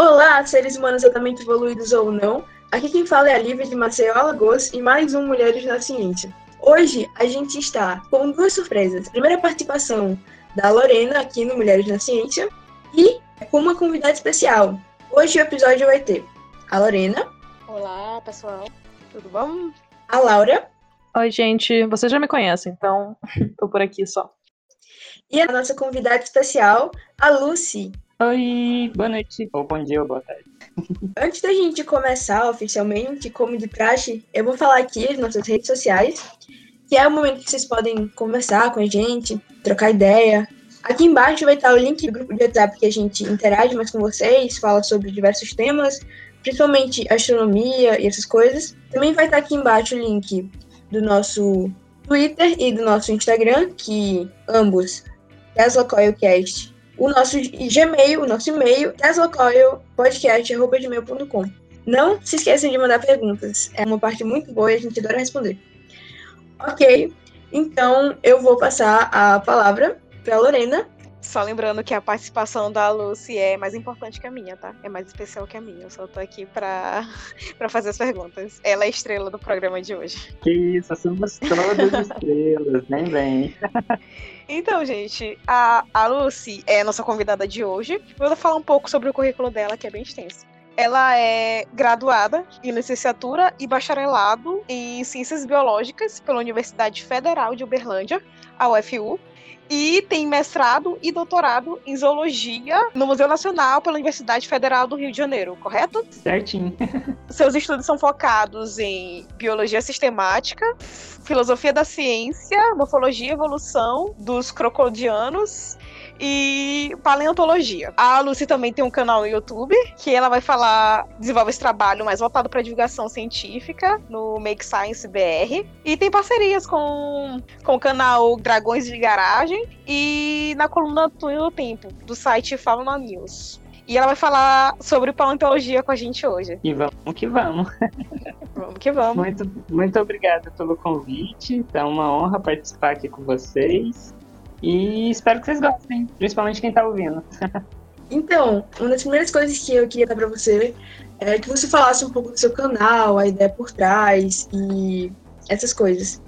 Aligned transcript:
Olá, 0.00 0.46
seres 0.46 0.76
humanos 0.76 1.04
altamente 1.04 1.42
evoluídos 1.42 1.92
ou 1.92 2.12
não. 2.12 2.44
Aqui 2.70 2.88
quem 2.88 3.04
fala 3.04 3.30
é 3.30 3.34
a 3.34 3.38
Lívia 3.38 3.66
de 3.66 3.74
Maceió 3.74 4.14
Alagoas 4.14 4.72
e 4.72 4.80
mais 4.80 5.12
um 5.12 5.26
Mulheres 5.26 5.64
na 5.64 5.80
Ciência. 5.80 6.32
Hoje 6.60 7.10
a 7.16 7.26
gente 7.26 7.58
está 7.58 8.00
com 8.08 8.30
duas 8.30 8.52
surpresas. 8.52 9.08
Primeira 9.08 9.36
participação 9.38 10.16
da 10.54 10.70
Lorena 10.70 11.18
aqui 11.18 11.44
no 11.44 11.56
Mulheres 11.56 11.88
na 11.88 11.98
Ciência 11.98 12.48
e 12.94 13.18
com 13.50 13.58
uma 13.58 13.74
convidada 13.74 14.12
especial. 14.12 14.78
Hoje 15.10 15.36
o 15.40 15.42
episódio 15.42 15.84
vai 15.84 15.98
ter 15.98 16.24
a 16.70 16.78
Lorena. 16.78 17.26
Olá, 17.66 18.20
pessoal. 18.20 18.68
Tudo 19.10 19.28
bom? 19.30 19.72
A 20.06 20.20
Laura. 20.20 20.70
Oi, 21.16 21.28
gente. 21.32 21.84
Vocês 21.88 22.12
já 22.12 22.20
me 22.20 22.28
conhecem, 22.28 22.72
então 22.72 23.16
tô 23.58 23.68
por 23.68 23.82
aqui 23.82 24.06
só. 24.06 24.32
E 25.28 25.40
a 25.40 25.46
nossa 25.46 25.74
convidada 25.74 26.22
especial, 26.22 26.92
a 27.20 27.30
Lucy. 27.30 27.90
Oi, 28.20 28.90
boa 28.96 29.08
noite, 29.08 29.48
ou 29.52 29.62
bom 29.62 29.84
dia, 29.84 30.02
ou 30.02 30.08
boa 30.08 30.20
tarde. 30.20 30.42
Antes 31.16 31.40
da 31.40 31.50
gente 31.50 31.84
começar 31.84 32.50
oficialmente, 32.50 33.30
como 33.30 33.56
de 33.56 33.68
praxe, 33.68 34.24
eu 34.34 34.42
vou 34.42 34.56
falar 34.56 34.78
aqui 34.78 35.08
nas 35.10 35.18
nossas 35.18 35.46
redes 35.46 35.68
sociais, 35.68 36.20
que 36.88 36.96
é 36.96 37.06
o 37.06 37.12
momento 37.12 37.44
que 37.44 37.48
vocês 37.48 37.64
podem 37.64 38.08
conversar 38.08 38.74
com 38.74 38.80
a 38.80 38.86
gente, 38.86 39.40
trocar 39.62 39.90
ideia. 39.90 40.48
Aqui 40.82 41.04
embaixo 41.04 41.44
vai 41.44 41.54
estar 41.54 41.72
o 41.72 41.76
link 41.76 42.04
do 42.06 42.12
grupo 42.12 42.34
de 42.34 42.42
WhatsApp 42.42 42.76
que 42.80 42.86
a 42.86 42.90
gente 42.90 43.22
interage 43.22 43.76
mais 43.76 43.92
com 43.92 44.00
vocês, 44.00 44.58
fala 44.58 44.82
sobre 44.82 45.12
diversos 45.12 45.52
temas, 45.52 46.00
principalmente 46.42 47.06
astronomia 47.12 48.00
e 48.00 48.06
essas 48.08 48.24
coisas. 48.24 48.76
Também 48.90 49.12
vai 49.12 49.26
estar 49.26 49.36
aqui 49.36 49.54
embaixo 49.54 49.94
o 49.94 49.98
link 49.98 50.50
do 50.90 51.00
nosso 51.00 51.70
Twitter 52.02 52.56
e 52.58 52.72
do 52.72 52.84
nosso 52.84 53.12
Instagram, 53.12 53.70
que 53.76 54.28
ambos, 54.48 55.04
Tesla 55.54 55.84
Coilcast, 55.84 56.76
o 56.98 57.08
nosso 57.08 57.38
Gmail, 57.40 58.22
o 58.22 58.26
nosso 58.26 58.50
e-mail, 58.50 58.92
teslacoilpodcast.gmail.com. 58.92 61.44
Não 61.86 62.20
se 62.22 62.36
esqueçam 62.36 62.70
de 62.70 62.76
mandar 62.76 63.00
perguntas, 63.00 63.70
é 63.74 63.84
uma 63.84 63.98
parte 63.98 64.22
muito 64.24 64.52
boa 64.52 64.70
e 64.72 64.76
a 64.76 64.80
gente 64.80 65.00
adora 65.00 65.16
responder. 65.18 65.58
Ok, 66.60 67.10
então 67.52 68.18
eu 68.22 68.42
vou 68.42 68.58
passar 68.58 69.08
a 69.12 69.40
palavra 69.40 69.98
para 70.24 70.38
Lorena 70.38 70.86
só 71.28 71.42
lembrando 71.42 71.84
que 71.84 71.92
a 71.92 72.00
participação 72.00 72.72
da 72.72 72.90
Lucy 72.90 73.36
é 73.36 73.58
mais 73.58 73.74
importante 73.74 74.18
que 74.18 74.26
a 74.26 74.30
minha, 74.30 74.56
tá? 74.56 74.74
É 74.82 74.88
mais 74.88 75.08
especial 75.08 75.46
que 75.46 75.58
a 75.58 75.60
minha. 75.60 75.82
Eu 75.82 75.90
só 75.90 76.06
tô 76.06 76.20
aqui 76.20 76.46
pra, 76.46 77.06
pra 77.58 77.68
fazer 77.68 77.90
as 77.90 77.98
perguntas. 77.98 78.58
Ela 78.64 78.84
é 78.84 78.86
a 78.86 78.90
estrela 78.90 79.30
do 79.30 79.38
programa 79.38 79.82
de 79.82 79.94
hoje. 79.94 80.16
Que 80.40 80.50
isso, 80.50 80.96
somos 80.96 81.38
todas 81.38 81.92
estrelas, 82.08 82.82
nem 82.88 83.04
vem. 83.04 83.54
Então, 84.48 84.82
gente, 84.82 85.38
a, 85.46 85.84
a 85.92 86.06
Lucy 86.06 86.64
é 86.66 86.80
a 86.80 86.84
nossa 86.84 87.02
convidada 87.02 87.46
de 87.46 87.62
hoje. 87.62 88.00
Eu 88.18 88.28
vou 88.28 88.36
falar 88.36 88.56
um 88.56 88.62
pouco 88.62 88.88
sobre 88.88 89.10
o 89.10 89.12
currículo 89.12 89.50
dela, 89.50 89.76
que 89.76 89.86
é 89.86 89.90
bem 89.90 90.02
extenso. 90.02 90.46
Ela 90.78 91.18
é 91.18 91.66
graduada 91.74 92.46
em 92.62 92.70
licenciatura 92.70 93.52
e 93.58 93.66
bacharelado 93.66 94.62
em 94.68 95.02
Ciências 95.02 95.44
Biológicas 95.44 96.20
pela 96.20 96.38
Universidade 96.38 97.02
Federal 97.02 97.56
de 97.56 97.64
Uberlândia, 97.64 98.22
a 98.56 98.68
UFU, 98.68 99.18
e 99.68 100.02
tem 100.02 100.24
mestrado 100.24 100.96
e 101.02 101.10
doutorado 101.10 101.80
em 101.84 101.96
zoologia 101.96 102.90
no 102.94 103.08
Museu 103.08 103.26
Nacional 103.26 103.82
pela 103.82 103.96
Universidade 103.96 104.46
Federal 104.46 104.86
do 104.86 104.94
Rio 104.94 105.10
de 105.10 105.16
Janeiro, 105.18 105.56
correto? 105.56 106.06
Certinho. 106.12 106.72
Seus 107.28 107.56
estudos 107.56 107.84
são 107.84 107.98
focados 107.98 108.78
em 108.78 109.26
biologia 109.36 109.82
sistemática, 109.82 110.64
filosofia 110.78 111.72
da 111.72 111.82
ciência, 111.82 112.76
morfologia 112.76 113.26
e 113.26 113.32
evolução 113.32 114.14
dos 114.16 114.52
crocodianos 114.52 115.76
e 116.20 116.96
paleontologia. 117.02 117.92
A 117.96 118.20
Lucy 118.20 118.46
também 118.46 118.72
tem 118.72 118.84
um 118.84 118.90
canal 118.90 119.20
no 119.20 119.26
YouTube 119.26 119.74
que 119.96 120.14
ela 120.14 120.28
vai 120.28 120.40
falar, 120.40 121.06
desenvolve 121.18 121.50
esse 121.50 121.58
trabalho 121.58 122.04
mais 122.04 122.20
voltado 122.20 122.48
para 122.48 122.62
divulgação 122.62 123.08
científica 123.08 124.00
no 124.08 124.38
Make 124.38 124.64
Science 124.64 125.06
BR 125.06 125.66
e 125.84 125.96
tem 125.96 126.10
parcerias 126.10 126.66
com, 126.66 127.40
com 127.64 127.74
o 127.74 127.80
canal 127.80 128.36
Dragões 128.36 128.86
de 128.86 128.98
Garagem 128.98 129.68
e 129.86 130.54
na 130.56 130.68
coluna 130.68 131.08
Túnel 131.10 131.44
do 131.44 131.50
Tempo 131.50 131.88
do 132.04 132.14
site 132.14 132.56
Fauna 132.56 132.98
News. 132.98 133.60
E 133.88 133.96
ela 133.96 134.06
vai 134.06 134.16
falar 134.16 134.76
sobre 134.80 135.14
paleontologia 135.14 135.82
com 135.82 135.90
a 135.90 135.96
gente 135.96 136.26
hoje. 136.26 136.60
E 136.62 136.74
vamos 136.74 137.14
que 137.14 137.26
vamos. 137.26 137.68
Vamos 138.54 138.74
que 138.78 138.92
vamos. 138.92 139.16
Muito, 139.16 139.50
muito 139.70 139.98
obrigada 139.98 140.50
pelo 140.50 140.76
convite. 140.76 141.64
É 141.72 141.82
uma 141.82 142.12
honra 142.12 142.40
participar 142.40 142.90
aqui 142.90 143.08
com 143.08 143.22
vocês. 143.22 144.12
E 144.62 145.10
espero 145.10 145.40
que 145.40 145.46
vocês 145.46 145.60
gostem, 145.60 146.06
principalmente 146.18 146.60
quem 146.60 146.72
tá 146.72 146.86
ouvindo. 146.86 147.22
então, 148.10 148.64
uma 148.80 148.88
das 148.90 149.02
primeiras 149.02 149.30
coisas 149.30 149.58
que 149.58 149.74
eu 149.74 149.86
queria 149.86 150.06
dar 150.06 150.16
para 150.16 150.26
você 150.26 150.74
é 151.20 151.38
que 151.38 151.48
você 151.48 151.68
falasse 151.68 152.04
um 152.04 152.10
pouco 152.10 152.30
do 152.30 152.38
seu 152.38 152.52
canal, 152.52 153.18
a 153.18 153.26
ideia 153.26 153.50
por 153.50 153.70
trás 153.70 154.48
e 154.52 155.12
essas 155.48 155.72
coisas. 155.72 156.22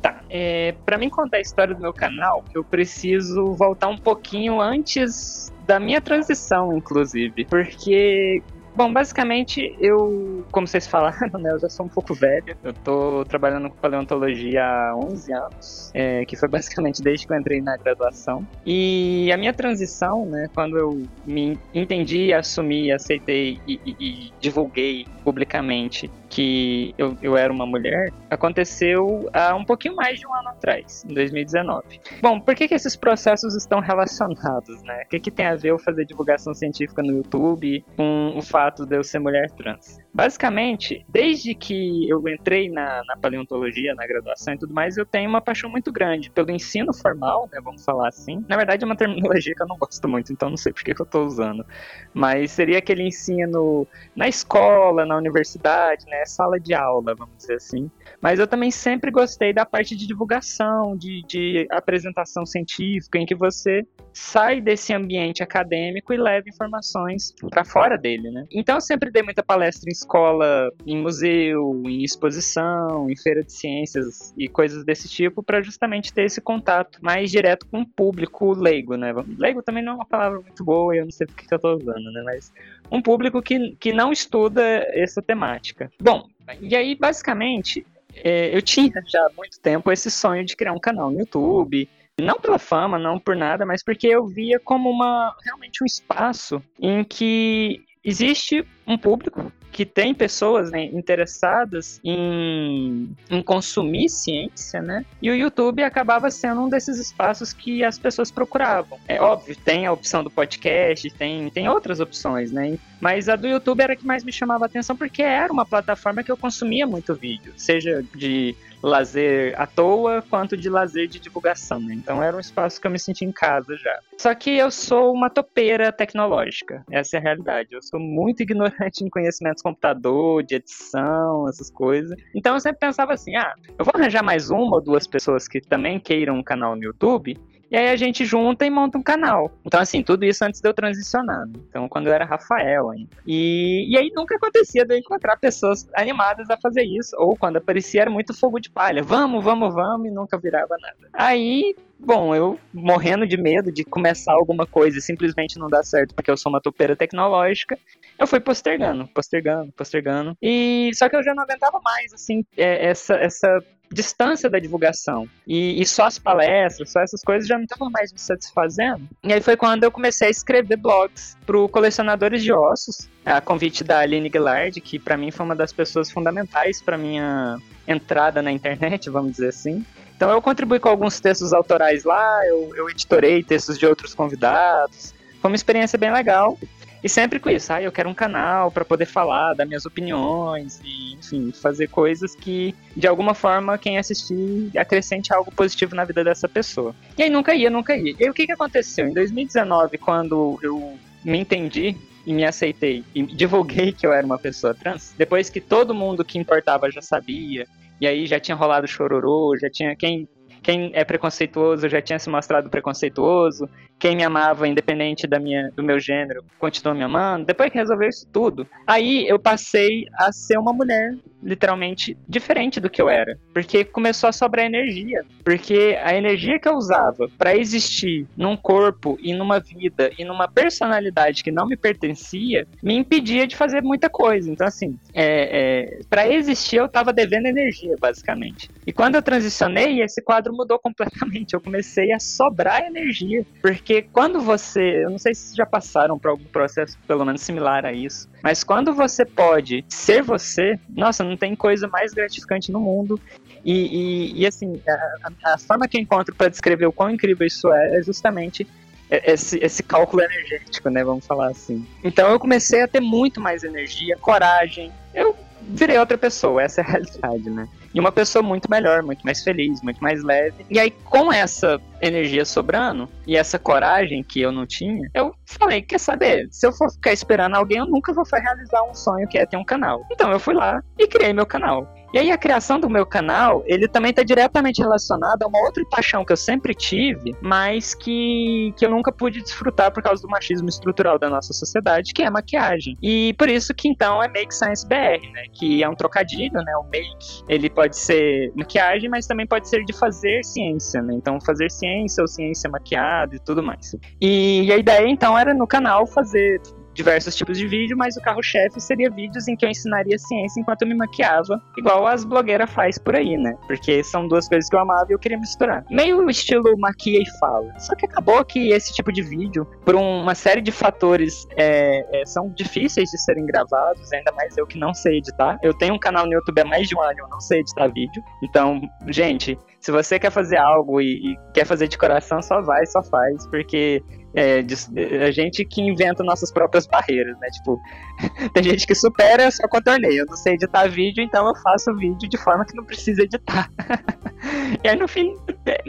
Tá, 0.00 0.20
é, 0.28 0.74
para 0.84 0.98
mim 0.98 1.08
contar 1.08 1.36
a 1.36 1.40
história 1.40 1.74
do 1.74 1.80
meu 1.80 1.92
canal, 1.92 2.44
eu 2.54 2.64
preciso 2.64 3.52
voltar 3.52 3.88
um 3.88 3.98
pouquinho 3.98 4.60
antes 4.60 5.52
da 5.66 5.78
minha 5.78 6.00
transição, 6.00 6.76
inclusive, 6.76 7.44
porque 7.44 8.42
Bom, 8.74 8.92
basicamente, 8.92 9.76
eu, 9.78 10.44
como 10.50 10.66
vocês 10.66 10.86
falaram, 10.86 11.28
né, 11.38 11.52
eu 11.52 11.58
já 11.58 11.68
sou 11.68 11.86
um 11.86 11.88
pouco 11.88 12.14
velho. 12.14 12.56
Eu 12.64 12.72
tô 12.72 13.24
trabalhando 13.26 13.68
com 13.68 13.76
paleontologia 13.76 14.64
há 14.64 14.96
11 14.96 15.32
anos, 15.32 15.90
é, 15.94 16.24
que 16.24 16.36
foi 16.36 16.48
basicamente 16.48 17.02
desde 17.02 17.26
que 17.26 17.32
eu 17.32 17.38
entrei 17.38 17.60
na 17.60 17.76
graduação. 17.76 18.46
E 18.64 19.30
a 19.32 19.36
minha 19.36 19.52
transição, 19.52 20.24
né, 20.24 20.48
quando 20.54 20.78
eu 20.78 21.02
me 21.26 21.58
entendi, 21.74 22.32
assumi, 22.32 22.90
aceitei 22.90 23.60
e, 23.66 23.80
e, 23.84 23.96
e 24.00 24.32
divulguei 24.40 25.06
publicamente 25.22 26.10
que 26.28 26.94
eu, 26.96 27.16
eu 27.22 27.36
era 27.36 27.52
uma 27.52 27.66
mulher 27.66 28.10
aconteceu 28.30 29.28
há 29.34 29.54
um 29.54 29.64
pouquinho 29.64 29.94
mais 29.94 30.18
de 30.18 30.26
um 30.26 30.34
ano 30.34 30.48
atrás, 30.48 31.04
em 31.08 31.12
2019. 31.12 32.00
Bom, 32.22 32.40
por 32.40 32.54
que, 32.54 32.66
que 32.66 32.74
esses 32.74 32.96
processos 32.96 33.54
estão 33.54 33.80
relacionados, 33.80 34.82
né? 34.82 35.02
O 35.04 35.08
que, 35.10 35.20
que 35.20 35.30
tem 35.30 35.44
a 35.44 35.54
ver 35.54 35.68
eu 35.68 35.78
fazer 35.78 36.06
divulgação 36.06 36.54
científica 36.54 37.02
no 37.02 37.18
YouTube 37.18 37.84
com 37.96 38.32
o 38.34 38.40
fato 38.40 38.61
de 38.70 38.96
eu 38.96 39.04
ser 39.04 39.18
mulher 39.18 39.50
trans? 39.52 39.98
Basicamente, 40.14 41.06
desde 41.08 41.54
que 41.54 42.06
eu 42.06 42.26
entrei 42.28 42.68
na, 42.68 43.02
na, 43.06 43.16
paleontologia, 43.16 43.94
na 43.94 44.06
graduação 44.06 44.52
e 44.52 44.58
tudo 44.58 44.74
mais, 44.74 44.98
eu 44.98 45.06
tenho 45.06 45.26
uma 45.26 45.40
paixão 45.40 45.70
muito 45.70 45.90
grande 45.90 46.28
pelo 46.28 46.50
ensino 46.50 46.92
formal, 46.92 47.48
né, 47.50 47.58
vamos 47.64 47.82
falar 47.82 48.08
assim. 48.08 48.44
Na 48.46 48.56
verdade, 48.58 48.84
é 48.84 48.86
uma 48.86 48.94
terminologia 48.94 49.54
que 49.54 49.62
eu 49.62 49.66
não 49.66 49.78
gosto 49.78 50.06
muito, 50.06 50.30
então 50.30 50.50
não 50.50 50.56
sei 50.58 50.70
por 50.70 50.84
que, 50.84 50.90
eu 50.92 51.04
estou 51.04 51.24
usando. 51.24 51.64
Mas 52.12 52.50
seria 52.50 52.76
aquele 52.76 53.02
ensino 53.04 53.86
na 54.14 54.28
escola, 54.28 55.06
na 55.06 55.16
universidade, 55.16 56.04
né, 56.06 56.26
sala 56.26 56.60
de 56.60 56.74
aula, 56.74 57.14
vamos 57.14 57.34
dizer 57.38 57.54
assim. 57.54 57.90
Mas 58.20 58.38
eu 58.38 58.46
também 58.46 58.70
sempre 58.70 59.10
gostei 59.10 59.52
da 59.54 59.64
parte 59.64 59.96
de 59.96 60.06
divulgação, 60.06 60.94
de, 60.94 61.22
de 61.26 61.66
apresentação 61.70 62.44
científica, 62.44 63.18
em 63.18 63.24
que 63.24 63.34
você 63.34 63.86
sai 64.12 64.60
desse 64.60 64.92
ambiente 64.92 65.42
acadêmico 65.42 66.12
e 66.12 66.18
leva 66.18 66.46
informações 66.46 67.34
para 67.48 67.64
fora 67.64 67.96
dele, 67.96 68.30
né? 68.30 68.44
Então 68.52 68.74
eu 68.74 68.80
sempre 68.80 69.10
dei 69.10 69.22
muita 69.22 69.42
palestra 69.42 69.90
em 69.90 69.94
escola, 70.02 70.70
em 70.86 71.00
museu, 71.00 71.82
em 71.86 72.02
exposição, 72.02 73.08
em 73.08 73.16
feira 73.16 73.42
de 73.42 73.52
ciências 73.52 74.34
e 74.36 74.48
coisas 74.48 74.84
desse 74.84 75.08
tipo 75.08 75.42
para 75.42 75.62
justamente 75.62 76.12
ter 76.12 76.24
esse 76.24 76.40
contato 76.40 76.98
mais 77.02 77.30
direto 77.30 77.66
com 77.66 77.80
o 77.80 77.86
público 77.86 78.52
leigo, 78.52 78.96
né? 78.96 79.12
Leigo 79.38 79.62
também 79.62 79.82
não 79.82 79.92
é 79.92 79.96
uma 79.96 80.06
palavra 80.06 80.40
muito 80.40 80.64
boa, 80.64 80.94
eu 80.94 81.04
não 81.04 81.12
sei 81.12 81.26
porque 81.26 81.46
que 81.46 81.54
eu 81.54 81.58
tô 81.58 81.76
usando, 81.76 82.12
né? 82.12 82.22
Mas 82.24 82.52
um 82.90 83.00
público 83.00 83.40
que, 83.40 83.76
que 83.76 83.92
não 83.92 84.12
estuda 84.12 84.62
essa 84.90 85.22
temática. 85.22 85.90
Bom, 86.00 86.28
e 86.60 86.76
aí 86.76 86.94
basicamente 86.94 87.86
é, 88.16 88.54
eu 88.54 88.60
tinha 88.60 88.92
já 89.06 89.20
há 89.20 89.30
muito 89.36 89.58
tempo 89.60 89.90
esse 89.90 90.10
sonho 90.10 90.44
de 90.44 90.56
criar 90.56 90.72
um 90.72 90.80
canal 90.80 91.10
no 91.10 91.20
YouTube, 91.20 91.88
não 92.20 92.38
pela 92.38 92.58
fama, 92.58 92.98
não 92.98 93.18
por 93.18 93.34
nada, 93.34 93.64
mas 93.64 93.82
porque 93.82 94.06
eu 94.06 94.26
via 94.26 94.60
como 94.60 94.90
uma 94.90 95.34
realmente 95.44 95.82
um 95.82 95.86
espaço 95.86 96.62
em 96.78 97.02
que 97.02 97.82
existe 98.04 98.66
um 98.86 98.98
público 98.98 99.50
que 99.72 99.86
tem 99.86 100.14
pessoas 100.14 100.70
né, 100.70 100.84
interessadas 100.84 101.98
em, 102.04 103.16
em 103.30 103.42
consumir 103.42 104.08
ciência, 104.10 104.82
né? 104.82 105.04
E 105.20 105.30
o 105.30 105.34
YouTube 105.34 105.82
acabava 105.82 106.30
sendo 106.30 106.60
um 106.60 106.68
desses 106.68 106.98
espaços 106.98 107.52
que 107.52 107.82
as 107.82 107.98
pessoas 107.98 108.30
procuravam. 108.30 108.98
É 109.08 109.20
óbvio, 109.20 109.56
tem 109.56 109.86
a 109.86 109.92
opção 109.92 110.22
do 110.22 110.30
podcast, 110.30 111.10
tem, 111.14 111.48
tem 111.50 111.68
outras 111.68 111.98
opções, 111.98 112.52
né? 112.52 112.78
Mas 113.00 113.28
a 113.28 113.34
do 113.34 113.48
YouTube 113.48 113.80
era 113.80 113.94
a 113.94 113.96
que 113.96 114.06
mais 114.06 114.22
me 114.22 114.30
chamava 114.32 114.64
a 114.64 114.66
atenção 114.66 114.94
porque 114.94 115.22
era 115.22 115.52
uma 115.52 115.64
plataforma 115.64 116.22
que 116.22 116.30
eu 116.30 116.36
consumia 116.36 116.86
muito 116.86 117.14
vídeo, 117.14 117.52
seja 117.56 118.04
de 118.14 118.54
lazer 118.82 119.58
à 119.60 119.66
toa 119.66 120.22
quanto 120.28 120.56
de 120.56 120.68
lazer 120.68 121.06
de 121.06 121.20
divulgação, 121.20 121.78
né? 121.80 121.94
Então 121.94 122.22
era 122.22 122.36
um 122.36 122.40
espaço 122.40 122.80
que 122.80 122.86
eu 122.86 122.90
me 122.90 122.98
sentia 122.98 123.26
em 123.26 123.32
casa 123.32 123.76
já. 123.76 124.00
Só 124.18 124.34
que 124.34 124.50
eu 124.50 124.70
sou 124.70 125.12
uma 125.12 125.30
topeira 125.30 125.92
tecnológica, 125.92 126.84
essa 126.90 127.16
é 127.16 127.20
a 127.20 127.22
realidade. 127.22 127.68
Eu 127.72 127.82
sou 127.82 128.00
muito 128.00 128.42
ignorante 128.42 129.04
em 129.04 129.08
conhecimentos 129.08 129.61
computador, 129.62 130.42
de 130.42 130.56
edição, 130.56 131.48
essas 131.48 131.70
coisas. 131.70 132.16
Então 132.34 132.54
eu 132.54 132.60
sempre 132.60 132.80
pensava 132.80 133.12
assim: 133.12 133.36
ah, 133.36 133.54
eu 133.78 133.84
vou 133.84 133.92
arranjar 133.94 134.22
mais 134.22 134.50
uma 134.50 134.76
ou 134.76 134.80
duas 134.80 135.06
pessoas 135.06 135.48
que 135.48 135.60
também 135.60 135.98
queiram 135.98 136.36
um 136.36 136.42
canal 136.42 136.76
no 136.76 136.82
YouTube 136.82 137.38
E 137.72 137.76
aí 137.76 137.88
a 137.88 137.96
gente 137.96 138.26
junta 138.26 138.66
e 138.66 138.70
monta 138.70 138.98
um 138.98 139.02
canal. 139.02 139.50
Então, 139.64 139.80
assim, 139.80 140.02
tudo 140.02 140.26
isso 140.26 140.44
antes 140.44 140.60
de 140.60 140.68
eu 140.68 140.74
transicionar. 140.74 141.46
Né? 141.46 141.54
Então, 141.70 141.88
quando 141.88 142.06
eu 142.06 142.12
era 142.12 142.22
Rafael 142.22 142.90
ainda. 142.90 143.08
E, 143.26 143.90
e 143.90 143.96
aí 143.96 144.12
nunca 144.14 144.36
acontecia 144.36 144.84
de 144.84 144.94
eu 144.94 144.98
encontrar 144.98 145.38
pessoas 145.38 145.88
animadas 145.94 146.50
a 146.50 146.58
fazer 146.58 146.82
isso. 146.82 147.16
Ou 147.18 147.34
quando 147.34 147.56
aparecia 147.56 148.02
era 148.02 148.10
muito 148.10 148.34
fogo 148.34 148.60
de 148.60 148.68
palha. 148.68 149.02
Vamos, 149.02 149.42
vamos, 149.42 149.72
vamos, 149.72 150.06
e 150.06 150.10
nunca 150.10 150.36
virava 150.38 150.76
nada. 150.78 151.08
Aí 151.14 151.74
Bom, 152.04 152.34
eu 152.34 152.58
morrendo 152.74 153.24
de 153.24 153.36
medo 153.36 153.70
de 153.70 153.84
começar 153.84 154.32
alguma 154.32 154.66
coisa 154.66 154.98
e 154.98 155.00
simplesmente 155.00 155.56
não 155.56 155.68
dar 155.68 155.84
certo 155.84 156.16
porque 156.16 156.32
eu 156.32 156.36
sou 156.36 156.50
uma 156.50 156.60
topeira 156.60 156.96
tecnológica, 156.96 157.78
eu 158.18 158.26
fui 158.26 158.40
postergando, 158.40 159.06
postergando, 159.06 159.70
postergando. 159.70 160.36
E 160.42 160.90
só 160.94 161.08
que 161.08 161.14
eu 161.14 161.22
já 161.22 161.32
não 161.32 161.44
aguentava 161.44 161.80
mais, 161.80 162.12
assim, 162.12 162.44
é, 162.56 162.86
essa, 162.86 163.14
essa 163.14 163.62
distância 163.92 164.48
da 164.48 164.58
divulgação. 164.58 165.28
E, 165.46 165.80
e, 165.80 165.86
só 165.86 166.06
as 166.06 166.18
palestras, 166.18 166.90
só 166.90 167.00
essas 167.00 167.22
coisas 167.22 167.46
já 167.48 167.56
não 167.56 167.64
estavam 167.64 167.90
mais 167.90 168.12
me 168.12 168.18
satisfazendo. 168.18 169.08
E 169.22 169.32
aí 169.32 169.40
foi 169.40 169.56
quando 169.56 169.84
eu 169.84 169.90
comecei 169.90 170.28
a 170.28 170.30
escrever 170.30 170.76
blogs 170.76 171.36
para 171.46 171.68
Colecionadores 171.68 172.42
de 172.42 172.52
Ossos, 172.52 173.08
a 173.24 173.40
convite 173.40 173.84
da 173.84 174.00
Aline 174.00 174.30
Gillard, 174.30 174.80
que 174.80 174.98
para 174.98 175.16
mim 175.16 175.30
foi 175.30 175.44
uma 175.44 175.56
das 175.56 175.72
pessoas 175.72 176.10
fundamentais 176.10 176.80
para 176.80 176.96
minha 176.96 177.58
entrada 177.86 178.42
na 178.42 178.50
internet, 178.50 179.10
vamos 179.10 179.32
dizer 179.32 179.48
assim. 179.48 179.84
Então 180.16 180.30
eu 180.30 180.40
contribuí 180.40 180.78
com 180.78 180.88
alguns 180.88 181.18
textos 181.20 181.52
autorais 181.52 182.04
lá, 182.04 182.46
eu, 182.46 182.72
eu 182.76 182.88
editorei 182.88 183.42
textos 183.42 183.78
de 183.78 183.86
outros 183.86 184.14
convidados. 184.14 185.12
Foi 185.40 185.50
uma 185.50 185.56
experiência 185.56 185.98
bem 185.98 186.12
legal. 186.12 186.56
E 187.02 187.08
sempre 187.08 187.40
com 187.40 187.50
isso, 187.50 187.72
ah, 187.72 187.82
eu 187.82 187.90
quero 187.90 188.08
um 188.08 188.14
canal 188.14 188.70
para 188.70 188.84
poder 188.84 189.06
falar 189.06 189.54
das 189.54 189.66
minhas 189.66 189.84
opiniões 189.84 190.80
e, 190.84 191.14
enfim, 191.14 191.50
fazer 191.50 191.88
coisas 191.88 192.36
que, 192.36 192.74
de 192.96 193.08
alguma 193.08 193.34
forma, 193.34 193.76
quem 193.76 193.98
assistir 193.98 194.70
acrescente 194.78 195.34
algo 195.34 195.50
positivo 195.50 195.96
na 195.96 196.04
vida 196.04 196.22
dessa 196.22 196.48
pessoa. 196.48 196.94
E 197.18 197.24
aí 197.24 197.30
nunca 197.30 197.54
ia, 197.54 197.68
nunca 197.68 197.96
ia. 197.96 198.14
E 198.18 198.24
aí 198.24 198.30
o 198.30 198.34
que, 198.34 198.46
que 198.46 198.52
aconteceu? 198.52 199.08
Em 199.08 199.12
2019, 199.12 199.98
quando 199.98 200.58
eu 200.62 200.96
me 201.24 201.38
entendi 201.38 201.96
e 202.24 202.32
me 202.32 202.44
aceitei 202.44 203.04
e 203.12 203.22
divulguei 203.22 203.92
que 203.92 204.06
eu 204.06 204.12
era 204.12 204.24
uma 204.24 204.38
pessoa 204.38 204.72
trans, 204.72 205.12
depois 205.18 205.50
que 205.50 205.60
todo 205.60 205.92
mundo 205.92 206.24
que 206.24 206.38
importava 206.38 206.88
já 206.88 207.02
sabia, 207.02 207.66
e 208.00 208.06
aí 208.06 208.26
já 208.26 208.38
tinha 208.38 208.56
rolado 208.56 208.86
chororô, 208.86 209.56
já 209.60 209.68
tinha 209.68 209.96
quem 209.96 210.28
quem 210.62 210.92
é 210.94 211.04
preconceituoso 211.04 211.88
já 211.88 212.00
tinha 212.00 212.18
se 212.18 212.30
mostrado 212.30 212.70
preconceituoso, 212.70 213.68
quem 214.02 214.16
me 214.16 214.24
amava, 214.24 214.66
independente 214.66 215.28
da 215.28 215.38
minha, 215.38 215.70
do 215.76 215.80
meu 215.80 216.00
gênero, 216.00 216.44
continuou 216.58 216.98
me 216.98 217.04
amando. 217.04 217.46
Depois 217.46 217.70
que 217.70 217.78
resolveu 217.78 218.08
isso 218.08 218.26
tudo, 218.32 218.66
aí 218.84 219.28
eu 219.28 219.38
passei 219.38 220.06
a 220.18 220.32
ser 220.32 220.58
uma 220.58 220.72
mulher, 220.72 221.14
literalmente, 221.40 222.16
diferente 222.28 222.80
do 222.80 222.90
que 222.90 223.00
eu 223.00 223.08
era. 223.08 223.38
Porque 223.54 223.84
começou 223.84 224.28
a 224.28 224.32
sobrar 224.32 224.66
energia. 224.66 225.24
Porque 225.44 225.96
a 226.02 226.16
energia 226.16 226.58
que 226.58 226.68
eu 226.68 226.74
usava 226.74 227.30
para 227.38 227.56
existir 227.56 228.26
num 228.36 228.56
corpo 228.56 229.16
e 229.22 229.32
numa 229.32 229.60
vida 229.60 230.10
e 230.18 230.24
numa 230.24 230.48
personalidade 230.48 231.44
que 231.44 231.52
não 231.52 231.64
me 231.64 231.76
pertencia, 231.76 232.66
me 232.82 232.96
impedia 232.96 233.46
de 233.46 233.54
fazer 233.54 233.82
muita 233.82 234.10
coisa. 234.10 234.50
Então, 234.50 234.66
assim, 234.66 234.98
é, 235.14 236.00
é, 236.00 236.00
para 236.10 236.26
existir 236.28 236.78
eu 236.78 236.88
tava 236.88 237.12
devendo 237.12 237.46
energia, 237.46 237.94
basicamente. 238.00 238.68
E 238.84 238.92
quando 238.92 239.14
eu 239.14 239.22
transicionei, 239.22 240.02
esse 240.02 240.20
quadro 240.20 240.52
mudou 240.52 240.76
completamente. 240.80 241.54
Eu 241.54 241.60
comecei 241.60 242.10
a 242.10 242.18
sobrar 242.18 242.84
energia. 242.84 243.46
Porque 243.60 243.91
porque 243.92 244.08
quando 244.10 244.40
você. 244.40 245.04
Eu 245.04 245.10
não 245.10 245.18
sei 245.18 245.34
se 245.34 245.54
já 245.54 245.66
passaram 245.66 246.18
por 246.18 246.30
algum 246.30 246.44
processo 246.44 246.96
pelo 247.06 247.26
menos 247.26 247.42
similar 247.42 247.84
a 247.84 247.92
isso. 247.92 248.26
Mas 248.42 248.64
quando 248.64 248.94
você 248.94 249.24
pode 249.26 249.84
ser 249.88 250.22
você, 250.22 250.78
nossa, 250.88 251.22
não 251.22 251.36
tem 251.36 251.54
coisa 251.54 251.86
mais 251.88 252.14
gratificante 252.14 252.72
no 252.72 252.80
mundo. 252.80 253.20
E, 253.62 253.72
e, 253.72 254.40
e 254.40 254.46
assim, 254.46 254.80
a, 254.88 255.52
a, 255.54 255.58
forma 255.58 255.86
que 255.86 255.98
eu 255.98 256.00
encontro 256.00 256.34
para 256.34 256.48
descrever 256.48 256.86
o 256.86 256.92
quão 256.92 257.10
incrível 257.10 257.46
isso 257.46 257.70
é 257.70 257.98
é 257.98 258.02
justamente 258.02 258.66
esse, 259.10 259.58
esse 259.58 259.82
cálculo 259.82 260.22
energético, 260.22 260.88
né? 260.88 261.04
Vamos 261.04 261.26
falar 261.26 261.48
assim. 261.48 261.86
Então 262.02 262.30
eu 262.30 262.40
comecei 262.40 262.80
a 262.80 262.88
ter 262.88 263.00
muito 263.00 263.42
mais 263.42 263.62
energia, 263.62 264.16
coragem. 264.16 264.90
Eu 265.12 265.36
virei 265.60 265.98
outra 265.98 266.16
pessoa, 266.16 266.62
essa 266.62 266.80
é 266.80 266.84
a 266.84 266.88
realidade, 266.88 267.50
né? 267.50 267.68
E 267.94 268.00
uma 268.00 268.10
pessoa 268.10 268.42
muito 268.42 268.70
melhor, 268.70 269.02
muito 269.02 269.22
mais 269.22 269.44
feliz, 269.44 269.82
muito 269.82 270.02
mais 270.02 270.22
leve. 270.22 270.64
E 270.70 270.78
aí, 270.78 270.90
com 270.90 271.30
essa 271.30 271.78
energia 272.02 272.44
sobrando 272.44 273.08
e 273.26 273.36
essa 273.36 273.58
coragem 273.58 274.22
que 274.22 274.40
eu 274.40 274.50
não 274.50 274.66
tinha, 274.66 275.08
eu 275.14 275.32
falei: 275.46 275.80
quer 275.80 275.98
saber? 275.98 276.48
Se 276.50 276.66
eu 276.66 276.72
for 276.72 276.90
ficar 276.90 277.12
esperando 277.12 277.54
alguém, 277.54 277.78
eu 277.78 277.86
nunca 277.86 278.12
vou 278.12 278.24
realizar 278.32 278.82
um 278.82 278.94
sonho 278.94 279.28
que 279.28 279.38
é 279.38 279.46
ter 279.46 279.56
um 279.56 279.64
canal. 279.64 280.02
Então 280.10 280.30
eu 280.32 280.40
fui 280.40 280.54
lá 280.54 280.82
e 280.98 281.06
criei 281.06 281.32
meu 281.32 281.46
canal. 281.46 281.86
E 282.12 282.18
aí 282.18 282.30
a 282.30 282.36
criação 282.36 282.78
do 282.78 282.90
meu 282.90 283.06
canal, 283.06 283.62
ele 283.64 283.88
também 283.88 284.10
está 284.10 284.22
diretamente 284.22 284.82
relacionado 284.82 285.44
a 285.44 285.46
uma 285.46 285.58
outra 285.60 285.82
paixão 285.90 286.26
que 286.26 286.32
eu 286.32 286.36
sempre 286.36 286.74
tive, 286.74 287.34
mas 287.40 287.94
que, 287.94 288.74
que 288.76 288.84
eu 288.84 288.90
nunca 288.90 289.10
pude 289.10 289.40
desfrutar 289.40 289.90
por 289.90 290.02
causa 290.02 290.20
do 290.20 290.28
machismo 290.28 290.68
estrutural 290.68 291.18
da 291.18 291.30
nossa 291.30 291.54
sociedade, 291.54 292.12
que 292.12 292.22
é 292.22 292.28
maquiagem. 292.28 292.98
E 293.02 293.32
por 293.38 293.48
isso 293.48 293.72
que 293.72 293.88
então 293.88 294.22
é 294.22 294.28
Make 294.28 294.54
Science 294.54 294.86
BR, 294.86 295.26
né? 295.32 295.44
Que 295.54 295.82
é 295.82 295.88
um 295.88 295.94
trocadilho, 295.94 296.52
né? 296.52 296.76
O 296.76 296.84
make, 296.84 297.44
ele 297.48 297.70
pode 297.70 297.96
ser 297.96 298.52
maquiagem, 298.54 299.08
mas 299.08 299.26
também 299.26 299.46
pode 299.46 299.66
ser 299.66 299.82
de 299.82 299.94
fazer 299.94 300.44
ciência, 300.44 301.00
né? 301.00 301.14
Então 301.14 301.40
fazer 301.40 301.70
ciência 301.70 301.91
ou 302.20 302.26
ciência 302.26 302.68
maquiada 302.70 303.36
e 303.36 303.38
tudo 303.38 303.62
mais. 303.62 303.96
E, 304.20 304.64
e 304.64 304.72
a 304.72 304.76
ideia 304.76 305.08
então 305.08 305.38
era 305.38 305.54
no 305.54 305.66
canal 305.66 306.06
fazer 306.06 306.60
diversos 306.94 307.34
tipos 307.34 307.58
de 307.58 307.66
vídeo, 307.66 307.96
mas 307.96 308.16
o 308.16 308.20
carro-chefe 308.20 308.80
seria 308.80 309.10
vídeos 309.10 309.48
em 309.48 309.56
que 309.56 309.64
eu 309.64 309.70
ensinaria 309.70 310.18
ciência 310.18 310.60
enquanto 310.60 310.82
eu 310.82 310.88
me 310.88 310.94
maquiava, 310.94 311.60
igual 311.76 312.06
as 312.06 312.24
blogueiras 312.24 312.70
faz 312.70 312.98
por 312.98 313.16
aí, 313.16 313.36
né? 313.36 313.54
Porque 313.66 314.02
são 314.02 314.28
duas 314.28 314.48
coisas 314.48 314.68
que 314.68 314.76
eu 314.76 314.80
amava 314.80 315.06
e 315.10 315.14
eu 315.14 315.18
queria 315.18 315.38
misturar. 315.38 315.84
Meio 315.90 316.28
estilo 316.28 316.76
maquia 316.78 317.20
e 317.20 317.38
fala. 317.38 317.78
Só 317.78 317.94
que 317.94 318.06
acabou 318.06 318.44
que 318.44 318.70
esse 318.70 318.92
tipo 318.92 319.12
de 319.12 319.22
vídeo, 319.22 319.66
por 319.84 319.94
uma 319.94 320.34
série 320.34 320.60
de 320.60 320.72
fatores, 320.72 321.46
é, 321.56 322.20
é, 322.20 322.26
são 322.26 322.48
difíceis 322.50 323.10
de 323.10 323.18
serem 323.18 323.46
gravados, 323.46 324.12
ainda 324.12 324.32
mais 324.32 324.56
eu 324.56 324.66
que 324.66 324.78
não 324.78 324.94
sei 324.94 325.18
editar. 325.18 325.58
Eu 325.62 325.74
tenho 325.74 325.94
um 325.94 325.98
canal 325.98 326.26
no 326.26 326.32
YouTube 326.32 326.60
há 326.60 326.64
mais 326.64 326.88
de 326.88 326.96
um 326.96 327.00
ano 327.00 327.12
eu 327.18 327.28
não 327.28 327.40
sei 327.40 327.60
editar 327.60 327.88
vídeo. 327.88 328.22
Então, 328.42 328.80
gente, 329.08 329.58
se 329.80 329.90
você 329.90 330.18
quer 330.18 330.30
fazer 330.30 330.56
algo 330.56 331.00
e, 331.00 331.32
e, 331.32 331.36
quer 331.52 331.66
fazer 331.66 331.88
de 331.88 331.98
coração, 331.98 332.40
só 332.42 332.60
vai, 332.62 332.86
só 332.86 333.02
faz, 333.02 333.46
porque 333.48 334.02
é, 334.34 334.64
a 335.24 335.30
gente 335.30 335.64
que 335.64 335.82
inventa 335.82 336.24
nossas 336.24 336.50
próprias 336.50 336.86
barreiras, 336.86 337.38
né? 337.38 337.48
Tipo, 337.48 337.80
tem 338.54 338.62
gente 338.62 338.86
que 338.86 338.94
supera, 338.94 339.50
só 339.50 339.68
contornei. 339.68 340.20
Eu 340.20 340.26
não 340.26 340.36
sei 340.36 340.54
editar 340.54 340.88
vídeo, 340.88 341.22
então 341.22 341.46
eu 341.46 341.54
faço 341.56 341.94
vídeo 341.96 342.28
de 342.28 342.38
forma 342.38 342.64
que 342.64 342.74
não 342.74 342.84
precisa 342.84 343.22
editar. 343.22 343.70
e 344.82 344.88
aí, 344.88 344.96
no 344.96 345.06
fim, 345.06 345.36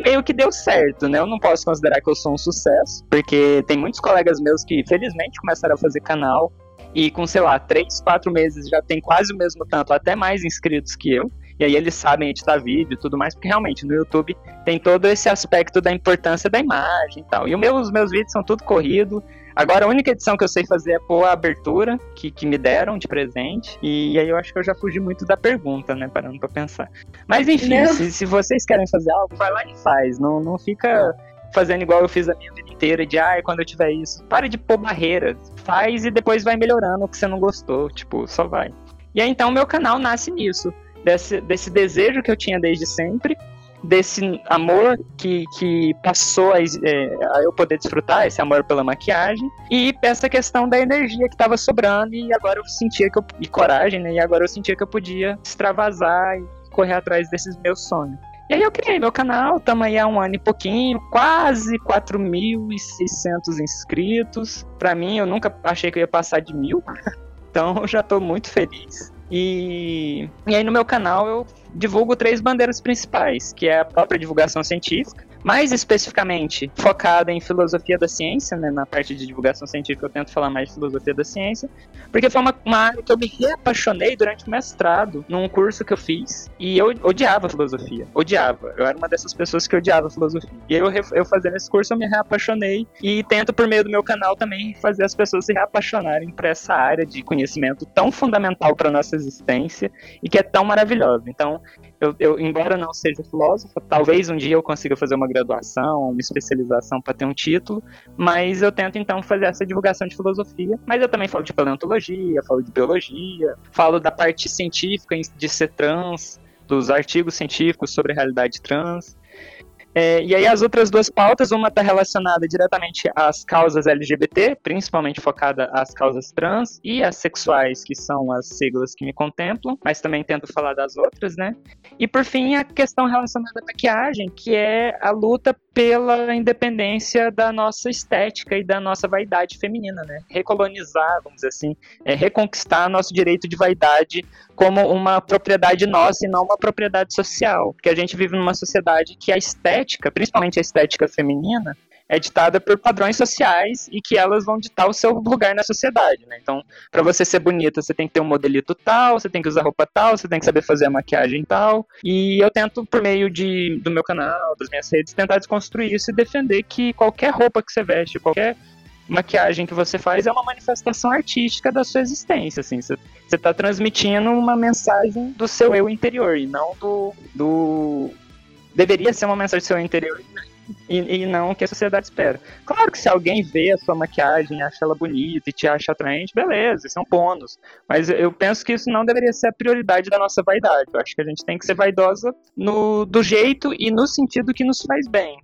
meio 0.04 0.22
que 0.24 0.34
deu 0.34 0.52
certo, 0.52 1.08
né? 1.08 1.20
Eu 1.20 1.28
não 1.28 1.40
posso 1.40 1.66
considerar 1.66 2.02
que 2.02 2.10
eu 2.10 2.16
sou 2.16 2.34
um 2.34 2.38
sucesso, 2.38 3.06
porque 3.10 3.64
tem 3.68 3.78
muitos 3.78 4.00
colegas 4.00 4.40
meus 4.42 4.64
que, 4.64 4.84
felizmente, 4.88 5.40
começaram 5.40 5.76
a 5.76 5.78
fazer 5.78 6.02
canal. 6.02 6.52
E 6.96 7.10
com, 7.10 7.26
sei 7.26 7.42
lá, 7.42 7.58
três, 7.58 8.02
quatro 8.02 8.32
meses 8.32 8.70
já 8.70 8.80
tem 8.82 9.02
quase 9.02 9.34
o 9.34 9.38
mesmo 9.38 9.66
tanto, 9.66 9.94
até 9.94 10.16
mais 10.16 10.44
inscritos 10.44 10.96
que 10.96 11.12
eu 11.12 11.32
e 11.60 11.64
aí 11.64 11.76
eles 11.76 11.94
sabem 11.94 12.30
editar 12.30 12.58
vídeo 12.58 12.94
e 12.94 12.98
tudo 12.98 13.18
mais, 13.18 13.34
porque 13.34 13.48
realmente 13.48 13.86
no 13.86 13.94
YouTube 13.94 14.36
tem 14.66 14.80
todo 14.80 15.06
esse 15.06 15.30
aspecto 15.30 15.80
da 15.80 15.92
importância 15.92 16.50
da 16.50 16.60
imagem 16.60 17.24
e 17.24 17.30
tal. 17.30 17.48
E 17.48 17.56
meu, 17.56 17.76
os 17.76 17.92
meus 17.92 18.12
vídeos 18.12 18.32
são 18.32 18.44
tudo 18.44 18.64
corrido. 18.64 19.24
Agora 19.56 19.86
a 19.86 19.88
única 19.88 20.12
edição 20.12 20.36
que 20.36 20.44
eu 20.44 20.48
sei 20.48 20.66
fazer 20.66 20.94
é 20.94 21.00
pôr 21.00 21.26
a 21.26 21.32
abertura 21.32 22.00
que, 22.16 22.32
que 22.32 22.46
me 22.46 22.58
deram 22.58 22.98
de 22.98 23.08
presente. 23.08 23.78
E, 23.84 24.18
aí 24.18 24.28
eu 24.28 24.36
acho 24.36 24.52
que 24.52 24.58
eu 24.58 24.64
já 24.64 24.74
fugi 24.74 25.00
muito 25.00 25.26
da 25.26 25.38
pergunta, 25.38 25.94
né? 25.94 26.08
Parando 26.08 26.40
pra 26.40 26.50
pensar. 26.50 26.90
Mas 27.28 27.48
enfim, 27.48 27.86
se, 27.86 28.12
se, 28.12 28.26
vocês 28.26 28.66
querem 28.66 28.88
fazer 28.88 29.12
algo, 29.12 29.36
vai 29.36 29.52
lá 29.52 29.64
e 29.66 29.76
faz. 29.78 30.18
Não, 30.18 30.40
não 30.40 30.58
fica 30.58 31.16
fazendo 31.54 31.84
igual 31.84 32.02
eu 32.02 32.10
fiz 32.10 32.28
a 32.28 32.34
minha 32.34 32.52
vida 32.52 32.72
inteira, 32.72 33.06
de 33.06 33.20
ah, 33.20 33.40
quando 33.44 33.60
eu 33.60 33.66
tiver 33.66 33.92
isso. 33.92 34.24
Pare 34.24 34.50
de 34.50 34.58
pôr 34.58 34.78
barreiras. 34.78 35.38
Faz 35.58 36.04
e 36.04 36.10
depois 36.10 36.44
vai 36.44 36.58
melhorando 36.58 37.06
o 37.06 37.08
que 37.08 37.16
você 37.16 37.28
não 37.28 37.40
gostou. 37.40 37.92
Tipo, 37.92 38.28
só 38.28 38.48
vai. 38.48 38.74
E 39.14 39.22
aí 39.22 39.30
então 39.30 39.52
meu 39.52 39.68
canal 39.68 40.00
nasce 40.00 40.32
nisso 40.32 40.74
desse, 41.04 41.42
desse 41.42 41.70
desejo 41.70 42.22
que 42.22 42.32
eu 42.32 42.36
tinha 42.36 42.60
desde 42.60 42.86
sempre, 42.86 43.38
desse 43.84 44.42
amor 44.48 44.98
que, 45.18 45.44
que 45.58 45.94
passou 46.04 46.54
a, 46.54 46.62
é, 46.62 47.18
a, 47.36 47.44
eu 47.44 47.52
poder 47.52 47.78
desfrutar, 47.78 48.26
esse 48.26 48.42
amor 48.42 48.64
pela 48.64 48.84
maquiagem, 48.84 49.48
e 49.70 49.94
essa 50.02 50.30
questão 50.30 50.68
da 50.68 50.80
energia 50.80 51.28
que 51.28 51.36
estava 51.36 51.58
sobrando, 51.58 52.16
e 52.16 52.34
agora 52.34 52.60
eu 52.60 52.66
sentia 52.66 53.10
que 53.10 53.20
eu. 53.20 53.26
e 53.40 53.48
coragem, 53.48 54.00
né? 54.00 54.14
E 54.14 54.20
agora 54.20 54.44
eu 54.44 54.48
sentia 54.48 54.76
que 54.76 54.84
eu 54.84 54.88
podia 54.88 55.38
extravasar 55.44 56.38
e 56.38 56.46
correr 56.72 56.94
atrás 56.94 57.30
desses 57.30 57.58
meus 57.58 57.88
sonhos. 57.88 58.18
E 58.50 58.56
aí 58.56 58.62
eu 58.62 58.72
criei 58.72 59.00
meu 59.00 59.12
canal, 59.12 59.58
estamos 59.58 59.86
aí 59.88 59.98
há 59.98 60.06
um 60.06 60.20
ano 60.20 60.36
e 60.36 60.40
pouquinho, 60.40 61.00
quase 61.12 61.78
4.600 61.80 63.60
inscritos. 63.62 64.66
Para 64.78 64.94
mim, 64.94 65.18
eu 65.18 65.26
nunca 65.26 65.56
achei 65.64 65.90
que 65.90 66.00
eu 66.00 66.02
ia 66.02 66.08
passar 66.08 66.42
de 66.42 66.54
mil, 66.54 66.84
então 67.50 67.88
já 67.88 68.02
estou 68.02 68.20
muito 68.20 68.50
feliz. 68.50 69.13
E, 69.36 70.30
e 70.48 70.56
aí 70.56 70.64
no 70.64 70.72
meu 70.72 70.86
canal 70.86 71.28
eu 71.28 71.48
divulgo 71.74 72.16
três 72.16 72.40
bandeiras 72.40 72.80
principais, 72.80 73.54
que 73.54 73.68
é 73.68 73.80
a 73.80 73.86
própria 73.86 74.20
divulgação 74.20 74.64
científica, 74.64 75.26
mais 75.44 75.72
especificamente 75.72 76.72
focada 76.76 77.32
em 77.32 77.42
filosofia 77.42 77.98
da 77.98 78.08
ciência, 78.08 78.56
né, 78.56 78.72
na 78.72 78.86
parte 78.86 79.14
de 79.14 79.28
divulgação 79.28 79.68
científica 79.68 80.06
eu 80.06 80.10
tento 80.10 80.32
falar 80.32 80.50
mais 80.50 80.70
de 80.70 80.76
filosofia 80.76 81.14
da 81.14 81.24
ciência, 81.24 81.70
porque 82.12 82.30
foi 82.30 82.42
uma, 82.42 82.56
uma 82.66 82.78
área 82.78 83.04
que 83.04 83.12
eu 83.12 83.18
me 83.18 83.28
reapaixonei 83.28 84.16
durante 84.16 84.48
o 84.48 84.50
mestrado, 84.50 85.26
num 85.28 85.50
curso 85.50 85.84
que 85.84 85.92
eu 85.92 85.98
fiz, 85.98 86.50
e 86.58 86.78
eu 86.78 86.94
odiava 87.04 87.50
filosofia, 87.50 88.08
odiava, 88.14 88.74
eu 88.78 88.86
era 88.86 88.98
uma 88.98 89.10
dessas 89.10 89.34
pessoas 89.34 89.68
que 89.68 89.76
odiava 89.76 90.10
filosofia, 90.10 90.50
e 90.70 90.76
eu, 90.76 90.90
eu 91.12 91.26
fazendo 91.26 91.58
esse 91.58 91.70
curso 91.70 91.94
eu 91.94 91.98
me 91.98 92.08
reapaixonei, 92.08 92.88
e 93.02 93.24
tento 93.24 93.52
por 93.52 93.68
meio 93.68 93.84
do 93.84 93.90
meu 93.90 94.04
canal 94.04 94.36
também 94.36 94.74
fazer 94.76 95.04
as 95.04 95.14
pessoas 95.14 95.46
se 95.46 95.54
reapaixonarem 95.54 96.32
por 96.32 96.46
essa 96.46 96.74
área 96.74 97.06
de 97.06 97.22
conhecimento 97.22 97.86
tão 97.86 98.12
fundamental 98.12 98.76
para 98.76 98.90
nossa 98.90 99.16
existência, 99.16 99.92
e 100.22 100.30
que 100.30 100.38
é 100.38 100.44
tão 100.44 100.64
maravilhosa, 100.64 101.26
então 101.28 101.60
eu, 102.00 102.16
eu, 102.20 102.40
embora 102.40 102.78
não 102.78 102.94
seja 102.94 103.24
filósofo, 103.24 103.80
talvez 103.82 104.30
um 104.30 104.36
dia 104.36 104.56
eu 104.56 104.64
consiga 104.64 104.96
fazer 104.96 105.16
uma 105.16 105.28
graduação, 105.28 106.10
uma 106.10 106.20
especialização 106.20 107.02
para 107.02 107.14
ter 107.14 107.26
um 107.26 107.34
título, 107.34 107.84
mas 108.18 108.62
eu 108.62 108.72
tento 108.72 108.98
então 108.98 109.22
fazer 109.22 109.46
essa 109.46 109.66
divulgação 109.66 110.08
de 110.08 110.16
filosofia. 110.16 110.80
Mas 110.86 111.02
eu 111.02 111.08
também 111.08 111.28
falo 111.28 111.44
de 111.44 111.54
paleontologia, 111.54 112.42
falo 112.44 112.62
de 112.62 112.72
biologia, 112.72 113.56
falo 113.72 114.00
da 114.00 114.12
parte 114.12 114.50
científica 114.50 115.16
de 115.36 115.50
ser 115.50 115.70
trans, 115.70 116.40
dos 116.68 116.90
artigos 116.90 117.36
científicos 117.36 117.92
sobre 117.92 118.14
a 118.14 118.16
realidade 118.16 118.62
trans. 118.62 119.18
É, 119.96 120.24
e 120.24 120.34
aí 120.36 120.48
as 120.48 120.62
outras 120.62 120.90
duas 120.90 121.10
pautas, 121.10 121.52
uma 121.52 121.68
está 121.68 121.82
relacionada 121.82 122.48
diretamente 122.48 123.10
às 123.16 123.44
causas 123.44 123.86
LGBT, 123.86 124.58
principalmente 124.62 125.22
focada 125.22 125.70
às 125.74 125.94
causas 125.94 126.32
trans 126.32 126.80
e 126.84 127.04
às 127.04 127.18
sexuais, 127.18 127.84
que 127.84 127.96
são 127.96 128.32
as 128.32 128.48
siglas 128.48 128.96
que 128.96 129.06
me 129.06 129.14
contemplam, 129.14 129.78
mas 129.84 130.02
também 130.02 130.24
tento 130.24 130.52
falar 130.52 130.74
das 130.74 130.98
outras, 130.98 131.36
né? 131.36 131.56
E 132.00 132.08
por 132.08 132.26
fim, 132.26 132.56
a 132.56 132.64
questão 132.64 133.06
relacionada 133.06 133.60
à 133.62 133.66
maquiagem, 133.66 134.28
que 134.30 134.56
é 134.56 134.98
a 135.02 135.12
luta 135.12 135.56
pela 135.74 136.36
independência 136.36 137.32
da 137.32 137.52
nossa 137.52 137.90
estética 137.90 138.56
e 138.56 138.64
da 138.64 138.80
nossa 138.80 139.08
vaidade 139.08 139.58
feminina, 139.58 140.04
né? 140.04 140.20
Recolonizar, 140.30 141.22
vamos 141.24 141.38
dizer 141.38 141.48
assim, 141.48 141.76
é, 142.06 142.14
reconquistar 142.14 142.88
nosso 142.90 143.14
direito 143.14 143.48
de 143.48 143.56
vaidade 143.56 144.24
como 144.56 144.88
uma 144.88 145.20
propriedade 145.20 145.88
nossa 145.88 146.26
e 146.26 146.30
não 146.30 146.44
uma 146.44 146.58
propriedade 146.58 147.14
social. 147.14 147.74
Porque 147.74 147.90
a 147.90 147.96
gente 147.96 148.16
vive 148.16 148.38
numa 148.38 148.54
sociedade 148.54 149.18
que 149.20 149.32
a 149.32 149.38
estética, 149.38 149.83
principalmente 150.12 150.60
a 150.60 150.62
estética 150.62 151.08
feminina, 151.08 151.76
é 152.08 152.20
ditada 152.20 152.60
por 152.60 152.78
padrões 152.78 153.16
sociais 153.16 153.90
e 153.92 154.02
que 154.02 154.18
elas 154.18 154.46
vão 154.46 154.58
ditar 154.58 154.88
o 154.88 154.94
seu 154.94 155.14
lugar 155.14 155.56
na 155.56 155.64
sociedade, 155.64 156.26
né? 156.28 156.38
Então, 156.42 156.64
para 156.92 157.02
você 157.02 157.24
ser 157.24 157.40
bonita, 157.40 157.82
você 157.82 157.94
tem 157.94 158.08
que 158.08 158.14
ter 158.14 158.20
um 158.20 158.26
modelito 158.26 158.76
tal, 158.76 159.20
você 159.20 159.30
tem 159.30 159.42
que 159.42 159.48
usar 159.48 159.64
roupa 159.64 159.88
tal, 159.92 160.18
você 160.18 160.28
tem 160.28 160.40
que 160.40 160.46
saber 160.46 160.62
fazer 160.62 160.86
a 160.86 160.90
maquiagem 160.90 161.44
tal. 161.46 161.88
E 162.04 162.44
eu 162.44 162.52
tento, 162.52 162.86
por 162.86 163.02
meio 163.02 163.30
de, 163.30 163.80
do 163.82 163.90
meu 163.90 164.04
canal, 164.04 164.56
das 164.60 164.70
minhas 164.70 164.92
redes, 164.92 165.14
tentar 165.14 165.38
desconstruir 165.38 165.94
isso 165.94 166.12
e 166.12 166.14
defender 166.14 166.64
que 166.64 166.94
qualquer 166.94 167.32
roupa 167.34 167.64
que 167.64 167.72
você 167.72 167.84
veste, 167.84 168.20
qualquer 168.20 168.58
maquiagem 169.08 169.66
que 169.66 169.74
você 169.74 169.98
faz 169.98 170.26
é 170.26 170.32
uma 170.32 170.44
manifestação 170.44 171.12
artística 171.12 171.72
da 171.72 171.84
sua 171.84 172.02
existência, 172.02 172.62
assim, 172.62 172.82
você 172.82 172.98
está 173.32 173.54
transmitindo 173.54 174.32
uma 174.32 174.56
mensagem 174.56 175.32
do 175.32 175.48
seu 175.48 175.76
eu 175.76 175.90
interior 175.90 176.38
e 176.38 176.48
não 176.48 176.74
do, 176.80 177.14
do 177.36 178.12
deveria 178.76 179.14
ser 179.14 179.26
uma 179.26 179.36
mensagem 179.36 179.64
do 179.64 179.68
seu 179.68 179.80
interior 179.80 180.22
e, 180.88 180.98
e, 180.98 181.26
não 181.26 181.52
o 181.52 181.56
que 181.56 181.64
a 181.64 181.68
sociedade 181.68 182.06
espera. 182.06 182.40
Claro 182.66 182.92
que 182.92 182.98
se 182.98 183.10
alguém 183.10 183.44
vê 183.44 183.72
a 183.72 183.78
sua 183.78 183.96
maquiagem, 183.96 184.62
acha 184.62 184.80
ela 184.82 184.96
bonita 184.96 185.50
e 185.50 185.54
te 185.54 185.68
acha 185.68 185.92
atraente, 185.92 186.34
beleza, 186.34 186.88
isso 186.88 186.98
é 186.98 187.02
um 187.02 187.06
bônus. 187.10 187.58
Mas 187.88 188.10
eu 188.10 188.32
penso 188.32 188.64
que 188.66 188.74
isso 188.74 188.90
não 188.90 189.06
deveria 189.06 189.34
ser 189.34 189.48
a 189.48 189.54
prioridade 189.54 190.10
da 190.10 190.18
nossa 190.18 190.42
vaidade. 190.44 190.90
Eu 190.94 191.00
acho 191.00 191.16
que 191.16 191.22
a 191.22 191.26
gente 191.26 191.44
tem 191.44 191.58
que 191.58 191.66
ser 191.66 191.76
vaidosa 191.76 192.34
no, 192.56 193.06
do 193.06 193.22
jeito 193.22 193.74
e 193.78 193.92
no 193.92 194.08
sentido 194.08 194.54
que 194.54 194.64
nos 194.64 194.82
faz 194.82 195.08
bem. 195.08 195.38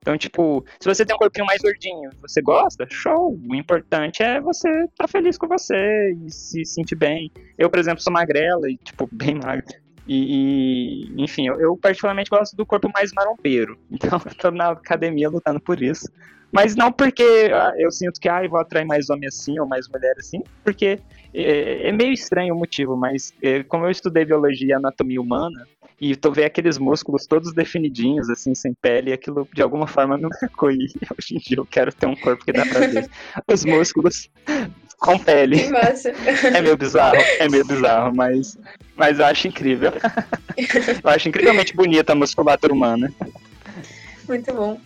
Então, 0.00 0.18
tipo, 0.18 0.62
se 0.78 0.86
você 0.86 1.04
tem 1.04 1.16
um 1.16 1.18
corpinho 1.18 1.46
mais 1.46 1.62
gordinho, 1.62 2.10
você 2.20 2.42
gosta, 2.42 2.86
show. 2.90 3.40
O 3.48 3.54
importante 3.54 4.22
é 4.22 4.38
você 4.38 4.68
estar 4.68 5.04
tá 5.04 5.08
feliz 5.08 5.38
com 5.38 5.48
você 5.48 6.12
e 6.26 6.30
se 6.30 6.62
sentir 6.66 6.94
bem. 6.94 7.32
Eu, 7.56 7.70
por 7.70 7.78
exemplo, 7.78 8.02
sou 8.02 8.12
magrela 8.12 8.70
e, 8.70 8.76
tipo, 8.76 9.08
bem 9.10 9.36
magra. 9.36 9.64
E, 10.06 11.08
e, 11.16 11.22
enfim, 11.22 11.48
eu, 11.48 11.60
eu, 11.60 11.76
particularmente 11.76 12.30
gosto 12.30 12.56
do 12.56 12.66
corpo 12.66 12.90
mais 12.92 13.12
marombeiro. 13.12 13.78
Então 13.90 14.20
eu 14.24 14.34
tô 14.34 14.50
na 14.50 14.70
academia 14.70 15.28
lutando 15.28 15.60
por 15.60 15.82
isso. 15.82 16.06
Mas 16.52 16.76
não 16.76 16.92
porque 16.92 17.50
ah, 17.52 17.72
eu 17.78 17.90
sinto 17.90 18.20
que 18.20 18.28
ah, 18.28 18.44
eu 18.44 18.50
vou 18.50 18.60
atrair 18.60 18.84
mais 18.84 19.10
homem 19.10 19.26
assim 19.26 19.58
ou 19.58 19.66
mais 19.66 19.88
mulher 19.88 20.14
assim, 20.18 20.40
porque 20.62 21.00
é, 21.32 21.88
é 21.88 21.92
meio 21.92 22.12
estranho 22.12 22.54
o 22.54 22.58
motivo, 22.58 22.96
mas 22.96 23.32
é, 23.42 23.64
como 23.64 23.86
eu 23.86 23.90
estudei 23.90 24.24
biologia 24.24 24.68
e 24.68 24.72
anatomia 24.72 25.20
humana, 25.20 25.66
e 26.00 26.14
tu 26.14 26.30
vê 26.30 26.44
aqueles 26.44 26.78
músculos 26.78 27.26
todos 27.26 27.52
definidinhos, 27.52 28.28
assim, 28.28 28.54
sem 28.54 28.74
pele, 28.74 29.10
e 29.10 29.12
aquilo 29.12 29.48
de 29.52 29.62
alguma 29.62 29.86
forma 29.86 30.16
me 30.16 30.28
marcou. 30.28 30.70
E 30.70 30.86
hoje 31.18 31.34
em 31.34 31.38
dia 31.38 31.56
eu 31.56 31.66
quero 31.66 31.92
ter 31.92 32.06
um 32.06 32.16
corpo 32.16 32.44
que 32.44 32.52
dá 32.52 32.64
pra 32.66 32.86
ver 32.86 33.08
os 33.50 33.64
músculos 33.64 34.28
com 35.04 35.18
pele. 35.18 35.58
Que 35.64 35.68
massa. 35.68 36.12
É 36.54 36.60
meio 36.62 36.76
bizarro, 36.76 37.16
é 37.38 37.48
meio 37.48 37.66
bizarro, 37.66 38.14
mas, 38.14 38.56
mas 38.96 39.18
eu 39.18 39.26
acho 39.26 39.48
incrível. 39.48 39.92
Eu 41.04 41.10
acho 41.10 41.28
incrivelmente 41.28 41.76
bonita 41.76 42.12
a 42.12 42.16
musculatura 42.16 42.72
humana. 42.72 43.12
Muito 44.26 44.52
bom. 44.54 44.80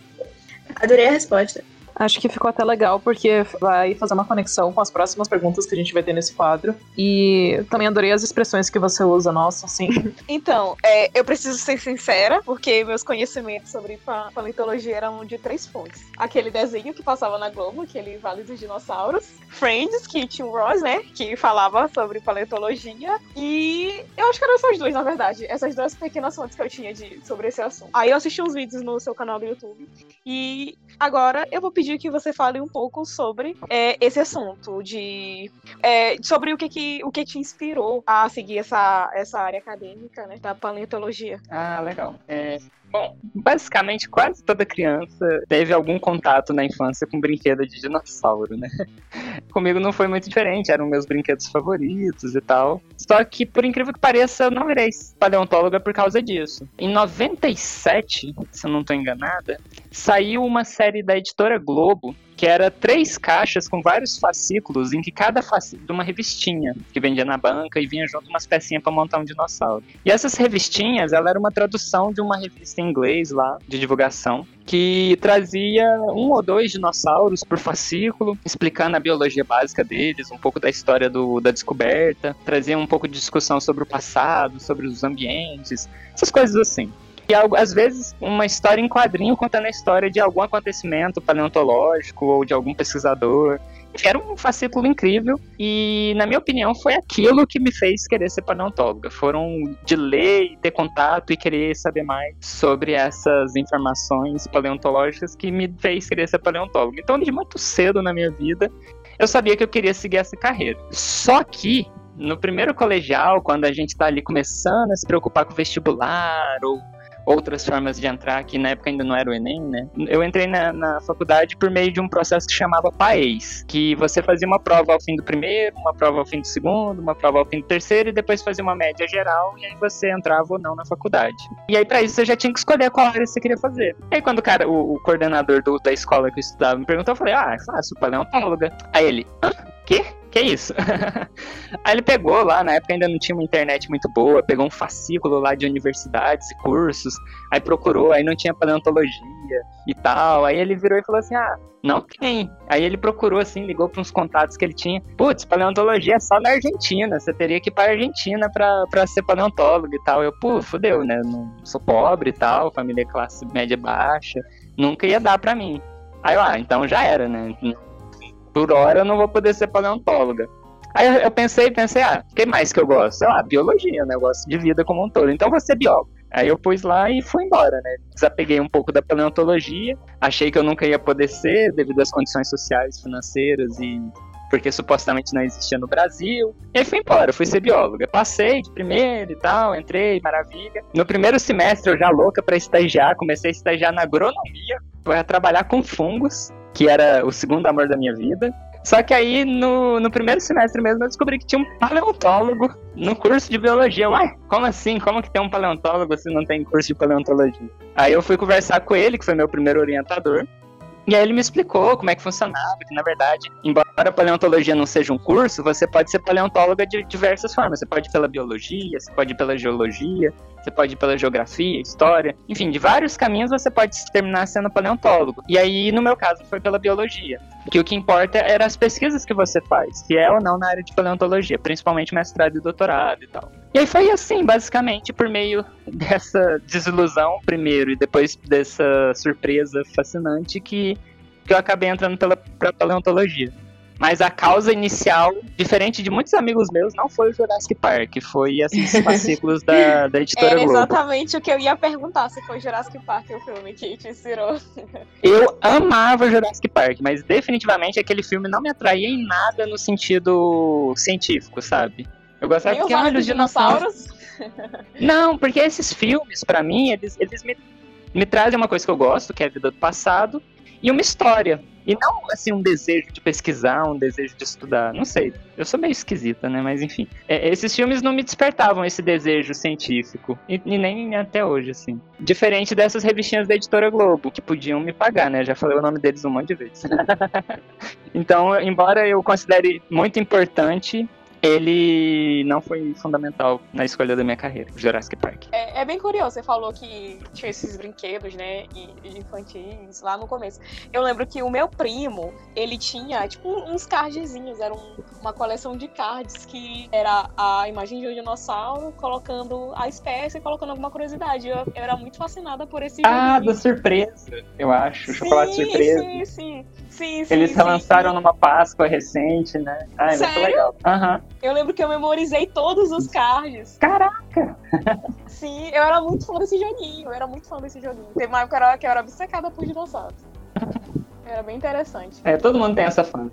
Adorei 0.75 1.07
a 1.07 1.11
resposta. 1.11 1.63
Acho 1.99 2.19
que 2.19 2.29
ficou 2.29 2.49
até 2.49 2.63
legal, 2.63 2.99
porque 2.99 3.45
vai 3.59 3.93
fazer 3.93 4.13
uma 4.13 4.23
conexão 4.23 4.71
com 4.71 4.79
as 4.79 4.89
próximas 4.89 5.27
perguntas 5.27 5.65
que 5.65 5.75
a 5.75 5.77
gente 5.77 5.93
vai 5.93 6.01
ter 6.01 6.13
nesse 6.13 6.33
quadro. 6.33 6.73
E 6.97 7.61
também 7.69 7.87
adorei 7.87 8.13
as 8.13 8.23
expressões 8.23 8.69
que 8.69 8.79
você 8.79 9.03
usa, 9.03 9.31
nossa, 9.31 9.65
assim. 9.65 9.89
Então, 10.27 10.77
é, 10.83 11.09
eu 11.17 11.25
preciso 11.25 11.57
ser 11.57 11.79
sincera, 11.79 12.41
porque 12.43 12.83
meus 12.85 13.03
conhecimentos 13.03 13.71
sobre 13.71 13.99
paleontologia 14.33 14.95
eram 14.95 15.25
de 15.25 15.37
três 15.37 15.65
fontes. 15.65 16.05
Aquele 16.17 16.49
desenho 16.49 16.93
que 16.93 17.03
passava 17.03 17.37
na 17.37 17.49
Globo, 17.49 17.81
aquele 17.81 18.17
Vale 18.17 18.43
dos 18.43 18.59
Dinossauros. 18.59 19.27
Friends, 19.49 20.07
que 20.07 20.27
tinha 20.27 20.45
o 20.45 20.51
Ross, 20.51 20.81
né? 20.81 21.01
Que 21.13 21.35
falava 21.35 21.89
sobre 21.89 22.21
paleontologia. 22.21 23.19
E 23.35 24.05
eu 24.15 24.29
acho 24.29 24.39
que 24.39 24.45
eram 24.45 24.55
essas 24.55 24.77
duas, 24.77 24.93
na 24.93 25.03
verdade. 25.03 25.45
Essas 25.47 25.75
duas 25.75 25.95
pequenas 25.95 26.35
fontes 26.35 26.55
que 26.55 26.61
eu 26.61 26.69
tinha 26.69 26.93
de, 26.93 27.19
sobre 27.25 27.47
esse 27.47 27.61
assunto. 27.61 27.89
Aí 27.93 28.11
eu 28.11 28.17
assisti 28.17 28.41
uns 28.41 28.53
vídeos 28.53 28.81
no 28.81 28.99
seu 28.99 29.15
canal 29.15 29.39
do 29.39 29.45
YouTube. 29.45 29.89
E 30.25 30.77
agora 30.99 31.47
eu 31.51 31.59
vou 31.59 31.71
pedir 31.71 31.88
pedir 31.89 31.97
que 31.97 32.11
você 32.11 32.31
fale 32.31 32.61
um 32.61 32.67
pouco 32.67 33.03
sobre 33.05 33.57
é, 33.69 33.97
esse 33.99 34.19
assunto, 34.19 34.83
de 34.83 35.51
é, 35.81 36.21
sobre 36.21 36.53
o 36.53 36.57
que, 36.57 36.69
que 36.69 37.03
o 37.03 37.11
que 37.11 37.25
te 37.25 37.39
inspirou 37.39 38.03
a 38.05 38.29
seguir 38.29 38.59
essa, 38.59 39.09
essa 39.13 39.39
área 39.39 39.59
acadêmica, 39.59 40.27
né, 40.27 40.37
da 40.37 40.53
paleontologia. 40.53 41.39
Ah, 41.49 41.81
legal. 41.81 42.15
É, 42.27 42.59
Bom, 42.91 43.15
basicamente 43.35 44.09
quase 44.09 44.43
toda 44.43 44.65
criança 44.65 45.43
teve 45.47 45.71
algum 45.71 45.99
contato 45.99 46.53
na 46.53 46.65
infância 46.65 47.05
com 47.05 47.19
brinquedo 47.19 47.65
de 47.65 47.79
dinossauro, 47.79 48.57
né? 48.57 48.67
Comigo 49.51 49.79
não 49.79 49.91
foi 49.91 50.07
muito 50.07 50.27
diferente, 50.27 50.71
eram 50.71 50.87
meus 50.87 51.05
brinquedos 51.05 51.47
favoritos 51.47 52.35
e 52.35 52.41
tal. 52.41 52.81
Só 52.97 53.23
que, 53.23 53.45
por 53.45 53.63
incrível 53.63 53.93
que 53.93 53.99
pareça, 53.99 54.45
eu 54.45 54.51
não 54.51 54.65
virei 54.65 54.89
paleontóloga 55.19 55.79
por 55.79 55.93
causa 55.93 56.21
disso. 56.21 56.67
Em 56.77 56.91
97, 56.91 58.33
se 58.51 58.67
eu 58.67 58.71
não 58.71 58.81
estou 58.81 58.95
enganada, 58.95 59.59
saiu 59.91 60.43
uma 60.43 60.63
série 60.63 61.03
da 61.03 61.17
editora 61.17 61.57
Globo 61.57 62.15
que 62.39 62.47
era 62.47 62.71
três 62.71 63.17
caixas 63.17 63.67
com 63.67 63.81
vários 63.81 64.17
fascículos, 64.17 64.93
em 64.93 65.01
que 65.01 65.11
cada 65.11 65.41
fascículo 65.41 65.85
de 65.85 65.91
uma 65.91 66.05
revistinha 66.05 66.73
que 66.93 66.97
vendia 66.97 67.25
na 67.25 67.35
banca 67.35 67.81
e 67.81 67.85
vinha 67.85 68.07
junto 68.07 68.29
umas 68.29 68.47
pecinhas 68.47 68.81
para 68.81 68.93
montar 68.93 69.19
um 69.19 69.25
dinossauro. 69.25 69.83
E 70.05 70.09
essas 70.09 70.35
revistinhas, 70.35 71.11
ela 71.11 71.29
era 71.29 71.37
uma 71.37 71.51
tradução 71.51 72.13
de 72.13 72.21
uma 72.21 72.37
revista 72.37 72.79
em 72.79 72.91
inglês 72.91 73.29
lá, 73.31 73.57
de 73.67 73.77
divulgação, 73.77 74.47
que 74.65 75.17
trazia 75.19 75.85
um 76.13 76.31
ou 76.31 76.41
dois 76.41 76.71
dinossauros 76.71 77.43
por 77.43 77.57
fascículo, 77.57 78.37
explicando 78.45 78.95
a 78.95 79.01
biologia 79.01 79.43
básica 79.43 79.83
deles, 79.83 80.31
um 80.31 80.37
pouco 80.37 80.61
da 80.61 80.69
história 80.69 81.09
do, 81.09 81.41
da 81.41 81.51
descoberta, 81.51 82.33
trazia 82.45 82.77
um 82.77 82.87
pouco 82.87 83.05
de 83.05 83.15
discussão 83.15 83.59
sobre 83.59 83.83
o 83.83 83.85
passado, 83.85 84.61
sobre 84.61 84.87
os 84.87 85.03
ambientes, 85.03 85.89
essas 86.13 86.31
coisas 86.31 86.55
assim. 86.55 86.89
E 87.29 87.35
às 87.35 87.71
vezes 87.71 88.15
uma 88.19 88.43
história 88.43 88.81
em 88.81 88.89
quadrinho 88.89 89.37
contando 89.37 89.65
a 89.65 89.69
história 89.69 90.09
de 90.09 90.19
algum 90.19 90.41
acontecimento 90.41 91.21
paleontológico 91.21 92.25
ou 92.25 92.43
de 92.43 92.55
algum 92.55 92.73
pesquisador. 92.73 93.59
Era 94.03 94.17
um 94.17 94.35
fascículo 94.35 94.87
incrível 94.87 95.39
e, 95.59 96.13
na 96.15 96.25
minha 96.25 96.39
opinião, 96.39 96.73
foi 96.73 96.95
aquilo 96.95 97.45
que 97.45 97.59
me 97.59 97.71
fez 97.71 98.07
querer 98.07 98.31
ser 98.31 98.41
paleontóloga. 98.41 99.11
Foram 99.11 99.75
de 99.85 99.95
ler 99.95 100.45
e 100.45 100.57
ter 100.57 100.71
contato 100.71 101.31
e 101.31 101.37
querer 101.37 101.75
saber 101.75 102.01
mais 102.01 102.35
sobre 102.41 102.93
essas 102.93 103.55
informações 103.55 104.47
paleontológicas 104.47 105.35
que 105.35 105.51
me 105.51 105.71
fez 105.79 106.07
querer 106.07 106.27
ser 106.27 106.39
paleontóloga. 106.39 106.99
Então, 106.99 107.19
de 107.19 107.31
muito 107.31 107.59
cedo 107.59 108.01
na 108.01 108.11
minha 108.11 108.31
vida, 108.31 108.71
eu 109.19 109.27
sabia 109.27 109.55
que 109.55 109.63
eu 109.63 109.67
queria 109.67 109.93
seguir 109.93 110.17
essa 110.17 110.35
carreira. 110.35 110.79
Só 110.91 111.43
que 111.43 111.85
no 112.15 112.37
primeiro 112.37 112.73
colegial, 112.73 113.41
quando 113.41 113.65
a 113.65 113.71
gente 113.71 113.89
está 113.89 114.05
ali 114.05 114.21
começando 114.21 114.91
a 114.91 114.95
se 114.95 115.05
preocupar 115.05 115.45
com 115.45 115.53
o 115.53 115.55
vestibular 115.55 116.57
ou 116.63 116.79
outras 117.29 117.63
formas 117.63 117.99
de 117.99 118.07
entrar, 118.07 118.43
que 118.43 118.57
na 118.57 118.69
época 118.69 118.89
ainda 118.89 119.03
não 119.03 119.15
era 119.15 119.29
o 119.29 119.33
Enem, 119.33 119.61
né? 119.61 119.87
Eu 120.07 120.23
entrei 120.23 120.47
na, 120.47 120.73
na 120.73 120.99
faculdade 121.01 121.55
por 121.55 121.69
meio 121.69 121.91
de 121.91 122.01
um 122.01 122.09
processo 122.09 122.47
que 122.47 122.53
chamava 122.53 122.91
PAES, 122.91 123.63
que 123.67 123.93
você 123.95 124.21
fazia 124.23 124.47
uma 124.47 124.59
prova 124.59 124.93
ao 124.93 125.01
fim 125.01 125.15
do 125.15 125.23
primeiro, 125.23 125.77
uma 125.77 125.93
prova 125.93 126.19
ao 126.19 126.25
fim 126.25 126.41
do 126.41 126.47
segundo, 126.47 126.99
uma 126.99 127.13
prova 127.13 127.39
ao 127.39 127.45
fim 127.45 127.59
do 127.59 127.67
terceiro, 127.67 128.09
e 128.09 128.11
depois 128.11 128.41
fazia 128.41 128.63
uma 128.63 128.75
média 128.75 129.07
geral, 129.07 129.53
e 129.59 129.65
aí 129.65 129.75
você 129.75 130.11
entrava 130.11 130.47
ou 130.49 130.59
não 130.59 130.75
na 130.75 130.85
faculdade. 130.85 131.37
E 131.69 131.77
aí, 131.77 131.85
para 131.85 132.01
isso, 132.01 132.15
você 132.15 132.25
já 132.25 132.35
tinha 132.35 132.51
que 132.51 132.59
escolher 132.59 132.89
qual 132.89 133.07
área 133.07 133.25
você 133.25 133.39
queria 133.39 133.57
fazer. 133.57 133.95
E 134.11 134.15
aí, 134.15 134.21
quando 134.21 134.39
o 134.39 134.43
cara, 134.43 134.67
o, 134.67 134.95
o 134.95 134.99
coordenador 135.03 135.61
do, 135.61 135.77
da 135.77 135.93
escola 135.93 136.31
que 136.31 136.39
eu 136.39 136.41
estudava, 136.41 136.79
me 136.79 136.85
perguntou, 136.85 137.11
eu 137.11 137.15
falei, 137.15 137.33
ah, 137.35 137.53
é 137.53 137.63
fácil, 137.63 137.95
paleontóloga. 137.99 138.75
Aí 138.91 139.05
ele, 139.05 139.27
hã? 139.43 139.51
Quê? 139.85 140.05
Que 140.31 140.39
isso? 140.39 140.73
Aí 141.83 141.93
ele 141.93 142.01
pegou 142.01 142.43
lá, 142.43 142.63
na 142.63 142.73
época 142.73 142.93
ainda 142.93 143.07
não 143.07 143.17
tinha 143.17 143.35
uma 143.35 143.43
internet 143.43 143.89
muito 143.89 144.09
boa, 144.09 144.43
pegou 144.43 144.65
um 144.65 144.69
fascículo 144.69 145.39
lá 145.39 145.55
de 145.55 145.65
universidades 145.65 146.49
e 146.51 146.57
cursos, 146.57 147.13
aí 147.51 147.59
procurou, 147.59 148.11
aí 148.11 148.23
não 148.23 148.35
tinha 148.35 148.53
paleontologia 148.53 149.61
e 149.87 149.93
tal. 149.93 150.45
Aí 150.45 150.57
ele 150.57 150.75
virou 150.75 150.97
e 150.97 151.03
falou 151.03 151.19
assim: 151.19 151.35
ah, 151.35 151.57
não 151.83 152.01
tem. 152.01 152.49
Aí 152.67 152.83
ele 152.83 152.97
procurou 152.97 153.39
assim, 153.39 153.65
ligou 153.65 153.87
para 153.89 154.01
uns 154.01 154.11
contatos 154.11 154.57
que 154.57 154.65
ele 154.65 154.73
tinha. 154.73 155.01
Putz, 155.17 155.45
paleontologia 155.45 156.15
é 156.15 156.19
só 156.19 156.39
na 156.39 156.51
Argentina, 156.51 157.19
você 157.19 157.33
teria 157.33 157.59
que 157.59 157.69
ir 157.69 157.73
para 157.73 157.91
Argentina 157.91 158.49
pra 158.51 159.07
ser 159.07 159.23
paleontólogo 159.23 159.93
e 159.93 160.03
tal. 160.03 160.23
Eu, 160.23 160.31
pô, 160.39 160.61
fodeu, 160.61 161.03
né? 161.03 161.21
Não 161.23 161.51
sou 161.63 161.79
pobre 161.79 162.29
e 162.31 162.33
tal, 162.33 162.71
família 162.71 163.05
classe 163.05 163.45
média 163.53 163.77
baixa, 163.77 164.41
nunca 164.77 165.07
ia 165.07 165.19
dar 165.19 165.39
para 165.39 165.55
mim. 165.55 165.81
Aí 166.21 166.35
lá, 166.35 166.51
ah, 166.51 166.59
então 166.59 166.87
já 166.87 167.03
era, 167.03 167.29
né? 167.29 167.55
Por 168.59 168.73
hora 168.73 168.99
eu 168.99 169.05
não 169.05 169.15
vou 169.15 169.29
poder 169.29 169.53
ser 169.53 169.67
paleontóloga. 169.67 170.49
Aí 170.93 171.23
eu 171.23 171.31
pensei, 171.31 171.71
pensei, 171.71 172.01
ah, 172.01 172.25
o 172.29 172.35
que 172.35 172.45
mais 172.45 172.73
que 172.73 172.79
eu 172.79 172.85
gosto? 172.85 173.23
Ah, 173.23 173.41
biologia, 173.41 174.03
né? 174.05 174.15
Eu 174.15 174.19
gosto 174.19 174.49
de 174.49 174.57
vida 174.57 174.83
como 174.83 175.05
um 175.05 175.09
todo. 175.09 175.29
Então 175.29 175.49
vou 175.49 175.59
ser 175.59 175.75
biólogo. 175.75 176.09
Aí 176.31 176.47
eu 176.47 176.57
pus 176.57 176.81
lá 176.81 177.09
e 177.09 177.21
fui 177.21 177.45
embora, 177.45 177.79
né? 177.81 177.95
Desapeguei 178.13 178.59
um 178.59 178.67
pouco 178.67 178.91
da 178.91 179.01
paleontologia. 179.01 179.97
Achei 180.19 180.51
que 180.51 180.57
eu 180.57 180.63
nunca 180.63 180.85
ia 180.85 180.99
poder 180.99 181.29
ser 181.29 181.71
devido 181.71 182.01
às 182.01 182.11
condições 182.11 182.49
sociais, 182.49 182.99
financeiras 182.99 183.79
e 183.79 184.01
porque 184.49 184.71
supostamente 184.71 185.33
não 185.33 185.43
existia 185.43 185.77
no 185.77 185.87
Brasil. 185.87 186.55
E 186.73 186.79
aí 186.79 186.85
fui 186.85 186.99
embora, 186.99 187.31
fui 187.31 187.45
ser 187.45 187.59
bióloga. 187.61 188.07
Passei 188.07 188.61
de 188.61 188.71
primeiro 188.71 189.31
e 189.31 189.35
tal, 189.35 189.75
entrei, 189.75 190.19
maravilha. 190.21 190.83
No 190.93 191.05
primeiro 191.05 191.39
semestre 191.39 191.93
eu 191.93 191.97
já 191.97 192.09
louca 192.09 192.41
para 192.41 192.57
estagiar, 192.57 193.15
comecei 193.15 193.49
a 193.49 193.51
estagiar 193.51 193.93
na 193.93 194.01
agronomia, 194.01 194.79
para 195.03 195.23
trabalhar 195.23 195.63
com 195.65 195.83
fungos 195.83 196.51
que 196.73 196.87
era 196.87 197.25
o 197.25 197.31
segundo 197.31 197.65
amor 197.67 197.87
da 197.87 197.97
minha 197.97 198.13
vida. 198.15 198.53
Só 198.83 199.03
que 199.03 199.13
aí, 199.13 199.43
no, 199.43 199.99
no 199.99 200.09
primeiro 200.09 200.39
semestre 200.39 200.81
mesmo, 200.81 201.03
eu 201.03 201.07
descobri 201.07 201.37
que 201.37 201.45
tinha 201.45 201.61
um 201.61 201.77
paleontólogo 201.77 202.73
no 202.95 203.15
curso 203.15 203.51
de 203.51 203.57
biologia. 203.57 204.09
Uai, 204.09 204.33
como 204.47 204.65
assim? 204.65 204.99
Como 204.99 205.21
que 205.21 205.29
tem 205.29 205.41
um 205.41 205.49
paleontólogo 205.49 206.15
se 206.17 206.33
não 206.33 206.45
tem 206.45 206.63
curso 206.63 206.87
de 206.87 206.95
paleontologia? 206.95 207.69
Aí 207.95 208.13
eu 208.13 208.21
fui 208.21 208.37
conversar 208.37 208.79
com 208.81 208.95
ele, 208.95 209.17
que 209.17 209.25
foi 209.25 209.35
meu 209.35 209.47
primeiro 209.47 209.79
orientador. 209.79 210.47
E 211.05 211.15
aí 211.15 211.23
ele 211.23 211.33
me 211.33 211.41
explicou 211.41 211.97
como 211.97 212.09
é 212.09 212.15
que 212.15 212.21
funcionava, 212.21 212.77
que 212.87 212.93
na 212.93 213.01
verdade, 213.01 213.51
embora 213.63 213.88
a 214.07 214.11
paleontologia 214.11 214.73
não 214.73 214.85
seja 214.85 215.11
um 215.11 215.17
curso, 215.17 215.61
você 215.61 215.85
pode 215.85 216.09
ser 216.09 216.19
paleontóloga 216.19 216.85
de 216.85 217.03
diversas 217.03 217.53
formas. 217.53 217.79
Você 217.79 217.85
pode 217.85 218.07
ir 218.07 218.11
pela 218.11 218.27
biologia, 218.27 218.99
você 218.99 219.11
pode 219.11 219.33
ir 219.33 219.35
pela 219.35 219.57
geologia, 219.57 220.33
você 220.61 220.71
pode 220.71 220.93
ir 220.93 220.95
pela 220.95 221.17
geografia, 221.17 221.81
história, 221.81 222.35
enfim, 222.47 222.69
de 222.69 222.79
vários 222.79 223.17
caminhos 223.17 223.49
você 223.49 223.69
pode 223.69 223.97
terminar 224.11 224.47
sendo 224.47 224.69
paleontólogo. 224.69 225.43
E 225.47 225.57
aí, 225.57 225.91
no 225.91 226.01
meu 226.01 226.15
caso, 226.15 226.43
foi 226.45 226.59
pela 226.59 226.77
biologia. 226.77 227.39
Que 227.71 227.79
o 227.79 227.83
que 227.83 227.95
importa 227.95 228.37
era 228.37 228.65
as 228.65 228.77
pesquisas 228.77 229.25
que 229.25 229.33
você 229.33 229.61
faz, 229.61 229.99
se 229.99 230.17
é 230.17 230.29
ou 230.31 230.41
não 230.41 230.57
na 230.57 230.69
área 230.69 230.83
de 230.83 230.93
paleontologia, 230.93 231.57
principalmente 231.57 232.13
mestrado 232.13 232.57
e 232.57 232.61
doutorado 232.61 233.23
e 233.23 233.27
tal. 233.27 233.51
E 233.73 233.79
aí 233.79 233.85
foi 233.85 234.09
assim, 234.11 234.45
basicamente, 234.45 235.11
por 235.11 235.29
meio 235.29 235.63
dessa 235.87 236.59
desilusão 236.65 237.39
primeiro 237.45 237.91
e 237.91 237.95
depois 237.95 238.35
dessa 238.35 239.13
surpresa 239.15 239.81
fascinante 239.95 240.59
que, 240.59 240.97
que 241.45 241.53
eu 241.53 241.57
acabei 241.57 241.89
entrando 241.89 242.17
pela, 242.17 242.35
pra 242.35 242.71
paleontologia. 242.73 243.51
Mas 243.99 244.21
a 244.21 244.31
causa 244.31 244.71
inicial, 244.71 245.35
diferente 245.57 246.01
de 246.01 246.09
muitos 246.09 246.33
amigos 246.33 246.69
meus, 246.71 246.93
não 246.95 247.09
foi 247.09 247.31
o 247.31 247.33
Jurassic 247.33 247.75
Park, 247.75 248.21
foi 248.21 248.61
esses 248.61 249.03
fascículos 249.03 249.61
da, 249.61 250.07
da 250.07 250.21
editora 250.21 250.51
Era 250.51 250.63
Globo. 250.63 250.71
exatamente 250.71 251.35
o 251.35 251.41
que 251.41 251.51
eu 251.51 251.59
ia 251.59 251.75
perguntar, 251.75 252.29
se 252.29 252.41
foi 252.43 252.61
Jurassic 252.61 252.97
Park 252.99 253.29
o 253.29 253.39
filme 253.41 253.73
que 253.73 253.97
te 253.97 254.07
inspirou. 254.07 254.57
Eu 255.21 255.57
amava 255.61 256.29
Jurassic 256.29 256.69
Park, 256.69 256.99
mas 257.01 257.21
definitivamente 257.23 257.99
aquele 257.99 258.23
filme 258.23 258.47
não 258.47 258.61
me 258.61 258.69
atraía 258.69 259.09
em 259.09 259.27
nada 259.27 259.67
no 259.67 259.77
sentido 259.77 260.93
científico, 260.95 261.61
sabe? 261.61 262.07
Eu 262.39 262.47
gostava 262.47 262.77
porque, 262.77 262.93
olha, 262.93 263.19
os 263.19 263.25
dinossauros... 263.25 264.07
Não, 264.97 265.37
porque 265.37 265.59
esses 265.59 265.91
filmes, 265.91 266.45
para 266.45 266.63
mim, 266.63 266.91
eles, 266.91 267.17
eles 267.19 267.43
me, 267.43 267.57
me 268.13 268.25
trazem 268.25 268.55
uma 268.55 268.69
coisa 268.69 268.85
que 268.85 268.91
eu 268.91 268.95
gosto, 268.95 269.33
que 269.33 269.43
é 269.43 269.47
a 269.47 269.49
vida 269.49 269.69
do 269.69 269.77
passado, 269.77 270.41
e 270.81 270.91
uma 270.91 271.01
história. 271.01 271.61
E 271.89 271.97
não, 271.99 272.21
assim, 272.31 272.53
um 272.53 272.61
desejo 272.61 273.11
de 273.11 273.19
pesquisar, 273.19 273.83
um 273.89 273.97
desejo 273.97 274.35
de 274.37 274.43
estudar. 274.43 274.93
Não 274.93 275.05
sei. 275.05 275.33
Eu 275.57 275.65
sou 275.65 275.79
meio 275.79 275.91
esquisita, 275.91 276.47
né? 276.47 276.61
Mas 276.61 276.83
enfim. 276.83 277.07
É, 277.27 277.49
esses 277.49 277.75
filmes 277.75 278.03
não 278.03 278.13
me 278.13 278.21
despertavam 278.21 278.85
esse 278.85 279.01
desejo 279.01 279.55
científico. 279.55 280.37
E, 280.47 280.61
e, 280.63 280.77
nem 280.77 281.15
até 281.15 281.43
hoje, 281.43 281.71
assim. 281.71 281.99
Diferente 282.19 282.75
dessas 282.75 283.03
revistinhas 283.03 283.47
da 283.47 283.55
editora 283.55 283.89
Globo, 283.89 284.29
que 284.29 284.39
podiam 284.39 284.79
me 284.79 284.93
pagar, 284.93 285.31
né? 285.31 285.43
Já 285.43 285.55
falei 285.55 285.79
o 285.79 285.81
nome 285.81 285.97
deles 285.97 286.23
um 286.23 286.29
monte 286.29 286.49
de 286.49 286.55
vezes. 286.55 286.83
então, 288.13 288.59
embora 288.61 289.07
eu 289.07 289.23
considere 289.23 289.81
muito 289.89 290.19
importante 290.19 291.09
ele 291.41 292.43
não 292.45 292.61
foi 292.61 292.93
fundamental 292.95 293.61
na 293.73 293.85
escolha 293.85 294.15
da 294.15 294.23
minha 294.23 294.35
carreira, 294.37 294.71
Jurassic 294.75 295.15
Park. 295.17 295.45
É, 295.51 295.81
é 295.81 295.85
bem 295.85 295.97
curioso, 295.99 296.31
você 296.31 296.43
falou 296.43 296.71
que 296.73 297.21
tinha 297.33 297.49
esses 297.49 297.77
brinquedos, 297.77 298.33
né, 298.35 298.65
infantis 299.03 300.01
lá 300.01 300.17
no 300.17 300.27
começo. 300.27 300.59
Eu 300.91 301.01
lembro 301.01 301.25
que 301.25 301.41
o 301.41 301.49
meu 301.49 301.67
primo, 301.67 302.33
ele 302.55 302.77
tinha, 302.77 303.27
tipo, 303.27 303.47
uns 303.71 303.85
cardzinhos, 303.85 304.59
era 304.59 304.73
um, 304.73 304.95
uma 305.21 305.33
coleção 305.33 305.77
de 305.77 305.87
cards 305.87 306.45
que 306.45 306.87
era 306.91 307.29
a 307.37 307.67
imagem 307.67 308.01
de 308.01 308.07
um 308.07 308.13
dinossauro 308.13 308.91
colocando 308.93 309.71
a 309.75 309.87
espécie 309.87 310.37
e 310.37 310.41
colocando 310.41 310.71
alguma 310.71 310.91
curiosidade. 310.91 311.47
Eu, 311.47 311.57
eu 311.57 311.65
era 311.75 311.95
muito 311.95 312.17
fascinada 312.17 312.65
por 312.67 312.83
esse 312.83 313.01
Ah, 313.05 313.35
joguinho. 313.35 313.45
da 313.45 313.55
surpresa, 313.55 314.43
eu 314.57 314.71
acho, 314.71 315.07
sim, 315.07 315.13
chocolate 315.13 315.55
surpresa. 315.55 316.01
Sim, 316.01 316.25
sim. 316.25 316.49
Sim, 316.49 316.65
sim, 316.99 317.25
Eles 317.29 317.51
sim, 317.51 317.61
lançaram 317.61 318.09
sim. 318.09 318.15
numa 318.17 318.33
Páscoa 318.33 318.87
recente, 318.87 319.57
né? 319.57 319.87
Ah, 319.97 320.07
é 320.07 320.17
Sério? 320.17 320.33
muito 320.33 320.47
legal. 320.47 320.75
Uhum. 320.85 321.21
Eu 321.41 321.53
lembro 321.53 321.73
que 321.73 321.83
eu 321.83 321.87
memorizei 321.89 322.45
todos 322.47 322.91
os 322.91 323.07
cards. 323.07 323.77
Caraca! 323.77 324.57
Sim, 325.27 325.69
eu 325.69 325.83
era 325.83 326.01
muito 326.01 326.25
fã 326.25 326.33
desse 326.37 326.59
joguinho. 326.59 327.07
Eu 327.07 327.13
era 327.13 327.25
muito 327.25 327.47
fã 327.47 327.59
desse 327.61 327.79
joguinho. 327.79 328.07
Teve 328.15 328.27
uma 328.27 328.41
época 328.41 328.77
que 328.77 328.85
eu 328.85 328.91
era 328.91 328.99
obcecada 329.01 329.49
por 329.49 329.65
dinossauros. 329.65 330.17
Era 331.25 331.43
bem 331.43 331.55
interessante. 331.57 332.19
É, 332.23 332.35
todo 332.37 332.57
mundo 332.57 332.75
tem 332.75 332.85
essa 332.85 333.03
fã. 333.03 333.29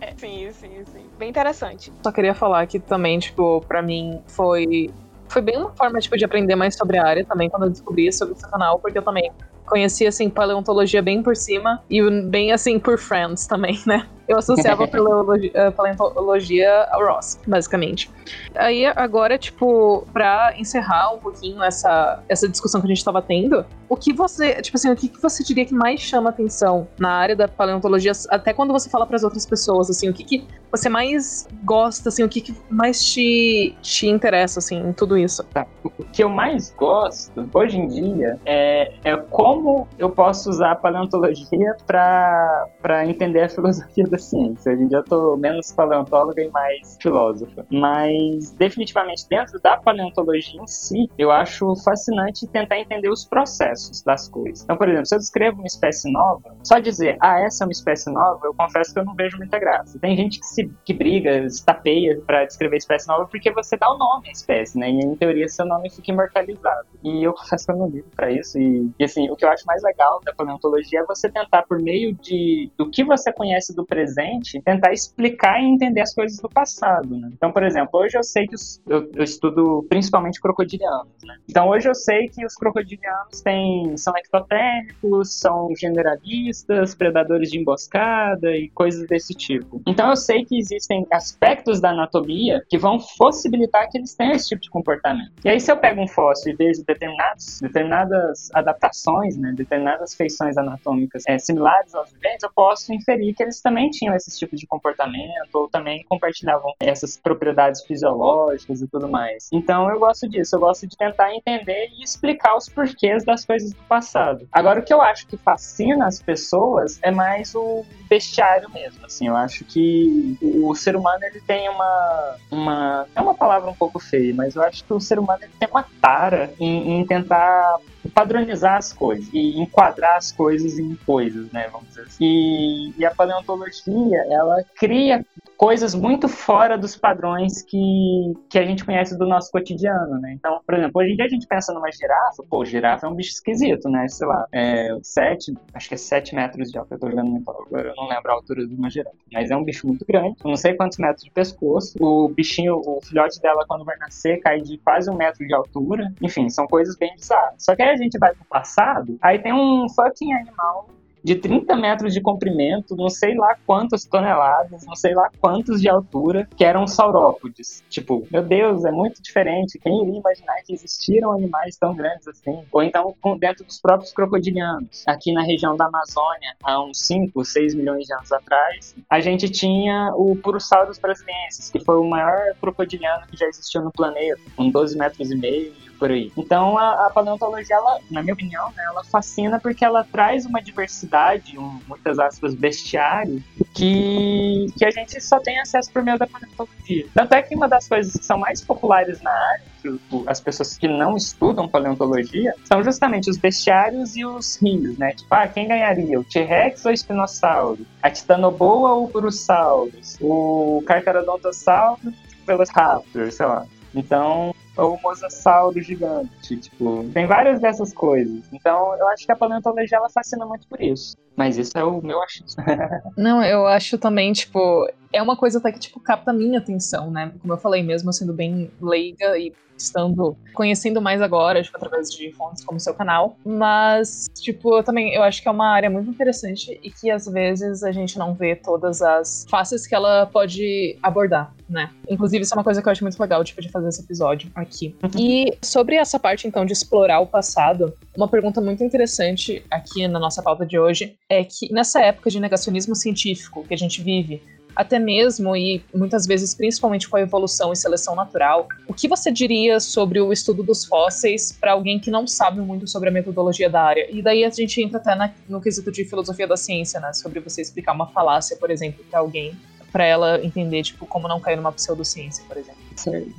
É, 0.00 0.14
sim, 0.16 0.50
sim, 0.52 0.84
sim. 0.86 1.06
Bem 1.18 1.28
interessante. 1.28 1.92
Só 2.02 2.10
queria 2.10 2.34
falar 2.34 2.66
que 2.66 2.80
também, 2.80 3.18
tipo, 3.18 3.60
pra 3.68 3.82
mim 3.82 4.22
foi. 4.26 4.90
Foi 5.28 5.42
bem 5.42 5.58
uma 5.58 5.70
forma, 5.72 5.98
tipo, 6.00 6.16
de 6.16 6.24
aprender 6.24 6.56
mais 6.56 6.74
sobre 6.74 6.96
a 6.98 7.06
área 7.06 7.24
também, 7.24 7.50
quando 7.50 7.64
eu 7.64 7.70
descobri 7.70 8.10
sobre 8.12 8.34
esse 8.34 8.50
canal, 8.50 8.78
porque 8.78 8.98
eu 8.98 9.02
também 9.02 9.30
conheci, 9.68 10.06
assim, 10.06 10.28
paleontologia 10.28 11.02
bem 11.02 11.22
por 11.22 11.36
cima 11.36 11.82
e 11.88 12.02
bem, 12.22 12.52
assim, 12.52 12.78
por 12.78 12.98
Friends 12.98 13.46
também, 13.46 13.80
né? 13.86 14.06
Eu 14.26 14.38
associava 14.38 14.84
a 14.84 15.72
paleontologia 15.72 16.86
ao 16.90 17.06
Ross, 17.06 17.40
basicamente. 17.46 18.10
Aí, 18.54 18.84
agora, 18.84 19.38
tipo, 19.38 20.06
pra 20.12 20.54
encerrar 20.58 21.14
um 21.14 21.18
pouquinho 21.18 21.62
essa, 21.62 22.22
essa 22.28 22.46
discussão 22.46 22.80
que 22.80 22.86
a 22.86 22.90
gente 22.90 23.02
tava 23.02 23.22
tendo, 23.22 23.64
o 23.88 23.96
que 23.96 24.12
você, 24.12 24.60
tipo 24.60 24.76
assim, 24.76 24.90
o 24.90 24.96
que, 24.96 25.08
que 25.08 25.20
você 25.20 25.42
diria 25.42 25.64
que 25.64 25.72
mais 25.72 26.00
chama 26.00 26.28
atenção 26.28 26.86
na 26.98 27.10
área 27.10 27.34
da 27.34 27.48
paleontologia, 27.48 28.12
até 28.28 28.52
quando 28.52 28.72
você 28.72 28.90
fala 28.90 29.06
para 29.06 29.16
as 29.16 29.24
outras 29.24 29.46
pessoas, 29.46 29.88
assim, 29.88 30.10
o 30.10 30.12
que, 30.12 30.24
que 30.24 30.46
você 30.70 30.90
mais 30.90 31.48
gosta, 31.64 32.10
assim, 32.10 32.22
o 32.22 32.28
que, 32.28 32.42
que 32.42 32.54
mais 32.68 33.02
te, 33.02 33.74
te 33.80 34.06
interessa, 34.06 34.58
assim, 34.58 34.76
em 34.76 34.92
tudo 34.92 35.16
isso? 35.16 35.42
Tá. 35.44 35.66
O 35.82 36.04
que 36.04 36.22
eu 36.22 36.28
mais 36.28 36.70
gosto, 36.76 37.48
hoje 37.54 37.78
em 37.78 37.88
dia, 37.88 38.38
é, 38.44 38.92
é 39.04 39.16
como 39.16 39.57
eu 39.98 40.10
posso 40.10 40.50
usar 40.50 40.72
a 40.72 40.76
paleontologia 40.76 41.76
para 41.86 43.06
entender 43.06 43.42
a 43.42 43.48
filosofia 43.50 44.04
da 44.04 44.18
ciência. 44.18 44.72
Hoje 44.72 44.82
em 44.82 44.88
dia 44.88 44.98
eu 44.98 45.04
tô 45.04 45.36
menos 45.36 45.72
paleontóloga 45.72 46.42
e 46.42 46.50
mais 46.50 46.96
filósofa. 47.00 47.66
Mas, 47.70 48.52
definitivamente, 48.52 49.26
dentro 49.28 49.60
da 49.60 49.76
paleontologia 49.76 50.60
em 50.60 50.66
si, 50.66 51.10
eu 51.18 51.30
acho 51.30 51.74
fascinante 51.76 52.46
tentar 52.46 52.78
entender 52.78 53.08
os 53.10 53.24
processos 53.24 54.02
das 54.02 54.28
coisas. 54.28 54.62
Então, 54.62 54.76
por 54.76 54.88
exemplo, 54.88 55.06
se 55.06 55.14
eu 55.14 55.18
descrevo 55.18 55.58
uma 55.58 55.66
espécie 55.66 56.10
nova, 56.10 56.56
só 56.62 56.78
dizer, 56.78 57.16
ah, 57.20 57.40
essa 57.40 57.64
é 57.64 57.66
uma 57.66 57.72
espécie 57.72 58.10
nova, 58.10 58.40
eu 58.44 58.54
confesso 58.54 58.92
que 58.92 59.00
eu 59.00 59.04
não 59.04 59.14
vejo 59.14 59.36
muita 59.36 59.58
graça. 59.58 59.98
Tem 59.98 60.16
gente 60.16 60.40
que, 60.40 60.46
se, 60.46 60.70
que 60.84 60.94
briga, 60.94 61.48
se 61.48 61.64
tapeia 61.64 62.20
para 62.26 62.44
descrever 62.44 62.76
espécie 62.76 63.08
nova 63.08 63.26
porque 63.26 63.50
você 63.52 63.76
dá 63.76 63.90
o 63.90 63.98
nome 63.98 64.28
à 64.28 64.32
espécie, 64.32 64.78
né? 64.78 64.90
E, 64.90 65.00
em 65.00 65.16
teoria, 65.16 65.48
seu 65.48 65.66
nome 65.66 65.90
fica 65.90 66.12
imortalizado. 66.12 66.86
e 67.02 67.24
eu 67.24 67.32
confesso 67.32 67.66
que 67.66 67.72
eu 67.72 67.76
não 67.76 67.88
ligo 67.88 68.08
pra 68.14 68.30
isso. 68.30 68.58
E, 68.58 68.90
e, 68.98 69.04
assim, 69.04 69.30
o 69.30 69.36
que 69.38 69.44
eu 69.44 69.50
acho 69.50 69.64
mais 69.64 69.82
legal 69.82 70.20
da 70.24 70.32
paleontologia 70.34 71.00
é 71.00 71.04
você 71.04 71.30
tentar, 71.30 71.62
por 71.62 71.80
meio 71.80 72.14
de 72.14 72.70
do 72.76 72.90
que 72.90 73.04
você 73.04 73.32
conhece 73.32 73.74
do 73.74 73.86
presente, 73.86 74.60
tentar 74.62 74.92
explicar 74.92 75.60
e 75.60 75.66
entender 75.66 76.00
as 76.00 76.14
coisas 76.14 76.38
do 76.38 76.48
passado, 76.48 77.16
né? 77.16 77.30
Então, 77.32 77.52
por 77.52 77.62
exemplo, 77.62 78.00
hoje 78.00 78.18
eu 78.18 78.22
sei 78.22 78.46
que 78.46 78.54
os, 78.54 78.80
eu, 78.86 79.10
eu, 79.14 79.22
estudo 79.22 79.86
principalmente 79.88 80.40
crocodilianos, 80.40 81.12
né? 81.24 81.36
Então, 81.48 81.68
hoje 81.68 81.88
eu 81.88 81.94
sei 81.94 82.28
que 82.28 82.44
os 82.44 82.54
crocodilianos 82.54 83.40
têm, 83.42 83.96
são 83.96 84.16
ectotérmicos, 84.16 85.34
são 85.34 85.68
generalistas, 85.76 86.94
predadores 86.94 87.50
de 87.50 87.58
emboscada 87.58 88.50
e 88.56 88.68
coisas 88.70 89.06
desse 89.06 89.34
tipo. 89.34 89.80
Então, 89.86 90.10
eu 90.10 90.16
sei 90.16 90.44
que 90.44 90.58
existem 90.58 91.06
aspectos 91.12 91.80
da 91.80 91.90
anatomia 91.90 92.64
que 92.68 92.76
vão 92.76 92.98
possibilitar 93.16 93.88
que 93.88 93.98
eles 93.98 94.14
tenham 94.14 94.32
esse 94.32 94.48
tipo 94.48 94.62
de 94.62 94.70
comportamento. 94.70 95.32
E 95.44 95.48
aí, 95.48 95.60
se 95.60 95.70
eu 95.70 95.76
pego 95.76 96.02
um 96.02 96.08
fóssil 96.08 96.52
e 96.52 96.56
vejo 96.56 96.84
determinados, 96.84 97.60
determinadas 97.60 98.48
adaptações, 98.54 99.27
né, 99.36 99.52
determinadas 99.54 100.14
feições 100.14 100.56
anatômicas 100.56 101.24
é, 101.26 101.38
similares 101.38 101.94
aos 101.94 102.10
viventes, 102.12 102.42
eu 102.42 102.50
posso 102.54 102.92
inferir 102.92 103.34
que 103.34 103.42
eles 103.42 103.60
também 103.60 103.90
tinham 103.90 104.14
esse 104.14 104.36
tipo 104.38 104.56
de 104.56 104.66
comportamento 104.66 105.54
ou 105.54 105.68
também 105.68 106.04
compartilhavam 106.08 106.72
essas 106.80 107.16
propriedades 107.16 107.82
fisiológicas 107.84 108.80
e 108.82 108.88
tudo 108.88 109.08
mais. 109.08 109.48
Então, 109.52 109.90
eu 109.90 109.98
gosto 109.98 110.28
disso. 110.28 110.56
Eu 110.56 110.60
gosto 110.60 110.86
de 110.86 110.96
tentar 110.96 111.34
entender 111.34 111.90
e 111.96 112.02
explicar 112.02 112.56
os 112.56 112.68
porquês 112.68 113.24
das 113.24 113.44
coisas 113.44 113.72
do 113.72 113.82
passado. 113.82 114.48
Agora, 114.52 114.80
o 114.80 114.82
que 114.82 114.92
eu 114.92 115.02
acho 115.02 115.26
que 115.26 115.36
fascina 115.36 116.06
as 116.06 116.20
pessoas 116.20 116.98
é 117.02 117.10
mais 117.10 117.54
o 117.54 117.84
bestiário 118.08 118.70
mesmo. 118.70 119.04
Assim, 119.04 119.28
eu 119.28 119.36
acho 119.36 119.64
que 119.64 120.36
o 120.42 120.74
ser 120.74 120.96
humano 120.96 121.24
ele 121.24 121.40
tem 121.40 121.68
uma, 121.68 122.36
uma 122.50 123.06
é 123.14 123.20
uma 123.20 123.34
palavra 123.34 123.70
um 123.70 123.74
pouco 123.74 123.98
feia, 123.98 124.34
mas 124.34 124.56
eu 124.56 124.62
acho 124.62 124.84
que 124.84 124.92
o 124.92 125.00
ser 125.00 125.18
humano 125.18 125.40
ele 125.42 125.52
tem 125.58 125.68
uma 125.68 125.84
tara 126.00 126.52
em, 126.58 127.00
em 127.00 127.06
tentar 127.06 127.76
padronizar 128.08 128.76
as 128.76 128.92
coisas 128.92 129.28
e 129.32 129.58
enquadrar 129.60 130.16
as 130.16 130.32
coisas 130.32 130.78
em 130.78 130.94
coisas, 131.06 131.50
né, 131.52 131.68
vamos 131.70 131.88
dizer 131.88 132.02
assim. 132.02 132.24
E, 132.24 132.94
e 132.98 133.04
a 133.04 133.14
paleontologia, 133.14 134.24
ela 134.30 134.64
cria 134.76 135.24
coisas 135.58 135.92
muito 135.92 136.28
fora 136.28 136.78
dos 136.78 136.96
padrões 136.96 137.62
que, 137.62 138.32
que 138.48 138.58
a 138.60 138.64
gente 138.64 138.84
conhece 138.84 139.18
do 139.18 139.26
nosso 139.26 139.50
cotidiano, 139.50 140.20
né? 140.20 140.32
Então, 140.38 140.60
por 140.64 140.76
exemplo, 140.76 141.02
hoje 141.02 141.12
em 141.12 141.16
dia 141.16 141.24
a 141.24 141.28
gente 141.28 141.48
pensa 141.48 141.74
numa 141.74 141.90
girafa, 141.90 142.44
pô, 142.48 142.64
girafa 142.64 143.08
é 143.08 143.10
um 143.10 143.14
bicho 143.14 143.32
esquisito, 143.32 143.88
né? 143.88 144.06
Sei 144.06 144.24
lá, 144.24 144.46
é 144.52 144.96
sete, 145.02 145.52
acho 145.74 145.88
que 145.88 145.94
é 145.94 145.98
sete 145.98 146.32
metros 146.32 146.70
de 146.70 146.78
altura, 146.78 146.94
eu 146.94 147.00
tô 147.00 147.10
jogando 147.10 147.30
muito 147.30 147.50
agora, 147.50 147.88
eu 147.88 147.94
não 147.96 148.08
lembro 148.08 148.30
a 148.30 148.34
altura 148.34 148.64
de 148.64 148.72
uma 148.72 148.88
girafa, 148.88 149.16
mas 149.32 149.50
é 149.50 149.56
um 149.56 149.64
bicho 149.64 149.84
muito 149.84 150.06
grande, 150.06 150.36
não 150.44 150.56
sei 150.56 150.74
quantos 150.74 150.96
metros 150.98 151.24
de 151.24 151.30
pescoço, 151.32 151.98
o 152.00 152.28
bichinho, 152.28 152.76
o 152.76 153.00
filhote 153.02 153.40
dela 153.42 153.64
quando 153.66 153.84
vai 153.84 153.96
nascer 153.98 154.38
cai 154.38 154.60
de 154.60 154.78
quase 154.78 155.10
um 155.10 155.16
metro 155.16 155.44
de 155.44 155.52
altura, 155.52 156.12
enfim, 156.22 156.48
são 156.48 156.68
coisas 156.68 156.96
bem 156.96 157.12
bizarras. 157.16 157.54
Só 157.58 157.74
que 157.74 157.82
a 157.82 157.96
gente 157.98 158.18
vai 158.18 158.34
pro 158.34 158.44
passado, 158.46 159.18
aí 159.20 159.38
tem 159.38 159.52
um 159.52 159.86
fucking 159.88 160.32
animal 160.32 160.88
de 161.22 161.34
30 161.34 161.76
metros 161.76 162.14
de 162.14 162.20
comprimento, 162.20 162.96
não 162.96 163.08
sei 163.08 163.34
lá 163.34 163.56
quantas 163.66 164.04
toneladas, 164.04 164.86
não 164.86 164.94
sei 164.94 165.14
lá 165.14 165.30
quantos 165.40 165.80
de 165.80 165.88
altura, 165.88 166.48
que 166.56 166.64
eram 166.64 166.86
saurópodes. 166.86 167.84
Tipo, 167.88 168.26
meu 168.30 168.42
Deus, 168.42 168.84
é 168.84 168.90
muito 168.90 169.22
diferente. 169.22 169.78
Quem 169.78 170.02
iria 170.02 170.18
imaginar 170.18 170.56
que 170.64 170.72
existiram 170.72 171.32
animais 171.32 171.76
tão 171.76 171.94
grandes 171.94 172.26
assim? 172.28 172.62
Ou 172.72 172.82
então 172.82 173.14
dentro 173.38 173.64
dos 173.64 173.80
próprios 173.80 174.12
crocodilianos. 174.12 175.04
Aqui 175.06 175.32
na 175.32 175.42
região 175.42 175.76
da 175.76 175.86
Amazônia, 175.86 176.54
há 176.62 176.82
uns 176.82 177.00
5, 177.06 177.44
6 177.44 177.74
milhões 177.74 178.06
de 178.06 178.14
anos 178.14 178.32
atrás, 178.32 178.94
a 179.10 179.20
gente 179.20 179.48
tinha 179.50 180.12
o 180.14 180.36
Purosaurus 180.36 180.98
brasiliensis, 180.98 181.70
que 181.70 181.80
foi 181.80 181.96
o 181.96 182.04
maior 182.04 182.54
crocodiliano 182.60 183.26
que 183.26 183.36
já 183.36 183.46
existiu 183.46 183.82
no 183.82 183.90
planeta, 183.90 184.40
com 184.56 184.70
12 184.70 184.96
metros 184.96 185.30
e 185.30 185.36
meio, 185.36 185.72
por 185.98 186.10
aí. 186.10 186.32
Então 186.36 186.78
a, 186.78 187.06
a 187.06 187.10
paleontologia, 187.10 187.76
ela, 187.76 188.00
na 188.10 188.22
minha 188.22 188.34
opinião, 188.34 188.68
né, 188.76 188.84
ela 188.86 189.04
fascina 189.04 189.58
porque 189.60 189.84
ela 189.84 190.04
traz 190.04 190.46
uma 190.46 190.62
diversidade, 190.62 191.58
um, 191.58 191.80
muitas 191.86 192.18
aspas, 192.18 192.54
bestiário, 192.54 193.42
que, 193.74 194.66
que 194.76 194.84
a 194.84 194.90
gente 194.90 195.20
só 195.20 195.38
tem 195.40 195.58
acesso 195.60 195.90
por 195.92 196.02
meio 196.02 196.18
da 196.18 196.26
paleontologia. 196.26 197.06
Tanto 197.14 197.34
é 197.34 197.42
que 197.42 197.54
uma 197.54 197.68
das 197.68 197.88
coisas 197.88 198.12
que 198.12 198.24
são 198.24 198.38
mais 198.38 198.60
populares 198.60 199.20
na 199.20 199.30
área, 199.30 199.68
as 200.26 200.40
pessoas 200.40 200.76
que 200.76 200.88
não 200.88 201.16
estudam 201.16 201.68
paleontologia, 201.68 202.54
são 202.64 202.82
justamente 202.82 203.30
os 203.30 203.36
bestiários 203.36 204.16
e 204.16 204.24
os 204.24 204.60
rios, 204.60 204.98
né? 204.98 205.12
Tipo, 205.12 205.34
ah, 205.34 205.46
quem 205.46 205.68
ganharia? 205.68 206.18
O 206.18 206.24
T-Rex 206.24 206.84
ou 206.84 206.90
o 206.90 206.94
espinossauro? 206.94 207.86
A 208.02 208.10
Titanoboa 208.10 208.92
ou 208.92 209.04
o 209.04 209.08
Purosaurus? 209.08 210.18
O 210.20 210.82
Carcharodontosaurus 210.86 212.14
Velociraptor, 212.46 213.30
sei 213.30 213.46
lá. 213.46 213.66
Então, 213.94 214.54
o 214.84 214.98
mosasauro 215.02 215.80
gigante, 215.80 216.56
tipo, 216.56 217.04
tem 217.12 217.26
várias 217.26 217.60
dessas 217.60 217.92
coisas. 217.92 218.42
Então, 218.52 218.94
eu 218.96 219.08
acho 219.08 219.26
que 219.26 219.32
a 219.32 219.36
paleontologia 219.36 219.98
ela 219.98 220.08
fascina 220.08 220.46
muito 220.46 220.66
por 220.68 220.80
isso. 220.80 221.16
Mas 221.36 221.56
isso 221.56 221.76
é 221.76 221.84
o 221.84 222.02
meu 222.02 222.22
achismo. 222.22 222.62
Não, 223.16 223.42
eu 223.42 223.66
acho 223.66 223.98
também, 223.98 224.32
tipo, 224.32 224.88
é 225.12 225.22
uma 225.22 225.36
coisa 225.36 225.58
até 225.58 225.72
que, 225.72 225.78
tipo, 225.78 226.00
capta 226.00 226.30
a 226.30 226.34
minha 226.34 226.58
atenção, 226.58 227.10
né? 227.10 227.32
Como 227.40 227.52
eu 227.52 227.58
falei 227.58 227.82
mesmo, 227.82 228.12
sendo 228.12 228.32
bem 228.32 228.70
leiga 228.80 229.38
e 229.38 229.52
estando 229.78 230.36
conhecendo 230.52 231.00
mais 231.00 231.22
agora, 231.22 231.62
tipo, 231.62 231.76
através 231.76 232.10
de 232.10 232.32
fontes 232.32 232.64
como 232.64 232.76
o 232.76 232.80
seu 232.80 232.92
canal. 232.92 233.36
Mas, 233.44 234.26
tipo, 234.34 234.76
eu 234.76 234.82
também 234.82 235.14
eu 235.14 235.22
acho 235.22 235.40
que 235.40 235.48
é 235.48 235.50
uma 235.50 235.68
área 235.68 235.88
muito 235.88 236.10
interessante 236.10 236.78
e 236.82 236.90
que 236.90 237.10
às 237.10 237.26
vezes 237.26 237.82
a 237.82 237.92
gente 237.92 238.18
não 238.18 238.34
vê 238.34 238.56
todas 238.56 239.00
as 239.00 239.46
faces 239.48 239.86
que 239.86 239.94
ela 239.94 240.26
pode 240.26 240.98
abordar, 241.02 241.54
né? 241.68 241.90
Inclusive, 242.08 242.42
isso 242.42 242.54
é 242.54 242.56
uma 242.56 242.64
coisa 242.64 242.82
que 242.82 242.88
eu 242.88 242.92
acho 242.92 243.04
muito 243.04 243.20
legal, 243.20 243.42
tipo, 243.44 243.62
de 243.62 243.70
fazer 243.70 243.88
esse 243.88 244.02
episódio 244.02 244.50
aqui. 244.54 244.94
Uhum. 245.02 245.10
E 245.16 245.58
sobre 245.62 245.96
essa 245.96 246.18
parte, 246.18 246.46
então, 246.46 246.66
de 246.66 246.72
explorar 246.72 247.20
o 247.20 247.26
passado, 247.26 247.92
uma 248.16 248.28
pergunta 248.28 248.60
muito 248.60 248.82
interessante 248.82 249.64
aqui 249.70 250.06
na 250.08 250.18
nossa 250.18 250.42
pauta 250.42 250.66
de 250.66 250.78
hoje 250.78 251.16
é 251.28 251.44
que 251.44 251.72
nessa 251.72 252.00
época 252.00 252.30
de 252.30 252.40
negacionismo 252.40 252.96
científico 252.96 253.64
que 253.64 253.74
a 253.74 253.78
gente 253.78 254.02
vive, 254.02 254.42
até 254.74 254.98
mesmo 254.98 255.56
e 255.56 255.82
muitas 255.94 256.26
vezes 256.26 256.54
principalmente 256.54 257.08
com 257.08 257.16
a 257.16 257.20
evolução 257.20 257.72
e 257.72 257.76
seleção 257.76 258.14
natural, 258.14 258.68
o 258.86 258.94
que 258.94 259.08
você 259.08 259.30
diria 259.30 259.80
sobre 259.80 260.20
o 260.20 260.32
estudo 260.32 260.62
dos 260.62 260.84
fósseis 260.84 261.52
para 261.52 261.72
alguém 261.72 261.98
que 261.98 262.10
não 262.10 262.26
sabe 262.26 262.60
muito 262.60 262.86
sobre 262.86 263.08
a 263.08 263.12
metodologia 263.12 263.68
da 263.68 263.82
área? 263.82 264.06
E 264.10 264.22
daí 264.22 264.44
a 264.44 264.50
gente 264.50 264.80
entra 264.82 264.98
até 264.98 265.14
na, 265.14 265.32
no 265.48 265.60
quesito 265.60 265.90
de 265.90 266.04
filosofia 266.04 266.46
da 266.46 266.56
ciência, 266.56 267.00
né? 267.00 267.12
Sobre 267.12 267.40
você 267.40 267.60
explicar 267.60 267.92
uma 267.92 268.06
falácia, 268.06 268.56
por 268.56 268.70
exemplo, 268.70 269.04
para 269.10 269.20
alguém, 269.20 269.56
para 269.92 270.04
ela 270.04 270.44
entender, 270.44 270.82
tipo, 270.82 271.06
como 271.06 271.26
não 271.28 271.40
cair 271.40 271.56
numa 271.56 271.72
pseudociência, 271.72 272.44
por 272.46 272.56
exemplo. 272.56 272.78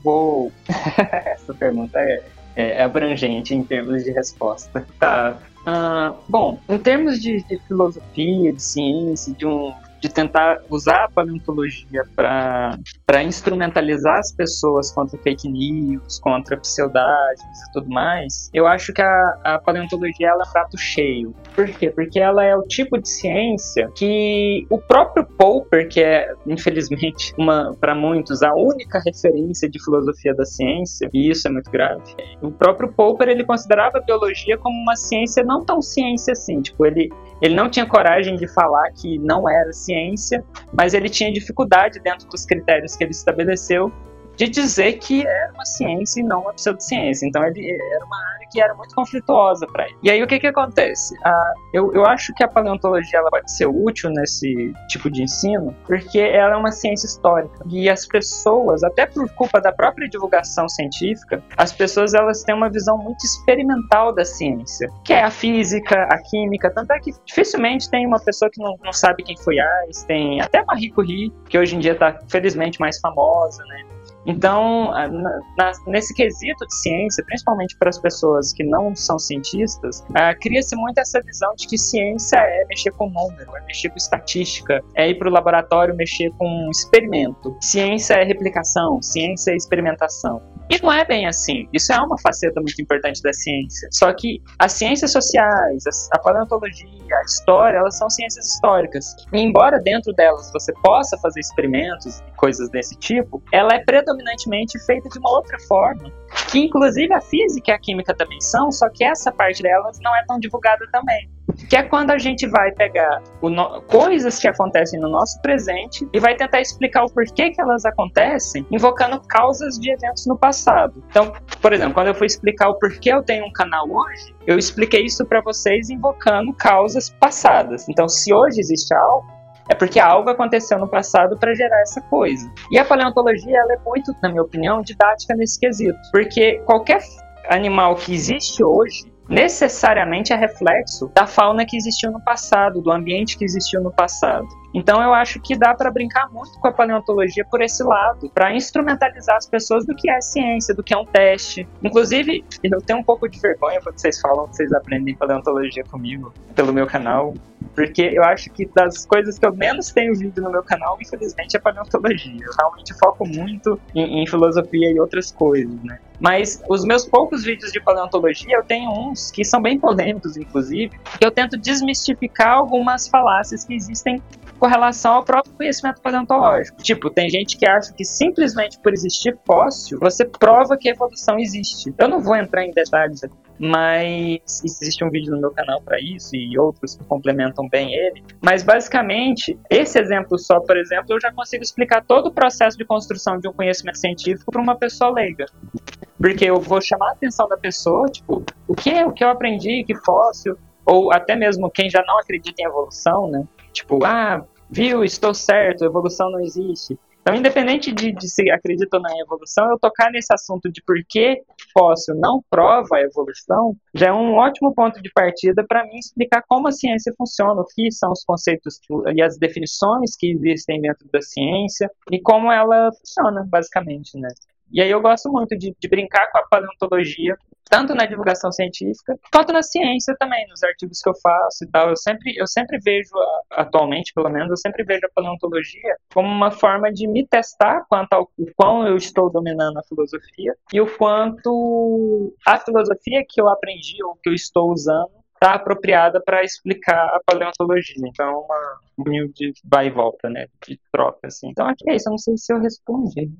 Uou! 0.03 0.51
Essa 1.25 1.53
pergunta 1.53 1.99
é, 1.99 2.23
é 2.55 2.83
abrangente 2.83 3.53
em 3.53 3.63
termos 3.63 4.03
de 4.03 4.11
resposta. 4.11 4.85
Tá. 4.99 5.37
Uh, 5.61 6.15
bom, 6.27 6.59
em 6.69 6.77
termos 6.77 7.21
de, 7.21 7.43
de, 7.43 7.59
filosofia, 7.67 8.53
de 8.53 8.61
ciência, 8.61 9.33
de 9.33 9.45
um 9.45 9.73
de 9.99 10.09
tentar 10.09 10.61
usar 10.69 11.05
a 11.05 11.09
paleontologia 11.09 12.03
para 12.15 13.23
instrumentalizar 13.23 14.17
as 14.17 14.31
pessoas 14.31 14.91
contra 14.91 15.17
fake 15.19 15.49
news, 15.49 16.19
contra 16.19 16.57
pseudágios 16.57 17.59
e 17.67 17.71
tudo 17.73 17.89
mais, 17.89 18.49
eu 18.53 18.67
acho 18.67 18.93
que 18.93 19.01
a, 19.01 19.39
a 19.43 19.59
paleontologia 19.59 20.29
ela 20.29 20.43
é 20.47 20.51
prato 20.51 20.77
cheio. 20.77 21.33
Por 21.55 21.67
quê? 21.67 21.89
Porque 21.89 22.19
ela 22.19 22.43
é 22.43 22.55
o 22.55 22.63
tipo 22.63 22.97
de 22.97 23.09
ciência 23.09 23.89
que 23.95 24.65
o 24.69 24.77
próprio 24.77 25.25
Popper, 25.25 25.87
que 25.87 26.01
é, 26.01 26.33
infelizmente, 26.47 27.33
para 27.79 27.95
muitos, 27.95 28.41
a 28.41 28.53
única 28.53 29.01
referência 29.05 29.69
de 29.69 29.83
filosofia 29.83 30.33
da 30.33 30.45
ciência, 30.45 31.09
e 31.13 31.29
isso 31.29 31.47
é 31.47 31.51
muito 31.51 31.69
grave, 31.69 32.01
o 32.41 32.51
próprio 32.51 32.91
Popper 32.91 33.29
ele 33.29 33.43
considerava 33.43 33.97
a 33.97 34.01
biologia 34.01 34.57
como 34.57 34.75
uma 34.75 34.95
ciência 34.95 35.43
não 35.43 35.63
tão 35.63 35.81
ciência 35.81 36.33
assim, 36.33 36.61
tipo, 36.61 36.85
ele 36.85 37.09
ele 37.41 37.55
não 37.55 37.69
tinha 37.69 37.85
coragem 37.85 38.35
de 38.35 38.47
falar 38.47 38.91
que 38.91 39.17
não 39.19 39.49
era 39.49 39.71
ciência, 39.71 40.43
mas 40.73 40.93
ele 40.93 41.09
tinha 41.09 41.31
dificuldade 41.31 41.99
dentro 41.99 42.27
dos 42.27 42.45
critérios 42.45 42.95
que 42.95 43.03
ele 43.03 43.11
estabeleceu 43.11 43.91
de 44.39 44.47
dizer 44.47 44.93
que 44.93 45.27
era 45.27 45.51
uma 45.53 45.65
ciência 45.65 46.21
e 46.21 46.23
não 46.23 46.43
uma 46.43 46.53
pseudociência. 46.53 47.27
Então 47.27 47.43
ele 47.43 47.69
era 47.69 48.05
uma 48.05 48.17
área 48.33 48.47
que 48.49 48.61
era 48.61 48.73
muito 48.73 48.95
conflituosa 48.95 49.67
para 49.67 49.83
ele. 49.85 49.97
E 50.01 50.09
aí 50.09 50.23
o 50.23 50.27
que 50.27 50.39
que 50.39 50.47
acontece? 50.47 51.13
Ah, 51.25 51.53
eu, 51.73 51.93
eu 51.93 52.05
acho 52.05 52.33
que 52.33 52.43
a 52.43 52.47
paleontologia 52.47 53.19
ela 53.19 53.29
pode 53.29 53.51
ser 53.51 53.65
útil 53.65 54.09
nesse 54.09 54.73
tipo 54.87 55.11
de 55.11 55.23
ensino 55.23 55.75
porque 55.85 56.19
ela 56.19 56.53
é 56.53 56.57
uma 56.57 56.71
ciência 56.71 57.05
histórica 57.05 57.59
e 57.67 57.89
as 57.89 58.05
pessoas, 58.07 58.81
até 58.81 59.05
por 59.05 59.29
culpa 59.33 59.59
da 59.59 59.73
própria 59.73 60.07
divulgação 60.07 60.69
científica, 60.69 61.43
as 61.57 61.73
pessoas 61.73 62.13
elas 62.13 62.41
têm 62.43 62.55
uma 62.55 62.69
visão 62.69 62.97
muito 62.97 63.25
experimental 63.25 64.13
da 64.13 64.23
ciência, 64.23 64.87
que 65.03 65.11
é 65.11 65.21
a 65.21 65.31
física, 65.31 66.03
a 66.03 66.17
química, 66.29 66.71
tanto 66.73 66.93
é 66.93 66.99
que 66.99 67.11
dificilmente 67.25 67.89
tem 67.89 68.07
uma 68.07 68.19
pessoa 68.19 68.49
que 68.49 68.61
não, 68.61 68.77
não 68.81 68.93
sabe 68.93 69.21
quem 69.21 69.35
foi 69.35 69.59
Einstein, 69.59 70.39
até 70.39 70.63
Marie 70.63 70.91
Curie, 70.91 71.33
que 71.49 71.57
hoje 71.57 71.75
em 71.75 71.79
dia 71.79 71.91
está 71.91 72.17
felizmente 72.29 72.79
mais 72.79 72.97
famosa, 72.99 73.61
né? 73.65 73.98
Então, 74.25 74.91
na, 75.57 75.71
nesse 75.87 76.13
quesito 76.13 76.65
de 76.65 76.75
ciência, 76.81 77.23
principalmente 77.25 77.75
para 77.77 77.89
as 77.89 77.97
pessoas 77.97 78.53
que 78.53 78.63
não 78.63 78.95
são 78.95 79.17
cientistas, 79.17 80.01
uh, 80.09 80.39
cria-se 80.41 80.75
muito 80.75 80.99
essa 80.99 81.21
visão 81.21 81.53
de 81.55 81.67
que 81.67 81.77
ciência 81.77 82.37
é 82.37 82.65
mexer 82.65 82.91
com 82.91 83.09
número, 83.09 83.55
é 83.55 83.61
mexer 83.61 83.89
com 83.89 83.97
estatística, 83.97 84.83
é 84.95 85.09
ir 85.09 85.15
para 85.15 85.29
o 85.29 85.31
laboratório 85.31 85.95
mexer 85.95 86.31
com 86.37 86.69
experimento. 86.69 87.55
Ciência 87.61 88.15
é 88.15 88.23
replicação, 88.23 89.01
ciência 89.01 89.51
é 89.51 89.55
experimentação. 89.55 90.41
E 90.69 90.79
não 90.83 90.91
é 90.91 91.03
bem 91.03 91.25
assim. 91.25 91.67
Isso 91.73 91.91
é 91.91 91.97
uma 91.97 92.17
faceta 92.19 92.61
muito 92.61 92.79
importante 92.79 93.23
da 93.23 93.33
ciência. 93.33 93.89
Só 93.91 94.13
que 94.13 94.39
as 94.59 94.73
ciências 94.73 95.11
sociais, 95.11 95.83
a 96.11 96.19
paleontologia, 96.19 97.15
a 97.15 97.21
história, 97.23 97.77
elas 97.79 97.97
são 97.97 98.07
ciências 98.07 98.45
históricas. 98.45 99.15
E 99.33 99.39
embora 99.39 99.79
dentro 99.79 100.13
delas 100.13 100.51
você 100.53 100.71
possa 100.83 101.17
fazer 101.17 101.39
experimentos 101.39 102.19
e 102.19 102.31
coisas 102.35 102.69
desse 102.69 102.95
tipo, 102.97 103.41
ela 103.51 103.73
é 103.73 103.83
predominantemente 104.09 104.79
feita 104.85 105.09
de 105.09 105.19
uma 105.19 105.29
outra 105.29 105.57
forma. 105.67 106.11
Que 106.51 106.59
inclusive 106.59 107.13
a 107.13 107.21
física 107.21 107.71
e 107.71 107.73
a 107.73 107.79
química 107.79 108.13
também 108.13 108.39
são, 108.41 108.71
só 108.71 108.89
que 108.89 109.03
essa 109.03 109.31
parte 109.31 109.61
delas 109.61 109.99
não 110.01 110.15
é 110.15 110.23
tão 110.25 110.39
divulgada 110.39 110.85
também 110.91 111.29
que 111.67 111.75
é 111.75 111.83
quando 111.83 112.11
a 112.11 112.17
gente 112.17 112.47
vai 112.47 112.71
pegar 112.71 113.21
no... 113.41 113.81
coisas 113.81 114.39
que 114.39 114.47
acontecem 114.47 114.99
no 114.99 115.09
nosso 115.09 115.41
presente 115.41 116.07
e 116.13 116.19
vai 116.19 116.35
tentar 116.35 116.61
explicar 116.61 117.03
o 117.03 117.09
porquê 117.09 117.49
que 117.49 117.59
elas 117.59 117.85
acontecem, 117.85 118.65
invocando 118.71 119.19
causas 119.27 119.75
de 119.79 119.91
eventos 119.91 120.25
no 120.27 120.37
passado. 120.37 121.03
Então, 121.09 121.33
por 121.61 121.73
exemplo, 121.73 121.95
quando 121.95 122.07
eu 122.07 122.15
fui 122.15 122.27
explicar 122.27 122.69
o 122.69 122.77
porquê 122.77 123.11
eu 123.11 123.23
tenho 123.23 123.45
um 123.45 123.51
canal 123.51 123.89
hoje, 123.89 124.33
eu 124.45 124.57
expliquei 124.57 125.05
isso 125.05 125.25
para 125.25 125.41
vocês 125.41 125.89
invocando 125.89 126.53
causas 126.53 127.09
passadas. 127.09 127.89
Então, 127.89 128.07
se 128.07 128.33
hoje 128.33 128.59
existe 128.59 128.93
algo, 128.93 129.38
é 129.69 129.75
porque 129.75 129.99
algo 129.99 130.29
aconteceu 130.29 130.79
no 130.79 130.87
passado 130.87 131.37
para 131.37 131.53
gerar 131.53 131.79
essa 131.81 132.01
coisa. 132.01 132.51
E 132.71 132.77
a 132.77 132.83
paleontologia, 132.83 133.57
ela 133.57 133.73
é 133.73 133.79
muito, 133.85 134.13
na 134.21 134.29
minha 134.29 134.41
opinião, 134.41 134.81
didática 134.81 135.35
nesse 135.35 135.59
quesito, 135.59 135.97
porque 136.11 136.59
qualquer 136.65 137.01
animal 137.47 137.95
que 137.95 138.13
existe 138.13 138.63
hoje, 138.63 139.05
necessariamente 139.29 140.33
é 140.33 140.35
reflexo 140.35 141.11
da 141.13 141.27
fauna 141.27 141.65
que 141.65 141.77
existiu 141.77 142.11
no 142.11 142.19
passado, 142.21 142.81
do 142.81 142.91
ambiente 142.91 143.37
que 143.37 143.45
existiu 143.45 143.79
no 143.81 143.91
passado. 143.91 144.47
Então 144.73 145.01
eu 145.01 145.13
acho 145.13 145.39
que 145.39 145.57
dá 145.57 145.73
para 145.73 145.89
brincar 145.91 146.29
muito 146.31 146.59
com 146.59 146.67
a 146.67 146.71
paleontologia 146.71 147.45
por 147.45 147.61
esse 147.61 147.83
lado, 147.83 148.29
para 148.29 148.53
instrumentalizar 148.53 149.37
as 149.37 149.47
pessoas 149.47 149.85
do 149.85 149.95
que 149.95 150.09
é 150.09 150.21
ciência, 150.21 150.73
do 150.75 150.83
que 150.83 150.93
é 150.93 150.97
um 150.97 151.05
teste. 151.05 151.67
Inclusive, 151.83 152.43
eu 152.63 152.81
tenho 152.81 152.99
um 152.99 153.03
pouco 153.03 153.27
de 153.27 153.39
vergonha 153.39 153.79
quando 153.81 153.97
vocês 153.97 154.19
falam 154.19 154.47
que 154.47 154.55
vocês 154.55 154.71
aprendem 154.73 155.15
paleontologia 155.15 155.83
comigo 155.83 156.33
pelo 156.55 156.71
meu 156.73 156.85
canal, 156.85 157.33
porque 157.75 158.01
eu 158.13 158.23
acho 158.23 158.49
que 158.51 158.65
das 158.75 159.05
coisas 159.05 159.39
que 159.39 159.45
eu 159.45 159.55
menos 159.55 159.91
tenho 159.91 160.13
vídeo 160.15 160.43
no 160.43 160.51
meu 160.51 160.63
canal, 160.63 160.97
infelizmente, 161.01 161.55
é 161.55 161.59
paleontologia. 161.59 162.45
Eu 162.45 162.51
realmente 162.59 162.93
foco 162.93 163.27
muito 163.27 163.79
em, 163.95 164.21
em 164.21 164.27
filosofia 164.27 164.91
e 164.91 164.99
outras 164.99 165.31
coisas, 165.31 165.81
né? 165.83 165.99
Mas 166.19 166.61
os 166.69 166.83
meus 166.83 167.05
poucos 167.05 167.43
vídeos 167.45 167.71
de 167.71 167.79
paleontologia, 167.79 168.57
eu 168.57 168.63
tenho 168.63 168.91
uns 168.91 169.31
que 169.31 169.45
são 169.45 169.61
bem 169.61 169.79
polêmicos, 169.79 170.35
inclusive, 170.35 170.91
que 171.17 171.25
eu 171.25 171.31
tento 171.31 171.57
desmistificar 171.57 172.57
algumas 172.57 173.07
falácias 173.07 173.63
que 173.63 173.73
existem 173.73 174.21
com 174.59 174.67
relação 174.67 175.13
ao 175.13 175.23
próprio 175.23 175.53
conhecimento 175.53 176.01
paleontológico. 176.01 176.81
Tipo, 176.83 177.09
tem 177.09 177.29
gente 177.29 177.57
que 177.57 177.67
acha 177.67 177.93
que 177.93 178.03
simplesmente 178.03 178.77
por 178.79 178.93
existir 178.93 179.37
fóssil, 179.45 179.97
você 179.99 180.25
prova 180.25 180.77
que 180.77 180.89
a 180.89 180.91
evolução 180.91 181.39
existe. 181.39 181.93
Eu 181.97 182.09
não 182.09 182.19
vou 182.19 182.35
entrar 182.35 182.65
em 182.65 182.71
detalhes 182.71 183.23
aqui, 183.23 183.33
mas 183.57 184.61
existe 184.63 185.03
um 185.03 185.09
vídeo 185.09 185.33
no 185.33 185.39
meu 185.39 185.51
canal 185.51 185.81
para 185.81 185.99
isso 185.99 186.35
e 186.35 186.59
outros 186.59 186.95
que 186.95 187.03
complementam 187.05 187.69
bem 187.69 187.93
ele. 187.93 188.23
Mas 188.41 188.61
basicamente, 188.61 189.57
esse 189.69 189.97
exemplo 189.97 190.37
só, 190.37 190.59
por 190.59 190.77
exemplo, 190.77 191.05
eu 191.09 191.21
já 191.21 191.31
consigo 191.31 191.63
explicar 191.63 192.03
todo 192.03 192.27
o 192.27 192.31
processo 192.31 192.77
de 192.77 192.83
construção 192.83 193.39
de 193.39 193.47
um 193.47 193.53
conhecimento 193.53 193.97
científico 193.97 194.51
para 194.51 194.61
uma 194.61 194.75
pessoa 194.75 195.11
leiga. 195.11 195.45
Porque 196.17 196.43
eu 196.43 196.59
vou 196.59 196.81
chamar 196.81 197.09
a 197.09 197.11
atenção 197.13 197.47
da 197.47 197.55
pessoa, 197.55 198.07
tipo, 198.07 198.43
o 198.67 198.75
que, 198.75 199.03
o 199.05 199.11
que 199.13 199.23
eu 199.23 199.29
aprendi, 199.29 199.85
que 199.85 199.95
fóssil, 199.95 200.57
ou 200.85 201.13
até 201.13 201.35
mesmo 201.35 201.69
quem 201.69 201.89
já 201.89 202.03
não 202.05 202.19
acredita 202.19 202.61
em 202.61 202.65
evolução, 202.65 203.29
né? 203.29 203.47
Tipo, 203.71 204.03
ah, 204.05 204.45
viu, 204.69 205.03
estou 205.03 205.33
certo, 205.33 205.85
evolução 205.85 206.31
não 206.31 206.39
existe. 206.39 206.97
Então, 207.21 207.35
independente 207.35 207.91
de, 207.91 208.11
de 208.11 208.27
se 208.27 208.49
acredita 208.49 208.97
ou 208.97 209.03
não 209.03 209.11
em 209.11 209.21
evolução, 209.21 209.69
eu 209.69 209.77
tocar 209.77 210.09
nesse 210.11 210.33
assunto 210.33 210.71
de 210.71 210.81
por 210.81 210.95
que 211.07 211.41
fóssil 211.73 212.15
não 212.15 212.41
prova 212.49 212.95
a 212.95 213.01
evolução 213.01 213.75
já 213.93 214.07
é 214.07 214.11
um 214.11 214.33
ótimo 214.35 214.73
ponto 214.73 215.01
de 215.01 215.11
partida 215.13 215.63
para 215.67 215.83
mim 215.83 215.99
explicar 215.99 216.43
como 216.47 216.67
a 216.67 216.71
ciência 216.71 217.13
funciona, 217.17 217.61
o 217.61 217.65
que 217.65 217.91
são 217.91 218.11
os 218.11 218.23
conceitos 218.23 218.79
e 219.13 219.21
as 219.21 219.37
definições 219.37 220.15
que 220.17 220.31
existem 220.31 220.81
dentro 220.81 221.07
da 221.11 221.21
ciência 221.21 221.91
e 222.11 222.19
como 222.19 222.51
ela 222.51 222.89
funciona, 222.93 223.45
basicamente, 223.47 224.17
né? 224.17 224.29
E 224.71 224.81
aí 224.81 224.89
eu 224.89 225.01
gosto 225.01 225.31
muito 225.31 225.57
de, 225.57 225.75
de 225.77 225.87
brincar 225.87 226.31
com 226.31 226.37
a 226.37 226.47
paleontologia, 226.47 227.35
tanto 227.69 227.93
na 227.93 228.05
divulgação 228.05 228.51
científica, 228.51 229.15
quanto 229.31 229.53
na 229.53 229.61
ciência 229.61 230.15
também, 230.19 230.47
nos 230.47 230.63
artigos 230.63 231.01
que 231.01 231.09
eu 231.09 231.13
faço 231.21 231.63
e 231.63 231.67
tal. 231.67 231.89
Eu 231.89 231.97
sempre, 231.97 232.33
eu 232.35 232.47
sempre 232.47 232.79
vejo, 232.83 233.11
atualmente 233.51 234.11
pelo 234.13 234.29
menos, 234.29 234.49
eu 234.49 234.57
sempre 234.57 234.83
vejo 234.83 235.05
a 235.05 235.09
paleontologia 235.13 235.95
como 236.13 236.27
uma 236.27 236.51
forma 236.51 236.91
de 236.91 237.07
me 237.07 237.27
testar 237.27 237.85
quanto 237.87 238.13
ao 238.13 238.29
quão 238.55 238.87
eu 238.87 238.95
estou 238.95 239.29
dominando 239.29 239.77
a 239.77 239.83
filosofia 239.83 240.55
e 240.73 240.81
o 240.81 240.97
quanto 240.97 242.33
a 242.45 242.57
filosofia 242.57 243.23
que 243.27 243.39
eu 243.39 243.47
aprendi 243.47 244.03
ou 244.03 244.15
que 244.15 244.29
eu 244.29 244.33
estou 244.33 244.71
usando 244.71 245.19
está 245.39 245.53
apropriada 245.53 246.21
para 246.21 246.43
explicar 246.43 246.97
a 246.97 247.21
paleontologia. 247.25 248.05
Então, 248.05 248.27
é 248.27 248.31
uma 248.31 248.79
um 249.07 249.31
de 249.33 249.53
vai 249.63 249.87
e 249.87 249.89
volta, 249.89 250.29
né? 250.29 250.47
De 250.65 250.79
troca, 250.91 251.27
assim. 251.27 251.49
Então, 251.49 251.67
aqui 251.67 251.89
é 251.89 251.95
isso. 251.95 252.07
Eu 252.07 252.11
não 252.11 252.17
sei 252.17 252.37
se 252.37 252.53
eu 252.53 252.59
respondi. 252.59 253.31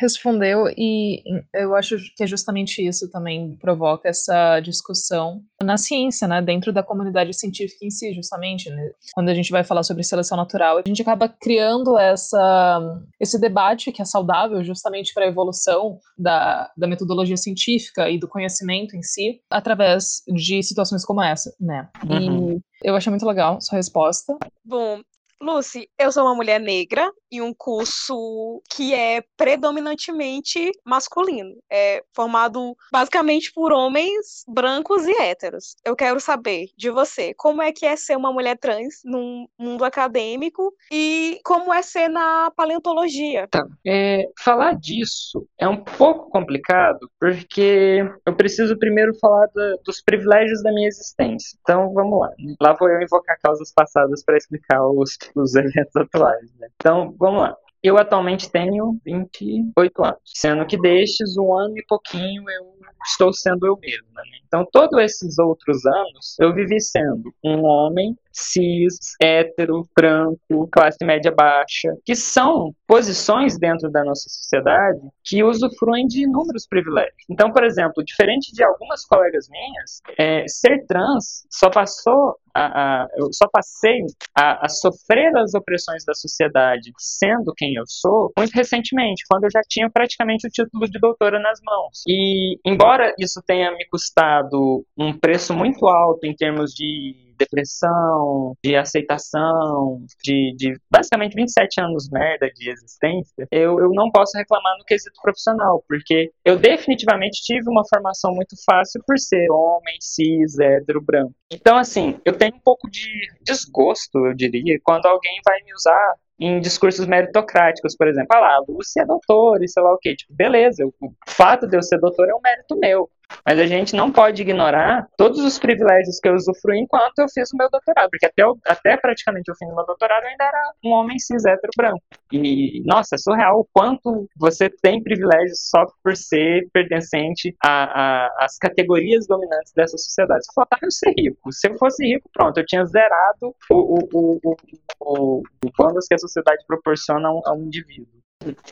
Respondeu, 0.00 0.66
e 0.76 1.22
eu 1.54 1.74
acho 1.74 1.96
que 2.16 2.22
é 2.22 2.26
justamente 2.26 2.86
isso 2.86 3.10
também 3.10 3.56
provoca 3.60 4.08
essa 4.08 4.60
discussão 4.60 5.42
na 5.62 5.76
ciência, 5.76 6.28
né? 6.28 6.40
Dentro 6.40 6.72
da 6.72 6.82
comunidade 6.82 7.34
científica 7.34 7.84
em 7.84 7.90
si, 7.90 8.14
justamente. 8.14 8.70
Né? 8.70 8.92
Quando 9.12 9.28
a 9.28 9.34
gente 9.34 9.50
vai 9.50 9.64
falar 9.64 9.82
sobre 9.82 10.04
seleção 10.04 10.36
natural, 10.36 10.78
a 10.78 10.82
gente 10.86 11.02
acaba 11.02 11.28
criando 11.28 11.98
essa, 11.98 13.02
esse 13.18 13.40
debate 13.40 13.92
que 13.92 14.02
é 14.02 14.04
saudável 14.04 14.62
justamente 14.62 15.12
para 15.12 15.24
a 15.24 15.28
evolução 15.28 15.98
da, 16.16 16.70
da 16.76 16.86
metodologia 16.86 17.36
científica 17.36 18.08
e 18.08 18.18
do 18.18 18.28
conhecimento 18.28 18.96
em 18.96 19.02
si, 19.02 19.40
através 19.50 20.22
de 20.28 20.62
situações 20.62 21.04
como 21.04 21.20
essa 21.20 21.40
essa, 21.40 21.54
né? 21.60 21.88
Uhum. 22.08 22.56
E 22.56 22.60
eu 22.82 22.96
achei 22.96 23.10
muito 23.10 23.26
legal 23.26 23.60
sua 23.60 23.76
resposta. 23.76 24.36
Bom, 24.64 25.02
Lucy, 25.40 25.88
eu 25.98 26.12
sou 26.12 26.24
uma 26.24 26.34
mulher 26.34 26.60
negra 26.60 27.10
e 27.30 27.40
um 27.40 27.52
curso 27.54 28.62
que 28.68 28.94
é 28.94 29.22
predominantemente 29.36 30.70
masculino. 30.84 31.56
É 31.70 32.02
formado 32.14 32.76
basicamente 32.92 33.52
por 33.52 33.72
homens 33.72 34.44
brancos 34.48 35.06
e 35.06 35.12
héteros. 35.22 35.76
Eu 35.84 35.94
quero 35.94 36.20
saber 36.20 36.68
de 36.76 36.90
você 36.90 37.34
como 37.34 37.62
é 37.62 37.72
que 37.72 37.86
é 37.86 37.96
ser 37.96 38.16
uma 38.16 38.32
mulher 38.32 38.58
trans 38.58 39.00
num 39.04 39.46
mundo 39.58 39.84
acadêmico 39.84 40.74
e 40.90 41.40
como 41.44 41.72
é 41.72 41.82
ser 41.82 42.08
na 42.08 42.50
paleontologia. 42.56 43.46
Tá. 43.48 43.64
É, 43.86 44.24
falar 44.38 44.74
disso 44.74 45.46
é 45.58 45.68
um 45.68 45.82
pouco 45.82 46.30
complicado 46.30 47.10
porque 47.18 48.04
eu 48.26 48.34
preciso 48.34 48.78
primeiro 48.78 49.14
falar 49.20 49.46
dos 49.84 50.02
privilégios 50.02 50.62
da 50.62 50.72
minha 50.72 50.88
existência. 50.88 51.58
Então 51.60 51.92
vamos 51.92 52.20
lá. 52.20 52.30
Lá 52.60 52.72
vou 52.72 52.88
eu 52.88 53.00
invocar 53.00 53.38
causas 53.42 53.72
passadas 53.72 54.24
para 54.24 54.36
explicar 54.36 54.82
os 54.86 55.10
os 55.34 55.54
eventos 55.56 55.96
atuais. 55.96 56.50
Né? 56.58 56.68
Então, 56.76 57.14
vamos 57.20 57.42
lá. 57.42 57.56
Eu 57.82 57.96
atualmente 57.96 58.50
tenho 58.50 58.98
28 59.04 60.04
anos, 60.04 60.20
sendo 60.24 60.66
que 60.66 60.78
destes 60.78 61.36
um 61.38 61.56
ano 61.56 61.78
e 61.78 61.84
pouquinho 61.86 62.42
eu 62.50 62.74
estou 63.06 63.32
sendo 63.32 63.66
eu 63.66 63.76
mesma. 63.78 64.08
Né? 64.16 64.38
Então, 64.46 64.66
todos 64.70 64.98
esses 65.00 65.38
outros 65.38 65.86
anos 65.86 66.36
eu 66.38 66.54
vivi 66.54 66.80
sendo 66.80 67.32
um 67.44 67.64
homem 67.64 68.16
cis, 68.32 69.14
hétero, 69.20 69.88
branco, 69.96 70.68
classe 70.72 71.04
média 71.04 71.32
baixa, 71.32 71.94
que 72.04 72.14
são 72.14 72.74
posições 72.86 73.58
dentro 73.58 73.90
da 73.90 74.04
nossa 74.04 74.28
sociedade 74.28 75.00
que 75.24 75.42
usufruem 75.42 76.06
de 76.06 76.24
inúmeros 76.24 76.66
privilégios. 76.66 77.14
Então, 77.28 77.52
por 77.52 77.64
exemplo, 77.64 78.04
diferente 78.04 78.52
de 78.52 78.64
algumas 78.64 79.04
colegas 79.04 79.48
minhas, 79.48 80.00
é, 80.18 80.44
ser 80.48 80.84
trans 80.86 81.46
só 81.50 81.70
passou 81.70 82.36
a, 82.54 83.02
a, 83.02 83.06
eu 83.16 83.32
só 83.32 83.46
passei 83.48 84.00
a, 84.36 84.66
a, 84.66 84.68
sofrer 84.68 85.36
as 85.36 85.54
opressões 85.54 86.04
da 86.04 86.14
sociedade 86.14 86.92
sendo 86.98 87.54
quem 87.56 87.74
eu 87.74 87.84
sou 87.86 88.32
muito 88.36 88.52
recentemente, 88.52 89.24
quando 89.28 89.44
eu 89.44 89.50
já 89.52 89.60
tinha 89.68 89.88
praticamente 89.90 90.46
o 90.46 90.50
título 90.50 90.88
de 90.88 90.98
doutora 90.98 91.38
nas 91.38 91.60
mãos. 91.64 92.02
E 92.06 92.58
embora 92.64 93.14
isso 93.18 93.40
tenha 93.46 93.70
me 93.72 93.86
custado 93.88 94.84
um 94.96 95.16
preço 95.16 95.54
muito 95.54 95.86
alto 95.86 96.26
em 96.26 96.34
termos 96.34 96.72
de 96.72 97.29
depressão, 97.40 98.54
de 98.62 98.76
aceitação, 98.76 100.04
de, 100.22 100.54
de 100.56 100.80
basicamente 100.90 101.34
27 101.34 101.80
anos 101.80 102.08
merda 102.10 102.48
de 102.54 102.70
existência, 102.70 103.48
eu, 103.50 103.80
eu 103.80 103.90
não 103.92 104.10
posso 104.10 104.36
reclamar 104.36 104.76
no 104.78 104.84
quesito 104.84 105.18
profissional, 105.22 105.82
porque 105.88 106.30
eu 106.44 106.56
definitivamente 106.56 107.42
tive 107.42 107.68
uma 107.68 107.82
formação 107.88 108.32
muito 108.32 108.54
fácil 108.64 109.02
por 109.06 109.18
ser 109.18 109.50
homem, 109.50 109.96
cis, 110.00 110.58
hétero, 110.58 111.00
branco. 111.00 111.34
Então, 111.50 111.76
assim, 111.76 112.20
eu 112.24 112.36
tenho 112.36 112.54
um 112.54 112.60
pouco 112.60 112.88
de 112.90 113.08
desgosto, 113.42 114.26
eu 114.26 114.34
diria, 114.34 114.78
quando 114.84 115.06
alguém 115.06 115.40
vai 115.44 115.62
me 115.64 115.72
usar 115.74 116.14
em 116.38 116.58
discursos 116.58 117.06
meritocráticos, 117.06 117.94
por 117.94 118.08
exemplo. 118.08 118.28
Ah 118.32 118.40
lá, 118.40 118.64
Lúcia 118.66 119.02
é 119.02 119.06
doutora 119.06 119.62
e 119.62 119.68
sei 119.68 119.82
lá 119.82 119.92
o 119.92 119.98
quê. 119.98 120.16
Tipo, 120.16 120.32
beleza, 120.32 120.86
o 120.86 121.12
fato 121.28 121.66
de 121.66 121.76
eu 121.76 121.82
ser 121.82 121.98
doutor 121.98 122.28
é 122.28 122.34
um 122.34 122.40
mérito 122.42 122.78
meu. 122.78 123.10
Mas 123.46 123.58
a 123.58 123.66
gente 123.66 123.94
não 123.94 124.10
pode 124.10 124.42
ignorar 124.42 125.06
todos 125.16 125.40
os 125.40 125.58
privilégios 125.58 126.18
que 126.20 126.28
eu 126.28 126.34
usufruí 126.34 126.80
enquanto 126.80 127.18
eu 127.18 127.28
fiz 127.28 127.52
o 127.52 127.56
meu 127.56 127.68
doutorado, 127.70 128.10
porque 128.10 128.26
até, 128.26 128.42
eu, 128.42 128.58
até 128.66 128.96
praticamente 128.96 129.50
o 129.50 129.56
fim 129.56 129.66
do 129.66 129.74
meu 129.74 129.86
doutorado 129.86 130.22
eu 130.24 130.28
ainda 130.28 130.44
era 130.44 130.72
um 130.84 130.90
homem 130.90 131.18
cis 131.18 131.44
hétero 131.44 131.72
branco. 131.76 132.02
E, 132.32 132.82
nossa, 132.84 133.14
é 133.14 133.18
surreal 133.18 133.60
o 133.60 133.66
quanto 133.72 134.28
você 134.36 134.70
tem 134.70 135.02
privilégios 135.02 135.68
só 135.68 135.84
por 136.02 136.16
ser 136.16 136.68
pertencente 136.72 137.54
às 137.60 138.56
categorias 138.58 139.26
dominantes 139.26 139.72
dessa 139.74 139.96
sociedade. 139.96 140.44
Só 140.46 140.52
faltava 140.54 140.80
eu 140.84 140.90
ser 140.90 141.12
rico. 141.16 141.52
Se 141.52 141.68
eu 141.68 141.76
fosse 141.76 142.04
rico, 142.04 142.28
pronto, 142.32 142.58
eu 142.58 142.66
tinha 142.66 142.84
zerado 142.84 143.54
o, 143.70 143.74
o, 143.74 144.08
o, 144.12 144.40
o, 144.44 144.56
o, 145.00 145.42
o 145.64 145.70
bônus 145.76 146.06
que 146.06 146.14
a 146.14 146.18
sociedade 146.18 146.64
proporciona 146.66 147.28
a 147.28 147.32
um, 147.32 147.40
a 147.46 147.52
um 147.54 147.62
indivíduo. 147.62 148.19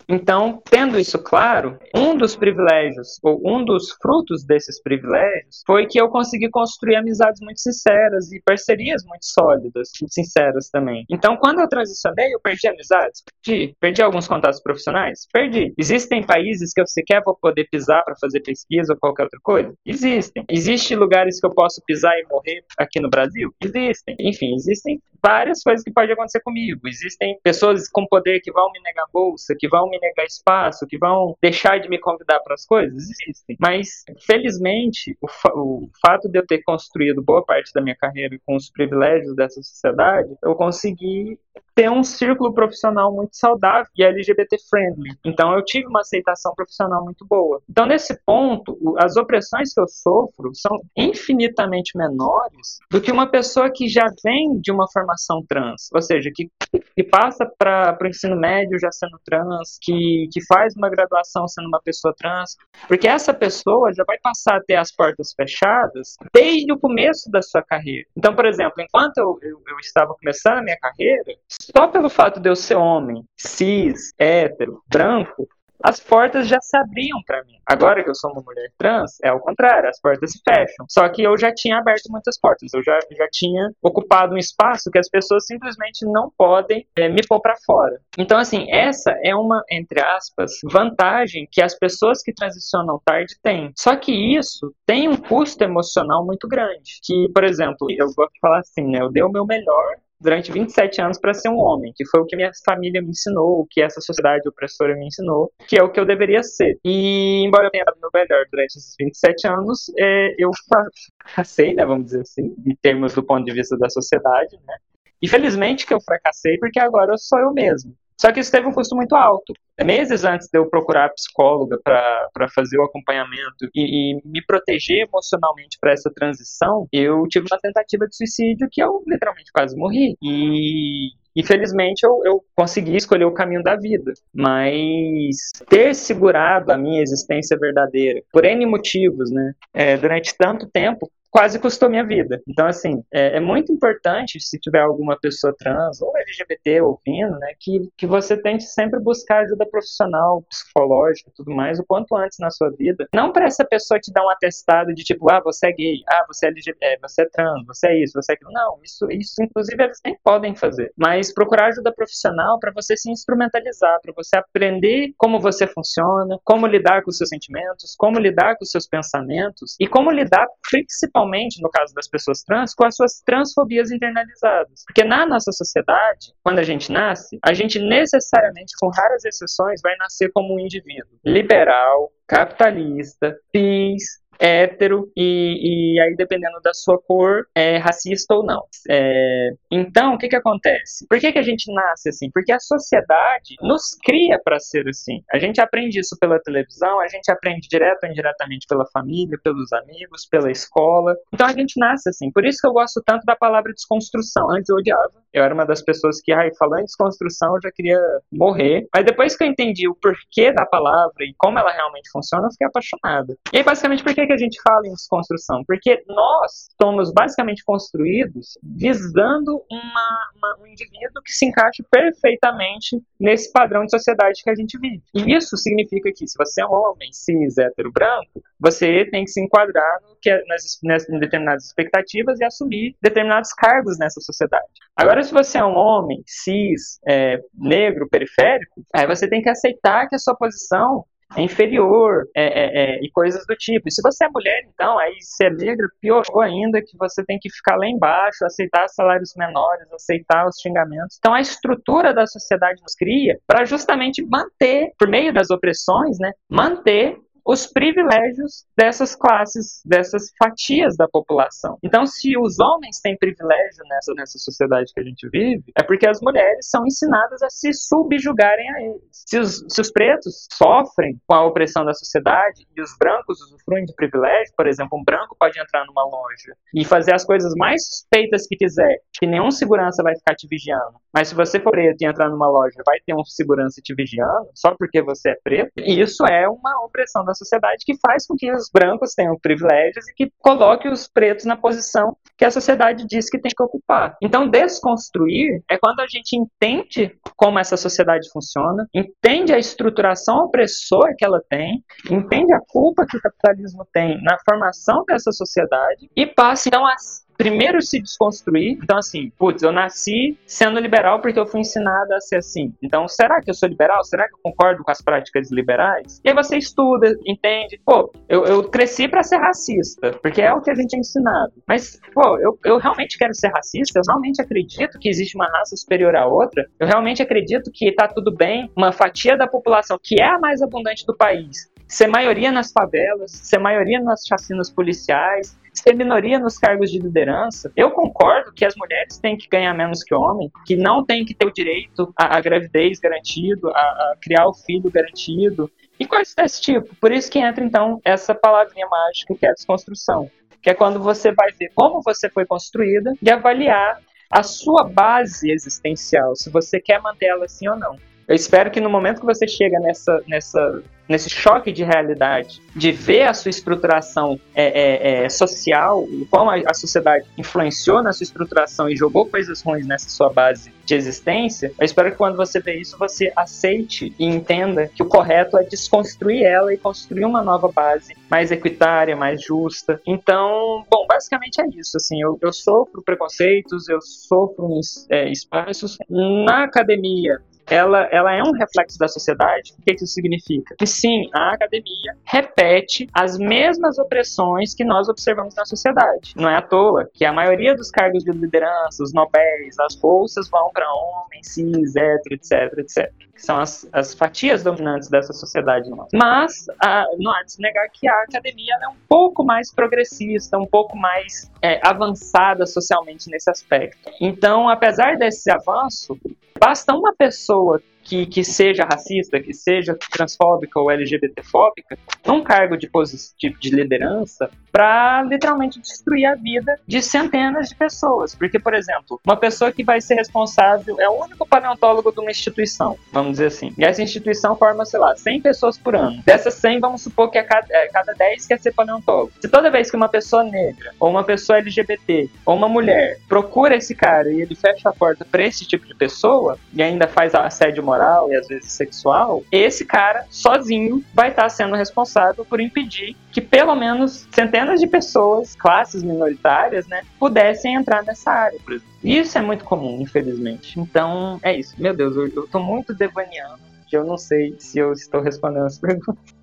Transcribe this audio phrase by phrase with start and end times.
[0.09, 6.00] Então, tendo isso claro, um dos privilégios, ou um dos frutos desses privilégios, foi que
[6.00, 11.04] eu consegui construir amizades muito sinceras e parcerias muito sólidas, sinceras também.
[11.11, 13.22] Então, quando eu transicionei, eu perdi amizades?
[13.44, 13.76] Perdi.
[13.78, 15.26] Perdi alguns contatos profissionais?
[15.33, 15.74] Perdi.
[15.76, 19.74] Existem países que eu sequer vou poder pisar para fazer pesquisa ou qualquer outra coisa?
[19.85, 20.44] Existem.
[20.48, 23.52] Existem lugares que eu posso pisar e morrer aqui no Brasil?
[23.62, 24.16] Existem.
[24.18, 26.87] Enfim, existem várias coisas que podem acontecer comigo.
[26.87, 30.99] Existem pessoas com poder que vão me negar bolsa, que vão me negar espaço, que
[30.99, 33.11] vão deixar de me convidar para as coisas.
[33.11, 33.57] Existem.
[33.61, 38.38] Mas, felizmente, o, fa o fato de eu ter construído boa parte da minha carreira
[38.47, 41.38] com os privilégios dessa sociedade, eu consegui
[41.79, 45.17] ter um círculo profissional muito saudável e LGBT friendly.
[45.25, 47.62] Então eu tive uma aceitação profissional muito boa.
[47.71, 53.71] Então nesse ponto, as opressões que eu sofro são infinitamente menores do que uma pessoa
[53.71, 56.51] que já vem de uma formação trans, ou seja, que,
[56.97, 61.69] que passa para o ensino médio já sendo trans, que, que faz uma graduação sendo
[61.69, 62.57] uma pessoa trans,
[62.88, 67.41] porque essa pessoa já vai passar a ter as portas fechadas desde o começo da
[67.41, 68.09] sua carreira.
[68.17, 71.35] Então, por exemplo, enquanto eu, eu, eu estava começando a minha carreira,
[71.76, 75.48] só pelo fato de eu ser homem, cis, hétero, branco,
[75.83, 77.59] as portas já se abriam para mim.
[77.64, 80.87] Agora que eu sou uma mulher trans, é o contrário, as portas se fecham.
[80.88, 84.90] Só que eu já tinha aberto muitas portas, eu já, já tinha ocupado um espaço
[84.90, 88.00] que as pessoas simplesmente não podem é, me pôr para fora.
[88.18, 93.72] Então, assim, essa é uma, entre aspas, vantagem que as pessoas que transicionam tarde têm.
[93.76, 96.98] Só que isso tem um custo emocional muito grande.
[97.04, 99.00] Que, por exemplo, eu gosto de falar assim, né?
[99.00, 102.24] Eu dei o meu melhor durante 27 anos para ser um homem, que foi o
[102.24, 105.90] que minha família me ensinou, o que essa sociedade opressora me ensinou, que é o
[105.90, 106.78] que eu deveria ser.
[106.85, 111.85] E embora eu tenha dado meu melhor durante esses 27 anos, é, eu fracassei, né,
[111.85, 114.76] vamos dizer assim, em termos do ponto de vista da sociedade, né?
[115.20, 117.92] E felizmente que eu fracassei, porque agora eu sou eu mesmo.
[118.20, 119.52] Só que isso teve um custo muito alto.
[119.85, 125.78] Meses antes de eu procurar psicóloga para fazer o acompanhamento e, e me proteger emocionalmente
[125.81, 130.16] para essa transição, eu tive uma tentativa de suicídio que eu literalmente quase morri.
[130.22, 135.37] E Infelizmente, eu, eu consegui escolher o caminho da vida, mas
[135.68, 141.59] ter segurado a minha existência verdadeira, por N motivos, né, é, durante tanto tempo, quase
[141.59, 142.41] custou minha vida.
[142.49, 147.53] Então, assim, é, é, muito importante, se tiver alguma pessoa trans ou LGBT ouvindo, né,
[147.59, 152.51] que, que você tente sempre buscar ajuda profissional, psicológica tudo mais, o quanto antes na
[152.51, 153.07] sua vida.
[153.14, 156.25] Não para essa pessoa te dar um atestado de tipo, ah, você é gay, ah,
[156.27, 158.53] você é LGBT, é, você é trans, você é isso, você é aquilo.
[158.53, 160.93] Não, isso, isso inclusive eles nem podem fazer.
[160.97, 166.67] Mas procurar ajuda profissional para você se instrumentalizar, para você aprender como você funciona, como
[166.67, 171.17] lidar com os seus sentimentos, como lidar com os seus pensamentos e como lidar principalmente
[171.18, 174.85] principalmente no caso das pessoas trans, com as suas transfobias internalizadas.
[174.87, 179.96] Porque na nossa sociedade, quando a gente nasce, a gente necessariamente, com raras exceções, vai
[179.96, 187.46] nascer como um indivíduo liberal, capitalista, cis, hétero e, e aí dependendo da sua cor
[187.55, 188.62] é racista ou não.
[188.88, 191.07] É, então o que que acontece?
[191.09, 192.31] Por que que a gente nasce assim?
[192.31, 195.22] Porque a sociedade nos cria para ser assim.
[195.33, 199.72] A gente aprende isso pela televisão, a gente aprende direto ou indiretamente pela família, pelos
[199.72, 201.16] amigos, pela escola.
[201.33, 202.31] Então a gente nasce assim.
[202.31, 204.51] Por isso que eu gosto tanto da palavra desconstrução.
[204.51, 205.12] Antes eu odiava.
[205.33, 208.01] Eu era uma das pessoas que, ai, falando em desconstrução, eu já queria
[208.33, 208.87] morrer.
[208.94, 212.51] Mas depois que eu entendi o porquê da palavra e como ela realmente funciona, eu
[212.51, 213.37] fiquei apaixonada.
[213.53, 215.64] E aí, basicamente, por que a gente fala em desconstrução?
[215.67, 223.51] Porque nós somos basicamente construídos visando uma, uma, um indivíduo que se encaixe perfeitamente nesse
[223.51, 225.03] padrão de sociedade que a gente vive.
[225.14, 229.31] E isso significa que se você é um homem cis, hétero, branco, você tem que
[229.31, 234.21] se enquadrar no que é, nas, nas, em determinadas expectativas e assumir determinados cargos nessa
[234.21, 234.67] sociedade.
[234.95, 240.09] Agora, se você é um homem cis, é, negro, periférico, aí você tem que aceitar
[240.09, 241.05] que a sua posição
[241.37, 243.88] é inferior é, é, é, e coisas do tipo.
[243.88, 247.51] E se você é mulher, então, aí ser negra, pior ainda que você tem que
[247.51, 251.17] ficar lá embaixo, aceitar salários menores, aceitar os xingamentos.
[251.19, 256.33] Então, a estrutura da sociedade nos cria para justamente manter, por meio das opressões, né,
[256.49, 261.79] manter os privilégios dessas classes, dessas fatias da população.
[261.83, 266.07] Então, se os homens têm privilégio nessa, nessa sociedade que a gente vive, é porque
[266.07, 269.01] as mulheres são ensinadas a se subjugarem a eles.
[269.11, 273.87] Se os, se os pretos sofrem com a opressão da sociedade e os brancos usufruem
[273.87, 277.83] de privilégio, por exemplo, um branco pode entrar numa loja e fazer as coisas mais
[277.87, 281.01] suspeitas que quiser, que nenhum segurança vai ficar te vigiando.
[281.15, 284.51] Mas se você for preto e entrar numa loja, vai ter um segurança te vigiando,
[284.55, 288.35] só porque você é preto, e isso é uma opressão da sociedade que faz com
[288.37, 293.06] que os brancos tenham privilégios e que coloque os pretos na posição que a sociedade
[293.06, 294.17] diz que tem que ocupar.
[294.23, 301.15] Então, desconstruir é quando a gente entende como essa sociedade funciona, entende a estruturação opressora
[301.17, 306.27] que ela tem, entende a culpa que o capitalismo tem na formação dessa sociedade e
[306.27, 306.94] passa então a
[307.39, 308.79] primeiro se desconstruir.
[308.83, 312.75] Então, assim, putz, eu nasci sendo liberal porque eu fui ensinada a ser assim.
[312.83, 314.05] Então, será que eu sou liberal?
[314.05, 316.21] Será que eu concordo com as práticas liberais?
[316.25, 317.81] E aí você estuda, entende.
[317.87, 321.53] Pô, eu, eu cresci para ser racista, porque é o que a gente é ensinado.
[321.67, 324.01] Mas, pô, eu, eu realmente quero ser racista?
[324.01, 326.69] Eu realmente acredito que existe uma raça superior à outra?
[326.81, 330.61] Eu realmente acredito que tá tudo bem uma fatia da população que é a mais
[330.61, 336.58] abundante do país ser maioria nas favelas, ser maioria nas chacinas policiais, ser minoria nos
[336.58, 337.72] cargos de liderança.
[337.76, 341.35] Eu concordo que as mulheres têm que ganhar menos que homem, que não têm que
[341.35, 346.35] ter o direito à, à gravidez garantido, a, a, criar o filho garantido, e coisas
[346.35, 346.94] desse tipo.
[346.96, 350.31] Por isso que entra, então, essa palavrinha mágica que é a desconstrução,
[350.62, 354.00] que é quando você vai ver como você foi construída e avaliar
[354.31, 357.96] a sua base existencial, se você quer mantê-la assim ou não.
[358.29, 362.92] Eu espero que no momento que você chega nessa, nessa, nesse choque de realidade, de
[362.92, 368.24] ver a sua estruturação é, é, é, social, como a, a, sociedade influenciou na sua
[368.24, 372.60] estruturação e jogou coisas ruins nessa sua base de existência, eu espero que quando você
[372.60, 377.42] vê isso, você aceite e entenda que o correto é desconstruir ela e construir uma
[377.42, 380.00] nova base mais equitária, mais justa.
[380.06, 381.96] Então, bom, basicamente é isso.
[381.96, 384.68] Assim, eu, eu sofro preconceitos, eu sofro
[385.08, 387.38] é, espaços na academia
[387.71, 389.75] ela, ela é um reflexo da sociedade.
[389.79, 390.75] O que isso significa?
[390.79, 396.33] Que sim, a academia repete as mesmas opressões que nós observamos na sociedade.
[396.37, 400.48] Não é à toa que a maioria dos cargos de liderança, os nobéis, as bolsas
[400.48, 403.12] vão para homens, cis, hétero, etc, etc.
[403.35, 406.08] Que são as, as fatias dominantes dessa sociedade nossa.
[406.12, 410.58] Mas a, não há de se negar que a academia é um pouco mais progressista,
[410.58, 414.10] um pouco mais é, avançada socialmente nesse aspecto.
[414.21, 416.19] Então, apesar desse avanço,
[416.60, 417.83] Basta uma pessoa forward.
[418.09, 422.90] Que, que seja racista, que seja transfóbica ou LGBTfóbica, num cargo de,
[423.38, 428.35] de, de liderança, para literalmente destruir a vida de centenas de pessoas.
[428.35, 432.31] Porque, por exemplo, uma pessoa que vai ser responsável é o único paleontólogo de uma
[432.31, 433.75] instituição, vamos dizer assim.
[433.77, 436.23] E essa instituição forma, sei lá, 100 pessoas por ano.
[436.25, 439.33] Dessas 100, vamos supor que a cada, a cada 10 quer ser paleontólogo.
[439.40, 443.77] Se toda vez que uma pessoa negra, ou uma pessoa LGBT, ou uma mulher procura
[443.77, 447.35] esse cara e ele fecha a porta para esse tipo de pessoa, e ainda faz
[447.35, 452.61] assédio moral, moral e às vezes sexual, esse cara sozinho vai estar sendo responsável por
[452.61, 458.59] impedir que pelo menos centenas de pessoas, classes minoritárias, né, pudessem entrar nessa área.
[459.03, 460.79] Isso é muito comum, infelizmente.
[460.79, 461.75] Então, é isso.
[461.79, 465.67] Meu Deus, eu, eu tô muito devaneando, que eu não sei se eu estou respondendo
[465.67, 466.38] as perguntas.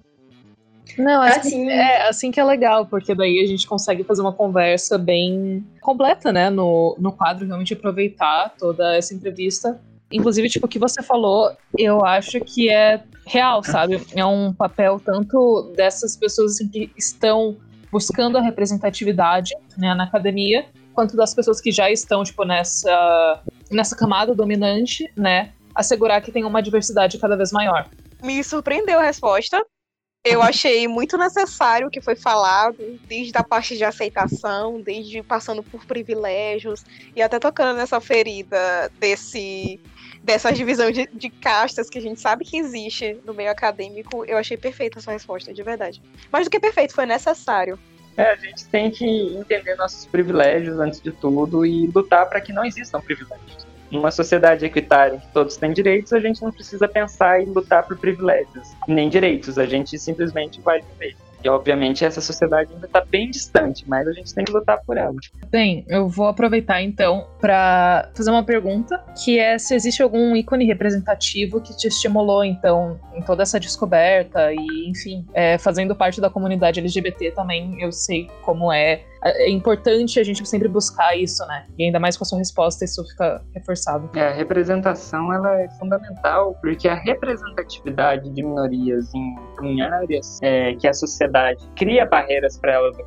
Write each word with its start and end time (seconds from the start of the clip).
Não, 0.97 1.24
é 1.24 1.36
assim, 1.36 1.68
é 1.70 2.08
assim 2.08 2.32
que 2.32 2.39
é 2.39 2.43
legal, 2.43 2.86
porque 2.86 3.14
daí 3.14 3.43
a 3.43 3.47
gente 3.47 3.68
consegue 3.68 4.03
fazer 4.03 4.22
uma 4.22 4.32
conversa 4.32 4.97
bem 4.97 5.66
completa, 5.82 6.32
né, 6.32 6.49
no, 6.49 6.95
no 6.99 7.12
quadro, 7.12 7.45
realmente 7.45 7.74
aproveitar 7.74 8.53
toda 8.58 8.95
essa 8.95 9.14
entrevista 9.14 9.82
Inclusive, 10.12 10.49
tipo, 10.49 10.66
o 10.66 10.70
que 10.70 10.80
você 10.80 11.01
falou, 11.01 11.51
eu 11.78 12.06
acho 12.06 12.39
que 12.39 12.70
é 12.70 13.03
real, 13.26 13.64
sabe? 13.64 14.06
É 14.16 14.26
um 14.26 14.53
papel 14.53 14.99
tanto 15.03 15.74
dessas 15.76 16.16
pessoas 16.16 16.53
assim, 16.53 16.68
que 16.68 16.91
estão 16.95 17.58
buscando 17.91 18.38
a 18.38 18.41
representatividade 18.41 19.56
né, 19.78 19.93
na 19.93 20.03
academia, 20.03 20.66
quanto 20.93 21.16
das 21.18 21.34
pessoas 21.34 21.60
que 21.60 21.72
já 21.72 21.89
estão, 21.89 22.24
tipo, 22.24 22.45
nessa, 22.45 23.41
nessa 23.72 23.95
camada 23.95 24.34
dominante, 24.34 25.12
né? 25.16 25.53
Assegurar 25.74 26.22
que 26.22 26.32
tem 26.32 26.45
uma 26.45 26.62
diversidade 26.62 27.18
cada 27.18 27.36
vez 27.36 27.51
maior. 27.51 27.89
Me 28.24 28.43
surpreendeu 28.43 28.99
a 28.99 29.03
resposta. 29.03 29.62
Eu 30.24 30.41
achei 30.41 30.88
muito 30.88 31.18
necessário 31.20 31.88
o 31.88 31.89
que 31.91 32.01
foi 32.01 32.16
falado, 32.16 32.78
desde 33.08 33.38
a 33.38 33.43
parte 33.43 33.78
de 33.78 33.84
aceitação, 33.84 34.82
desde 34.82 35.22
passando 35.22 35.62
por 35.62 35.86
privilégios, 35.86 36.84
e 37.16 37.22
até 37.22 37.38
tocando 37.38 37.78
nessa 37.78 38.01
ferida 38.01 38.91
desse 38.99 39.80
dessa 40.26 40.51
divisão 40.51 40.89
de, 40.89 41.07
de 41.13 41.30
castas 41.30 41.88
que 41.88 41.99
a 41.99 42.01
gente 42.01 42.19
sabe 42.19 42.43
que 42.43 42.57
existe 42.57 43.17
no 43.23 43.34
meio 43.34 43.51
acadêmico, 43.51 44.26
eu 44.26 44.38
achei 44.38 44.57
perfeita 44.57 44.97
a 44.97 45.01
sua 45.01 45.13
resposta, 45.13 45.53
de 45.53 45.61
verdade. 45.61 46.01
Mais 46.32 46.45
do 46.45 46.49
que 46.49 46.59
perfeito, 46.59 46.95
foi 46.95 47.05
necessário. 47.05 47.78
É, 48.17 48.32
a 48.32 48.36
gente 48.36 48.65
tem 48.67 48.89
que 48.89 49.05
entender 49.05 49.76
nossos 49.76 50.07
privilégios 50.07 50.80
antes 50.80 50.99
de 50.99 51.11
tudo 51.11 51.63
e 51.63 51.86
lutar 51.88 52.28
para 52.28 52.41
que 52.41 52.51
não 52.51 52.65
existam 52.65 52.99
privilégios. 53.01 53.67
Numa 53.91 54.09
sociedade 54.09 54.65
equitária 54.65 55.17
em 55.17 55.19
que 55.19 55.32
todos 55.32 55.57
têm 55.57 55.71
direitos, 55.71 56.11
a 56.11 56.19
gente 56.19 56.41
não 56.41 56.51
precisa 56.51 56.88
pensar 56.88 57.41
em 57.41 57.45
lutar 57.45 57.84
por 57.84 57.95
privilégios, 57.97 58.73
nem 58.88 59.09
direitos, 59.09 59.59
a 59.59 59.65
gente 59.65 59.99
simplesmente 59.99 60.59
vai 60.59 60.82
viver. 60.82 61.15
E 61.46 61.50
obviamente 61.50 62.04
essa 62.04 62.20
sociedade 62.22 62.74
ainda 62.74 62.88
está 62.88 63.06
bem 63.06 63.30
distante, 63.30 63.86
mas 63.88 64.08
a 64.08 64.12
gente 64.12 64.34
tem 64.34 64.43
que 64.43 64.52
lutar 64.52 64.82
por 64.84 64.98
ela. 64.98 65.14
Bem, 65.52 65.86
eu 65.88 66.10
vou 66.10 66.26
aproveitar 66.26 66.82
então 66.82 67.28
para 67.39 68.10
fazer 68.16 68.32
uma 68.32 68.43
pergunta, 68.43 68.98
que 69.24 69.38
é 69.38 69.60
se 69.60 69.76
existe 69.76 70.02
algum 70.02 70.36
ícone 70.36 70.66
representativo 70.66 71.62
que 71.62 71.78
te 71.78 71.88
estimulou 71.88 72.43
então 72.43 73.00
em 73.14 73.22
toda 73.22 73.43
essa 73.43 73.60
descoberta 73.60 74.52
e 74.52 74.89
enfim, 74.89 75.24
é, 75.36 75.60
fazendo 75.60 75.96
parte 75.96 76.20
da 76.20 76.32
comunidade 76.32 76.80
LGBT 76.80 77.30
também, 77.30 77.80
eu 77.80 77.91
sei 77.91 78.28
como 78.41 78.74
é 78.74 79.04
é 79.26 79.49
importante 79.49 80.19
a 80.19 80.23
gente 80.23 80.47
sempre 80.47 80.67
buscar 80.67 81.15
isso, 81.17 81.45
né? 81.47 81.65
E 81.78 81.86
ainda 81.86 81.99
mais 81.99 82.15
com 82.15 82.23
a 82.23 82.28
sua 82.28 82.38
resposta, 82.38 82.86
isso 82.86 83.03
fica 83.07 83.41
reforçado. 83.53 84.09
É, 84.15 84.28
a 84.28 84.34
representação 84.34 85.34
ela 85.34 85.61
é 85.61 85.69
fundamental, 85.80 86.55
porque 86.61 86.88
a 86.88 86.95
representatividade 86.95 88.30
de 88.30 88.43
minorias 88.43 89.13
em, 89.13 89.36
em 89.63 89.82
áreas 89.82 90.39
é, 90.41 90.76
que 90.76 90.88
a 90.88 90.93
sociedade 90.93 91.67
cria 91.76 92.05
barreiras 92.05 92.57
para 92.57 92.73
elas 92.73 92.97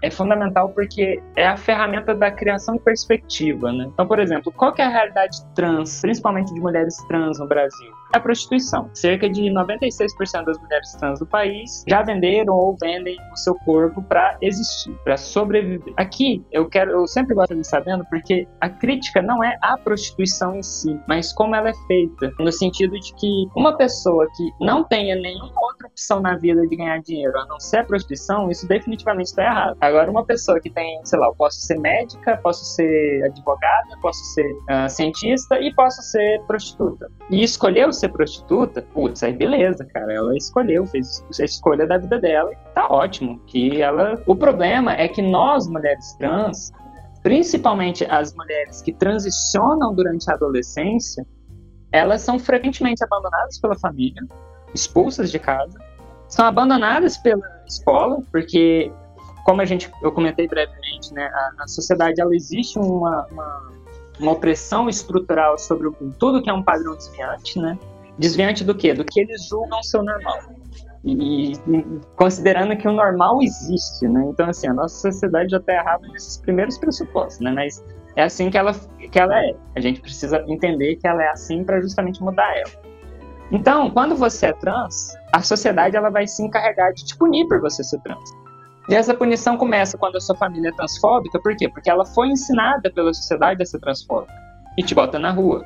é 0.00 0.10
fundamental 0.10 0.68
porque 0.70 1.20
é 1.36 1.46
a 1.46 1.56
ferramenta 1.56 2.14
da 2.14 2.30
criação 2.30 2.76
de 2.76 2.82
perspectiva, 2.82 3.72
né? 3.72 3.88
Então, 3.92 4.06
por 4.06 4.18
exemplo, 4.18 4.52
qual 4.52 4.72
é 4.78 4.82
a 4.82 4.88
realidade 4.88 5.38
trans, 5.54 6.00
principalmente 6.00 6.52
de 6.54 6.60
mulheres 6.60 6.96
trans 7.08 7.38
no 7.38 7.48
Brasil? 7.48 7.92
É 8.14 8.18
a 8.18 8.20
prostituição. 8.20 8.88
Cerca 8.94 9.28
de 9.28 9.42
96% 9.42 10.44
das 10.44 10.58
mulheres 10.58 10.92
trans 10.92 11.18
do 11.18 11.26
país 11.26 11.84
já 11.88 12.02
venderam 12.02 12.54
ou 12.54 12.76
vendem 12.80 13.16
o 13.32 13.36
seu 13.36 13.54
corpo 13.64 14.02
para 14.02 14.36
existir, 14.40 14.94
para 15.02 15.16
sobreviver. 15.16 15.94
Aqui, 15.96 16.44
eu 16.52 16.68
quero, 16.68 16.92
eu 16.92 17.06
sempre 17.06 17.34
gosto 17.34 17.54
de 17.54 17.66
sabendo 17.66 18.04
porque 18.10 18.46
a 18.60 18.68
crítica 18.68 19.22
não 19.22 19.42
é 19.42 19.56
a 19.62 19.76
prostituição 19.76 20.56
em 20.56 20.62
si, 20.62 21.00
mas 21.08 21.32
como 21.32 21.54
ela 21.54 21.70
é 21.70 21.74
feita, 21.86 22.32
no 22.38 22.52
sentido 22.52 22.98
de 22.98 23.14
que 23.14 23.48
uma 23.56 23.76
pessoa 23.76 24.26
que 24.36 24.50
não 24.60 24.84
tenha 24.84 25.16
nenhuma 25.16 25.52
outra 25.60 25.88
opção 25.88 26.20
na 26.20 26.36
vida 26.36 26.66
de 26.66 26.76
ganhar 26.76 27.00
dinheiro 27.00 27.36
a 27.38 27.46
não 27.46 27.58
ser 27.58 27.78
a 27.78 27.84
prostituição, 27.84 28.50
isso 28.50 28.68
definitivamente 28.68 29.31
está 29.32 29.44
errado. 29.44 29.76
Agora, 29.80 30.10
uma 30.10 30.24
pessoa 30.24 30.60
que 30.60 30.70
tem, 30.70 31.00
sei 31.04 31.18
lá, 31.18 31.26
eu 31.26 31.34
posso 31.34 31.60
ser 31.60 31.78
médica, 31.78 32.36
posso 32.42 32.64
ser 32.64 33.24
advogada, 33.24 33.96
posso 34.00 34.24
ser 34.34 34.50
uh, 34.52 34.88
cientista 34.88 35.58
e 35.58 35.74
posso 35.74 36.02
ser 36.02 36.40
prostituta. 36.46 37.10
E 37.30 37.42
escolheu 37.42 37.92
ser 37.92 38.10
prostituta, 38.10 38.82
putz, 38.94 39.22
aí 39.22 39.32
beleza, 39.32 39.84
cara, 39.86 40.12
ela 40.12 40.36
escolheu, 40.36 40.86
fez 40.86 41.24
a 41.40 41.44
escolha 41.44 41.86
da 41.86 41.98
vida 41.98 42.18
dela 42.18 42.52
e 42.52 42.74
tá 42.74 42.86
ótimo. 42.88 43.40
Que 43.46 43.82
ela. 43.82 44.22
O 44.26 44.36
problema 44.36 44.94
é 44.94 45.08
que 45.08 45.22
nós, 45.22 45.66
mulheres 45.66 46.14
trans, 46.14 46.72
principalmente 47.22 48.04
as 48.04 48.34
mulheres 48.34 48.82
que 48.82 48.92
transicionam 48.92 49.94
durante 49.94 50.30
a 50.30 50.34
adolescência, 50.34 51.24
elas 51.90 52.22
são 52.22 52.38
frequentemente 52.38 53.04
abandonadas 53.04 53.60
pela 53.60 53.78
família, 53.78 54.22
expulsas 54.74 55.30
de 55.30 55.38
casa, 55.38 55.78
são 56.32 56.46
abandonadas 56.46 57.18
pela 57.18 57.44
escola, 57.66 58.22
porque, 58.32 58.90
como 59.44 59.60
a 59.60 59.64
gente, 59.64 59.90
eu 60.02 60.12
comentei 60.12 60.46
brevemente, 60.46 61.12
né, 61.12 61.24
a, 61.24 61.64
a 61.64 61.68
sociedade 61.68 62.20
ela 62.20 62.34
existe 62.34 62.78
uma, 62.78 63.26
uma, 63.30 63.72
uma, 64.20 64.32
opressão 64.32 64.88
estrutural 64.88 65.58
sobre 65.58 65.88
o, 65.88 65.92
tudo 66.18 66.42
que 66.42 66.50
é 66.50 66.52
um 66.52 66.62
padrão 66.62 66.94
desviante, 66.96 67.58
né? 67.58 67.78
Desviante 68.18 68.62
do 68.64 68.74
quê? 68.74 68.92
Do 68.94 69.04
que 69.04 69.20
eles 69.20 69.46
julgam 69.48 69.82
ser 69.82 70.02
normal. 70.02 70.38
E, 71.04 71.52
e, 71.52 71.84
considerando 72.14 72.76
que 72.76 72.86
o 72.86 72.92
normal 72.92 73.42
existe, 73.42 74.06
né? 74.06 74.24
Então, 74.28 74.48
assim, 74.48 74.68
a 74.68 74.74
nossa 74.74 75.10
sociedade 75.10 75.50
já 75.50 75.56
está 75.56 75.72
errada 75.72 76.06
nesses 76.08 76.36
primeiros 76.36 76.78
pressupostos, 76.78 77.40
né? 77.40 77.50
Mas 77.50 77.84
é 78.14 78.22
assim 78.22 78.50
que 78.50 78.58
ela, 78.58 78.72
que 79.10 79.18
ela 79.18 79.38
é. 79.44 79.54
A 79.74 79.80
gente 79.80 80.00
precisa 80.00 80.44
entender 80.46 80.96
que 80.96 81.06
ela 81.06 81.22
é 81.22 81.28
assim 81.30 81.64
para 81.64 81.80
justamente 81.80 82.22
mudar 82.22 82.56
ela. 82.56 82.92
Então, 83.50 83.90
quando 83.90 84.14
você 84.14 84.46
é 84.46 84.52
trans, 84.52 85.14
a 85.32 85.42
sociedade 85.42 85.96
ela 85.96 86.10
vai 86.10 86.26
se 86.26 86.42
encarregar 86.42 86.92
de 86.94 87.04
te 87.04 87.16
punir 87.16 87.46
por 87.48 87.60
você 87.60 87.82
ser 87.82 88.00
trans. 88.00 88.41
E 88.88 88.94
essa 88.94 89.14
punição 89.14 89.56
começa 89.56 89.96
quando 89.96 90.16
a 90.16 90.20
sua 90.20 90.36
família 90.36 90.70
é 90.70 90.72
transfóbica, 90.72 91.38
por 91.40 91.56
quê? 91.56 91.68
Porque 91.68 91.88
ela 91.88 92.04
foi 92.04 92.28
ensinada 92.28 92.90
pela 92.90 93.14
sociedade 93.14 93.62
a 93.62 93.66
ser 93.66 93.78
transfóbica 93.78 94.34
e 94.76 94.82
te 94.82 94.94
bota 94.94 95.18
na 95.18 95.30
rua. 95.30 95.64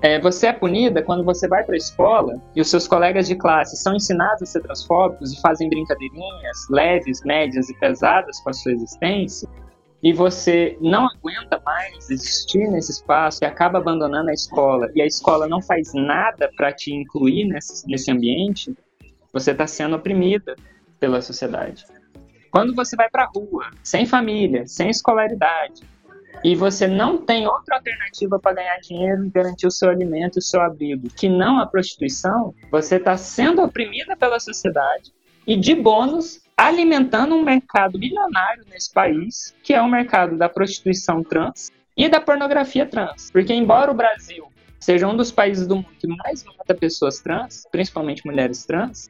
É, 0.00 0.20
você 0.20 0.48
é 0.48 0.52
punida 0.52 1.00
quando 1.00 1.24
você 1.24 1.46
vai 1.46 1.62
para 1.62 1.74
a 1.74 1.76
escola 1.76 2.40
e 2.56 2.60
os 2.60 2.68
seus 2.68 2.88
colegas 2.88 3.28
de 3.28 3.36
classe 3.36 3.76
são 3.76 3.94
ensinados 3.94 4.42
a 4.42 4.46
ser 4.46 4.60
transfóbicos 4.60 5.32
e 5.32 5.40
fazem 5.40 5.68
brincadeirinhas 5.68 6.66
leves, 6.70 7.22
médias 7.24 7.68
e 7.68 7.74
pesadas 7.78 8.40
com 8.40 8.50
a 8.50 8.52
sua 8.52 8.72
existência, 8.72 9.48
e 10.02 10.12
você 10.12 10.76
não 10.80 11.06
aguenta 11.06 11.62
mais 11.64 12.10
existir 12.10 12.68
nesse 12.68 12.90
espaço 12.90 13.44
e 13.44 13.46
acaba 13.46 13.78
abandonando 13.78 14.30
a 14.30 14.32
escola, 14.32 14.90
e 14.92 15.00
a 15.00 15.06
escola 15.06 15.46
não 15.46 15.62
faz 15.62 15.94
nada 15.94 16.50
para 16.56 16.72
te 16.72 16.92
incluir 16.92 17.44
nesse, 17.44 17.86
nesse 17.86 18.10
ambiente, 18.10 18.74
você 19.32 19.52
está 19.52 19.68
sendo 19.68 19.94
oprimida 19.94 20.56
pela 21.02 21.20
sociedade. 21.20 21.84
Quando 22.48 22.76
você 22.76 22.94
vai 22.94 23.10
para 23.10 23.24
a 23.24 23.26
rua, 23.26 23.72
sem 23.82 24.06
família, 24.06 24.68
sem 24.68 24.88
escolaridade, 24.88 25.82
e 26.44 26.54
você 26.54 26.86
não 26.86 27.18
tem 27.18 27.44
outra 27.44 27.74
alternativa 27.74 28.38
para 28.38 28.54
ganhar 28.54 28.76
dinheiro 28.78 29.26
e 29.26 29.30
garantir 29.30 29.66
o 29.66 29.70
seu 29.70 29.90
alimento 29.90 30.36
e 30.36 30.38
o 30.38 30.42
seu 30.42 30.60
abrigo, 30.60 31.08
que 31.10 31.28
não 31.28 31.58
a 31.58 31.66
prostituição, 31.66 32.54
você 32.70 32.96
está 32.96 33.16
sendo 33.16 33.62
oprimida 33.62 34.16
pela 34.16 34.38
sociedade 34.38 35.12
e, 35.44 35.56
de 35.56 35.74
bônus, 35.74 36.40
alimentando 36.56 37.34
um 37.34 37.42
mercado 37.42 37.98
milionário 37.98 38.64
nesse 38.70 38.92
país, 38.92 39.56
que 39.60 39.74
é 39.74 39.82
o 39.82 39.90
mercado 39.90 40.36
da 40.36 40.48
prostituição 40.48 41.24
trans 41.24 41.68
e 41.96 42.08
da 42.08 42.20
pornografia 42.20 42.86
trans. 42.86 43.28
Porque, 43.32 43.52
embora 43.52 43.90
o 43.90 43.94
Brasil 43.94 44.46
seja 44.78 45.08
um 45.08 45.16
dos 45.16 45.32
países 45.32 45.66
do 45.66 45.76
mundo 45.76 45.88
que 45.98 46.06
mais 46.06 46.44
mata 46.44 46.74
pessoas 46.74 47.20
trans, 47.20 47.64
principalmente 47.72 48.24
mulheres 48.24 48.64
trans, 48.64 49.08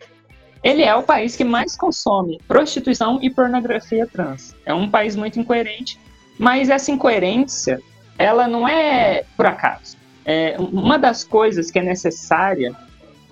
ele 0.62 0.82
é 0.82 0.94
o 0.94 1.02
país 1.02 1.36
que 1.36 1.44
mais 1.44 1.76
consome 1.76 2.40
prostituição 2.46 3.18
e 3.22 3.28
pornografia 3.30 4.06
trans. 4.06 4.54
É 4.64 4.72
um 4.72 4.88
país 4.88 5.16
muito 5.16 5.38
incoerente 5.38 5.98
mas 6.38 6.70
essa 6.70 6.90
incoerência, 6.90 7.80
ela 8.18 8.48
não 8.48 8.66
é 8.66 9.24
por 9.36 9.46
acaso. 9.46 9.96
É, 10.24 10.56
uma 10.58 10.98
das 10.98 11.24
coisas 11.24 11.70
que 11.70 11.78
é 11.78 11.82
necessária 11.82 12.74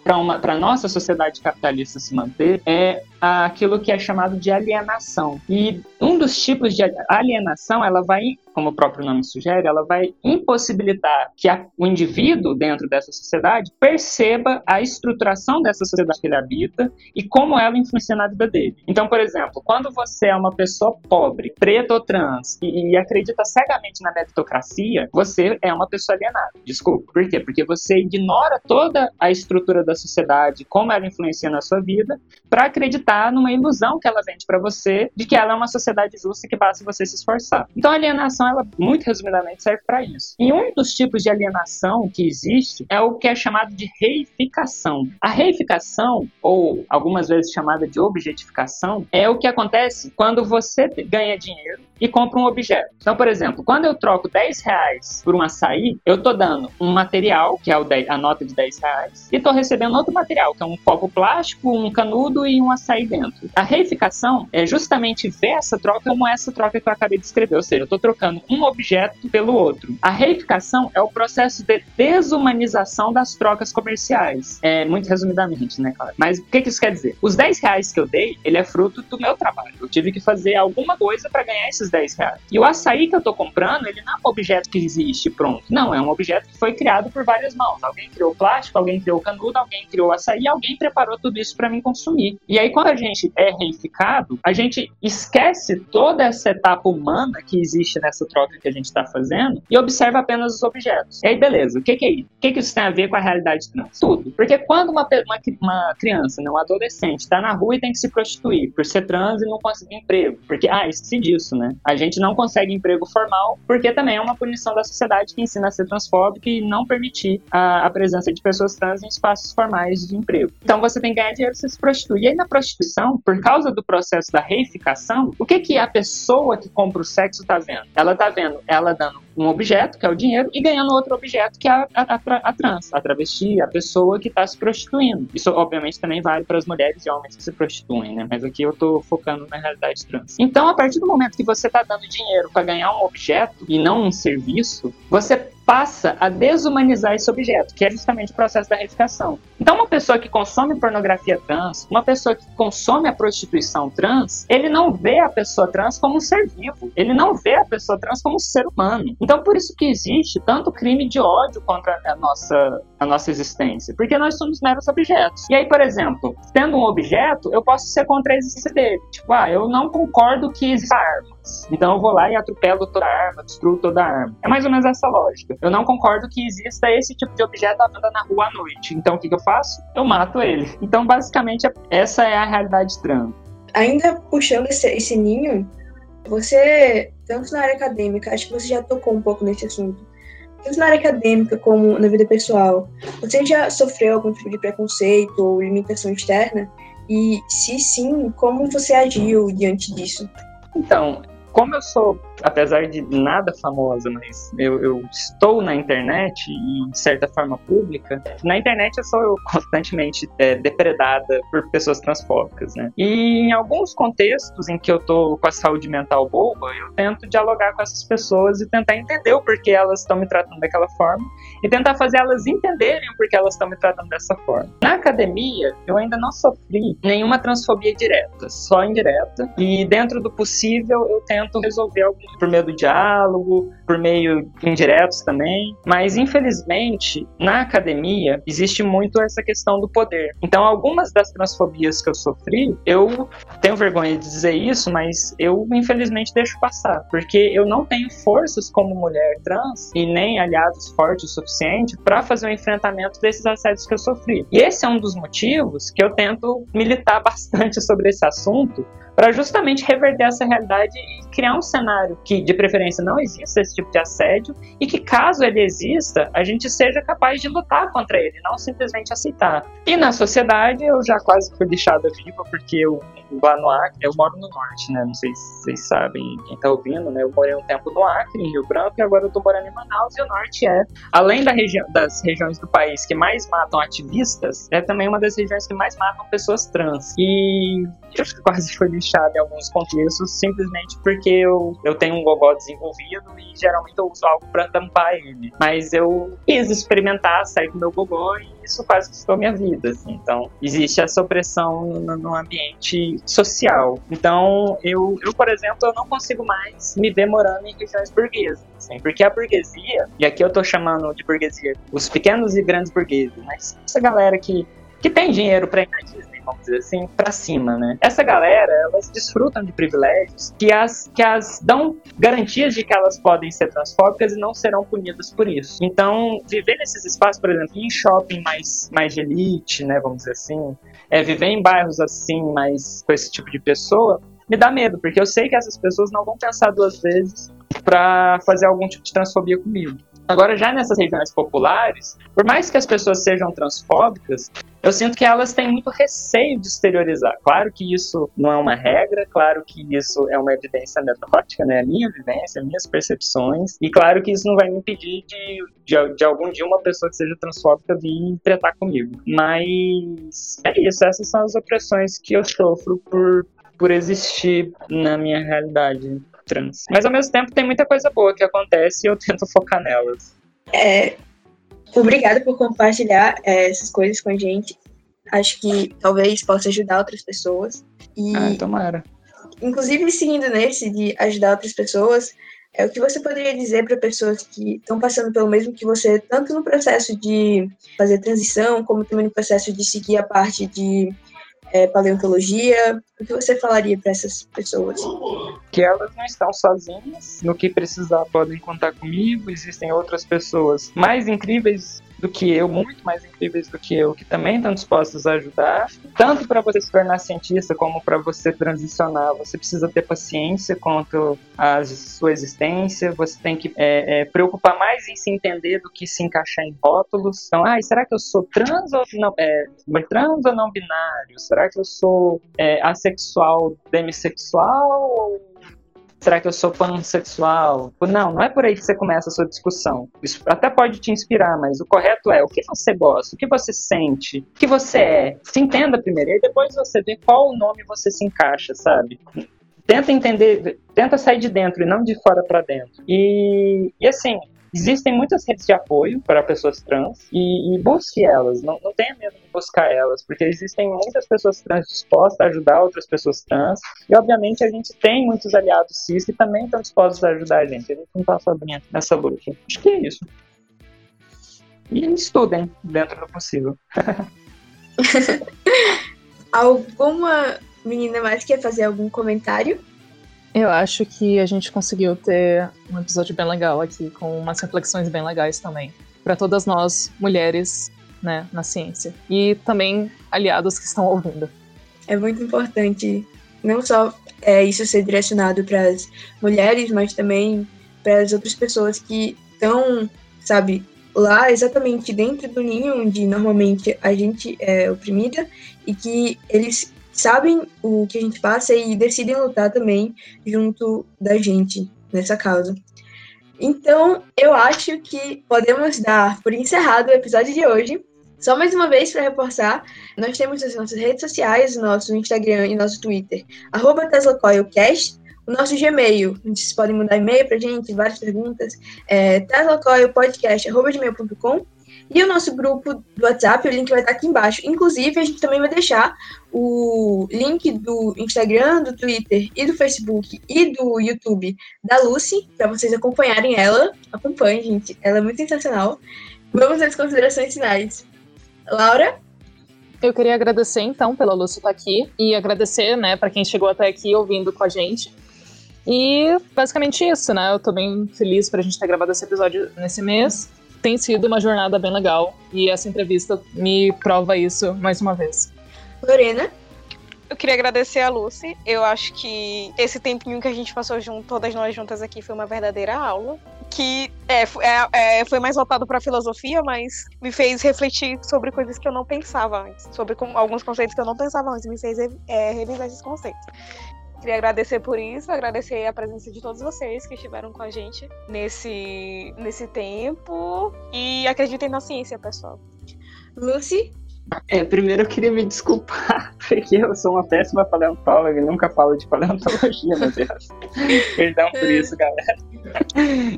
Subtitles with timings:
[0.05, 5.41] para a nossa sociedade capitalista se manter é aquilo que é chamado de alienação.
[5.49, 8.23] E um dos tipos de alienação, ela vai,
[8.55, 13.71] como o próprio nome sugere, ela vai impossibilitar que a, o indivíduo dentro dessa sociedade
[13.79, 18.77] perceba a estruturação dessa sociedade que ele habita e como ela influencia na vida dele.
[18.89, 23.45] Então, por exemplo, quando você é uma pessoa pobre, preta ou trans e, e acredita
[23.45, 26.51] cegamente na meritocracia, você é uma pessoa alienada.
[26.65, 27.13] Desculpa.
[27.13, 27.41] Por quê?
[27.41, 32.19] Porque você ignora toda a estrutura da sociedade, como ela influencia na sua vida,
[32.49, 35.67] para acreditar acreditar numa ilusão que ela vende para você de que ela é uma
[35.67, 37.67] sociedade justa que basta você se esforçar.
[37.77, 40.35] Então a alienação, ela muito resumidamente serve para isso.
[40.39, 45.09] E um dos tipos de alienação que existe é o que é chamado de reificação.
[45.21, 51.37] A reificação, ou algumas vezes chamada de objetificação, é o que acontece quando você ganha
[51.37, 52.89] dinheiro e compra um objeto.
[52.97, 56.91] Então, por exemplo, quando eu troco 10 reais por um açaí, eu estou dando um
[56.91, 57.75] material, que é
[58.09, 61.71] a nota de 10 reais, e estou recebendo outro material, que é um copo plástico,
[61.71, 63.49] um canudo e um açaí dentro.
[63.55, 67.57] A reificação é justamente ver essa troca como essa troca que eu acabei de descrever,
[67.57, 69.97] ou seja, eu estou trocando um objeto pelo outro.
[70.03, 74.59] A reificação é o processo de desumanização das trocas comerciais.
[74.63, 76.15] É, muito resumidamente, né, claro.
[76.17, 77.17] Mas o que, que isso quer dizer?
[77.23, 79.75] Os 10 reais que eu dei, ele é fruto do meu trabalho.
[79.81, 82.41] Eu tive que fazer alguma coisa para ganhar esses 10 reais.
[82.51, 85.65] E o açaí que eu estou comprando, ele não é um objeto que existe pronto.
[85.71, 87.83] Não, é um objeto que foi criado por várias mãos.
[87.83, 91.81] Alguém criou plástico, alguém criou canudo, alguém criou açaí, alguém preparou tudo isso para mim
[91.81, 92.39] consumir.
[92.49, 97.61] E aí, quando a gente é reificado, a gente esquece toda essa etapa humana que
[97.61, 101.23] existe nessa troca que a gente está fazendo e observa apenas os objetos.
[101.23, 102.29] E aí, beleza, o que, que é isso?
[102.37, 103.99] O que, que isso tem a ver com a realidade trans?
[103.99, 104.31] Tudo.
[104.33, 107.99] Porque quando uma, uma, uma criança, né, um adolescente, está na rua e tem que
[107.99, 111.75] se prostituir por ser trans e não conseguir emprego, porque, ah, esqueci disso, né?
[111.85, 115.69] A gente não consegue emprego formal porque também é uma punição da sociedade que ensina
[115.69, 120.07] a ser transfóbica e não permitir a, a presença de pessoas trans em espaços formais
[120.07, 120.53] de emprego.
[120.63, 122.25] Então você tem que ganhar dinheiro para se prostituir.
[122.25, 125.87] E aí na prostituição prostituição, por causa do processo da reificação, o que, que a
[125.87, 127.87] pessoa que compra o sexo está vendo?
[127.95, 131.59] Ela está vendo ela dando um objeto, que é o dinheiro, e ganhando outro objeto,
[131.59, 135.29] que é a, a, a, trans, a travesti, a pessoa que está se prostituindo.
[135.33, 138.27] Isso, obviamente, também vale para as mulheres e homens que se prostituem, né?
[138.29, 140.37] Mas aqui eu estou focando na realidade trans.
[140.39, 143.79] Então, a partir do momento que você está dando dinheiro para ganhar um objeto e
[143.79, 145.37] não um serviço, você
[145.71, 149.39] passa a desumanizar esse objeto, que é justamente o processo da reificação.
[149.61, 154.69] Então, uma pessoa que consome pornografia trans, uma pessoa que consome a prostituição trans, ele
[154.69, 158.21] não vê a pessoa trans como um ser vivo, ele não vê a pessoa trans
[158.21, 159.15] como um ser humano.
[159.21, 163.95] Então, por isso que existe tanto crime de ódio contra a nossa, a nossa existência,
[163.97, 165.49] porque nós somos meros objetos.
[165.49, 168.99] E aí, por exemplo, tendo um objeto, eu posso ser contra a existência dele.
[169.13, 171.40] Tipo, ah, eu não concordo que exista arma.
[171.71, 174.37] Então eu vou lá e atropelo toda a arma, destruo toda a arma.
[174.43, 175.57] É mais ou menos essa lógica.
[175.61, 178.95] Eu não concordo que exista esse tipo de objeto andando na rua à noite.
[178.95, 179.81] Então o que, que eu faço?
[179.95, 180.71] Eu mato ele.
[180.81, 183.33] Então basicamente essa é a realidade trans.
[183.75, 185.69] Ainda puxando esse, esse ninho,
[186.27, 190.05] você, tanto na área acadêmica, acho que você já tocou um pouco nesse assunto,
[190.63, 192.89] tanto na área acadêmica como na vida pessoal,
[193.21, 196.71] você já sofreu algum tipo de preconceito ou limitação externa?
[197.09, 200.29] E se sim, como você agiu diante disso?
[200.77, 201.23] Então,
[201.53, 206.99] como eu sou, apesar de nada famosa, mas eu, eu, estou na internet e de
[206.99, 212.93] certa forma pública, na internet eu sou constantemente é, depredada por pessoas transfóbicas, né?
[212.97, 217.29] E em alguns contextos em que eu tô com a saúde mental boa, eu tento
[217.29, 221.25] dialogar com essas pessoas e tentar entender o porquê elas estão me tratando daquela forma
[221.63, 224.71] e tentar fazer elas entenderem o porquê elas estão me tratando dessa forma.
[224.83, 231.07] Na academia, eu ainda não sofri nenhuma transfobia direta, só indireta, e dentro do possível
[231.09, 235.77] eu tento resolver algo por meio do diálogo, por meio indiretos também.
[235.87, 240.35] Mas, infelizmente, na academia existe muito essa questão do poder.
[240.43, 243.29] Então, algumas das transfobias que eu sofri, eu
[243.61, 247.01] tenho vergonha de dizer isso, mas eu, infelizmente, deixo passar.
[247.11, 252.23] Porque eu não tenho forças como mulher trans e nem aliados fortes o suficiente para
[252.23, 254.47] fazer o um enfrentamento desses assédios que eu sofri.
[254.51, 258.87] E esse é um dos motivos que eu tento militar bastante sobre esse assunto,
[259.21, 263.75] para justamente reverter essa realidade e criar um cenário que, de preferência, não exista esse
[263.75, 268.17] tipo de assédio e que, caso ele exista, a gente seja capaz de lutar contra
[268.17, 269.63] ele, não simplesmente aceitar.
[269.87, 272.99] E na sociedade, eu já quase fui deixada viva porque eu
[273.43, 275.05] lá no Acre, eu moro no norte, né?
[275.05, 277.23] Não sei se vocês sabem, quem tá ouvindo, né?
[277.23, 279.71] Eu morei um tempo no Acre, em Rio Branco, e agora eu tô morando em
[279.73, 283.81] Manaus, e o norte é, além da região, das regiões do país que mais matam
[283.81, 287.15] ativistas, é também uma das regiões que mais matam pessoas trans.
[287.19, 287.87] E
[288.19, 293.39] eu quase fui lixado em alguns contextos, simplesmente porque eu, eu tenho um gogó desenvolvido
[293.39, 295.53] e geralmente eu uso algo para tampar ele.
[295.59, 299.91] Mas eu quis experimentar, sair com meu gogó e isso quase custou minha vida.
[299.91, 300.13] Assim.
[300.23, 303.99] Então, existe essa opressão no, no, ambiente social.
[304.11, 308.65] Então, eu, eu, por exemplo, eu não consigo mais me ver morando em regiões burguesas.
[308.77, 312.91] Assim, porque a burguesia, e aqui eu tô chamando de burguesia os pequenos e grandes
[312.91, 314.67] burgueses, mas essa galera que,
[315.01, 317.99] que tem dinheiro para ir na Disney vamos dizer assim, para cima, né?
[318.01, 323.19] Essa galera, elas desfrutam de privilégios que as, que as dão garantias de que elas
[323.19, 325.79] podem ser transfóbicas e não serão punidas por isso.
[325.83, 330.33] Então, viver nesses espaços, por exemplo, em shopping mais, mais de elite, né, vamos dizer
[330.33, 330.77] assim,
[331.11, 335.21] é, viver em bairros assim, mais com esse tipo de pessoa, me dá medo, porque
[335.21, 337.53] eu sei que essas pessoas não vão pensar duas vezes
[337.85, 339.97] para fazer algum tipo de transfobia comigo.
[340.31, 344.49] Agora, já nessas regiões populares, por mais que as pessoas sejam transfóbicas,
[344.81, 347.37] eu sinto que elas têm muito receio de exteriorizar.
[347.43, 351.81] Claro que isso não é uma regra, claro que isso é uma evidência anedótica, né?
[351.81, 356.15] A minha vivência, minhas percepções, e claro que isso não vai me impedir de, de,
[356.15, 359.21] de algum dia uma pessoa que seja transfóbica vir tratar comigo.
[359.27, 363.45] Mas é isso, essas são as opressões que eu sofro por,
[363.77, 366.85] por existir na minha realidade trans.
[366.91, 370.35] Mas ao mesmo tempo tem muita coisa boa que acontece e eu tento focar nelas.
[370.73, 371.17] É,
[371.95, 374.77] obrigada por compartilhar é, essas coisas com a gente.
[375.31, 377.85] Acho que talvez possa ajudar outras pessoas.
[378.17, 379.05] E, ah, tomara.
[379.63, 382.33] Inclusive, seguindo nesse de ajudar outras pessoas,
[382.75, 386.19] é o que você poderia dizer para pessoas que estão passando pelo mesmo que você,
[386.19, 391.13] tanto no processo de fazer transição, como também no processo de seguir a parte de
[391.73, 393.03] é, paleontologia?
[393.21, 395.01] O que você falaria para essas pessoas?
[395.71, 397.41] Que elas não estão sozinhas.
[397.43, 399.51] No que precisar, podem contar comigo.
[399.51, 404.25] Existem outras pessoas mais incríveis do que eu, muito mais incríveis do que eu, que
[404.25, 405.89] também estão dispostos a ajudar.
[406.17, 411.39] Tanto para você se tornar cientista como para você transicionar, você precisa ter paciência quanto
[411.57, 413.13] à sua existência.
[413.13, 416.77] Você tem que é, é, preocupar mais em se entender do que se encaixar em
[416.83, 417.47] rótulos.
[417.47, 419.65] Então, ah, será que eu sou trans ou não, é,
[420.09, 421.39] trans ou não binário?
[421.39, 425.41] Será que eu sou é, assexual, demissexual
[426.21, 427.93] Será que eu sou pansexual?
[428.03, 430.07] Não, não é por aí que você começa a sua discussão.
[430.23, 433.47] Isso até pode te inspirar, mas o correto é o que você gosta, o que
[433.47, 435.37] você sente, o que você é.
[435.43, 439.19] Se entenda primeiro, e depois você vê qual nome você se encaixa, sabe?
[439.87, 443.03] Tenta entender, tenta sair de dentro e não de fora para dentro.
[443.09, 444.39] E, e assim,
[444.73, 449.17] Existem muitas redes de apoio para pessoas trans e, e busque elas, não, não tenha
[449.17, 453.81] medo de buscar elas, porque existem muitas pessoas trans dispostas a ajudar outras pessoas trans
[454.09, 457.67] e, obviamente, a gente tem muitos aliados cis que também estão dispostos a ajudar a
[457.67, 457.93] gente.
[457.93, 459.53] A gente não está sozinho nessa luta.
[459.67, 460.25] Acho que é isso.
[461.91, 463.77] E estudem dentro do possível.
[466.53, 469.81] Alguma menina mais quer fazer algum comentário?
[470.53, 475.09] Eu acho que a gente conseguiu ter um episódio bem legal aqui, com umas reflexões
[475.09, 475.93] bem legais também.
[476.25, 477.91] Para todas nós, mulheres,
[478.23, 479.15] né, na ciência.
[479.29, 481.49] E também aliados que estão ouvindo.
[482.07, 483.27] É muito importante
[483.63, 486.09] não só é, isso ser direcionado para as
[486.43, 487.67] mulheres, mas também
[488.03, 490.85] para as outras pessoas que estão, sabe,
[491.15, 495.47] lá exatamente dentro do ninho onde normalmente a gente é oprimida
[495.87, 500.15] e que eles sabem o que a gente passa e decidem lutar também
[500.47, 502.75] junto da gente nessa causa.
[503.61, 508.01] Então, eu acho que podemos dar por encerrado o episódio de hoje.
[508.39, 509.85] Só mais uma vez para reforçar,
[510.17, 515.77] nós temos as nossas redes sociais, nosso Instagram e nosso Twitter, arroba TeslaCoilCast, o nosso
[515.77, 521.67] Gmail, vocês podem mandar e-mail para gente, várias perguntas, é teslacoilpodcast.gmail.com
[522.13, 524.63] e o nosso grupo do WhatsApp, o link vai estar aqui embaixo.
[524.65, 526.17] Inclusive, a gente também vai deixar
[526.53, 532.67] o link do Instagram, do Twitter e do Facebook e do YouTube da Lucy, para
[532.67, 533.93] vocês acompanharem ela.
[534.13, 534.99] Acompanhem, gente.
[535.03, 536.01] Ela é muito sensacional.
[536.53, 538.05] Vamos às considerações finais.
[538.69, 539.21] Laura?
[540.03, 543.87] Eu queria agradecer, então, pela Lucy estar aqui e agradecer, né, para quem chegou até
[543.87, 545.15] aqui ouvindo com a gente.
[545.87, 547.53] E basicamente isso, né?
[547.53, 550.51] Eu tô bem feliz pra gente ter gravado esse episódio nesse mês
[550.83, 555.53] tem sido uma jornada bem legal e essa entrevista me prova isso mais uma vez.
[556.03, 556.51] Lorena?
[557.31, 558.57] Eu queria agradecer a Lucy.
[558.67, 562.35] Eu acho que esse tempinho que a gente passou junto, todas nós juntas aqui, foi
[562.35, 563.39] uma verdadeira aula.
[563.71, 568.81] Que é, é, é foi mais voltado para filosofia, mas me fez refletir sobre coisas
[568.81, 571.79] que eu não pensava antes, sobre com, alguns conceitos que eu não pensava antes, me
[571.79, 573.41] fez é, revisar esses conceitos.
[574.21, 578.07] Queria agradecer por isso, agradecer a presença de todos vocês que estiveram com a gente
[578.29, 580.73] nesse, nesse tempo.
[580.93, 582.61] E acreditem na ciência, pessoal.
[583.35, 583.93] Lucy?
[584.49, 588.95] É, primeiro eu queria me desculpar, porque eu sou uma péssima paleontóloga e nunca falo
[588.95, 590.49] de paleontologia, meu Deus.
[591.17, 592.37] Perdão por isso, galera.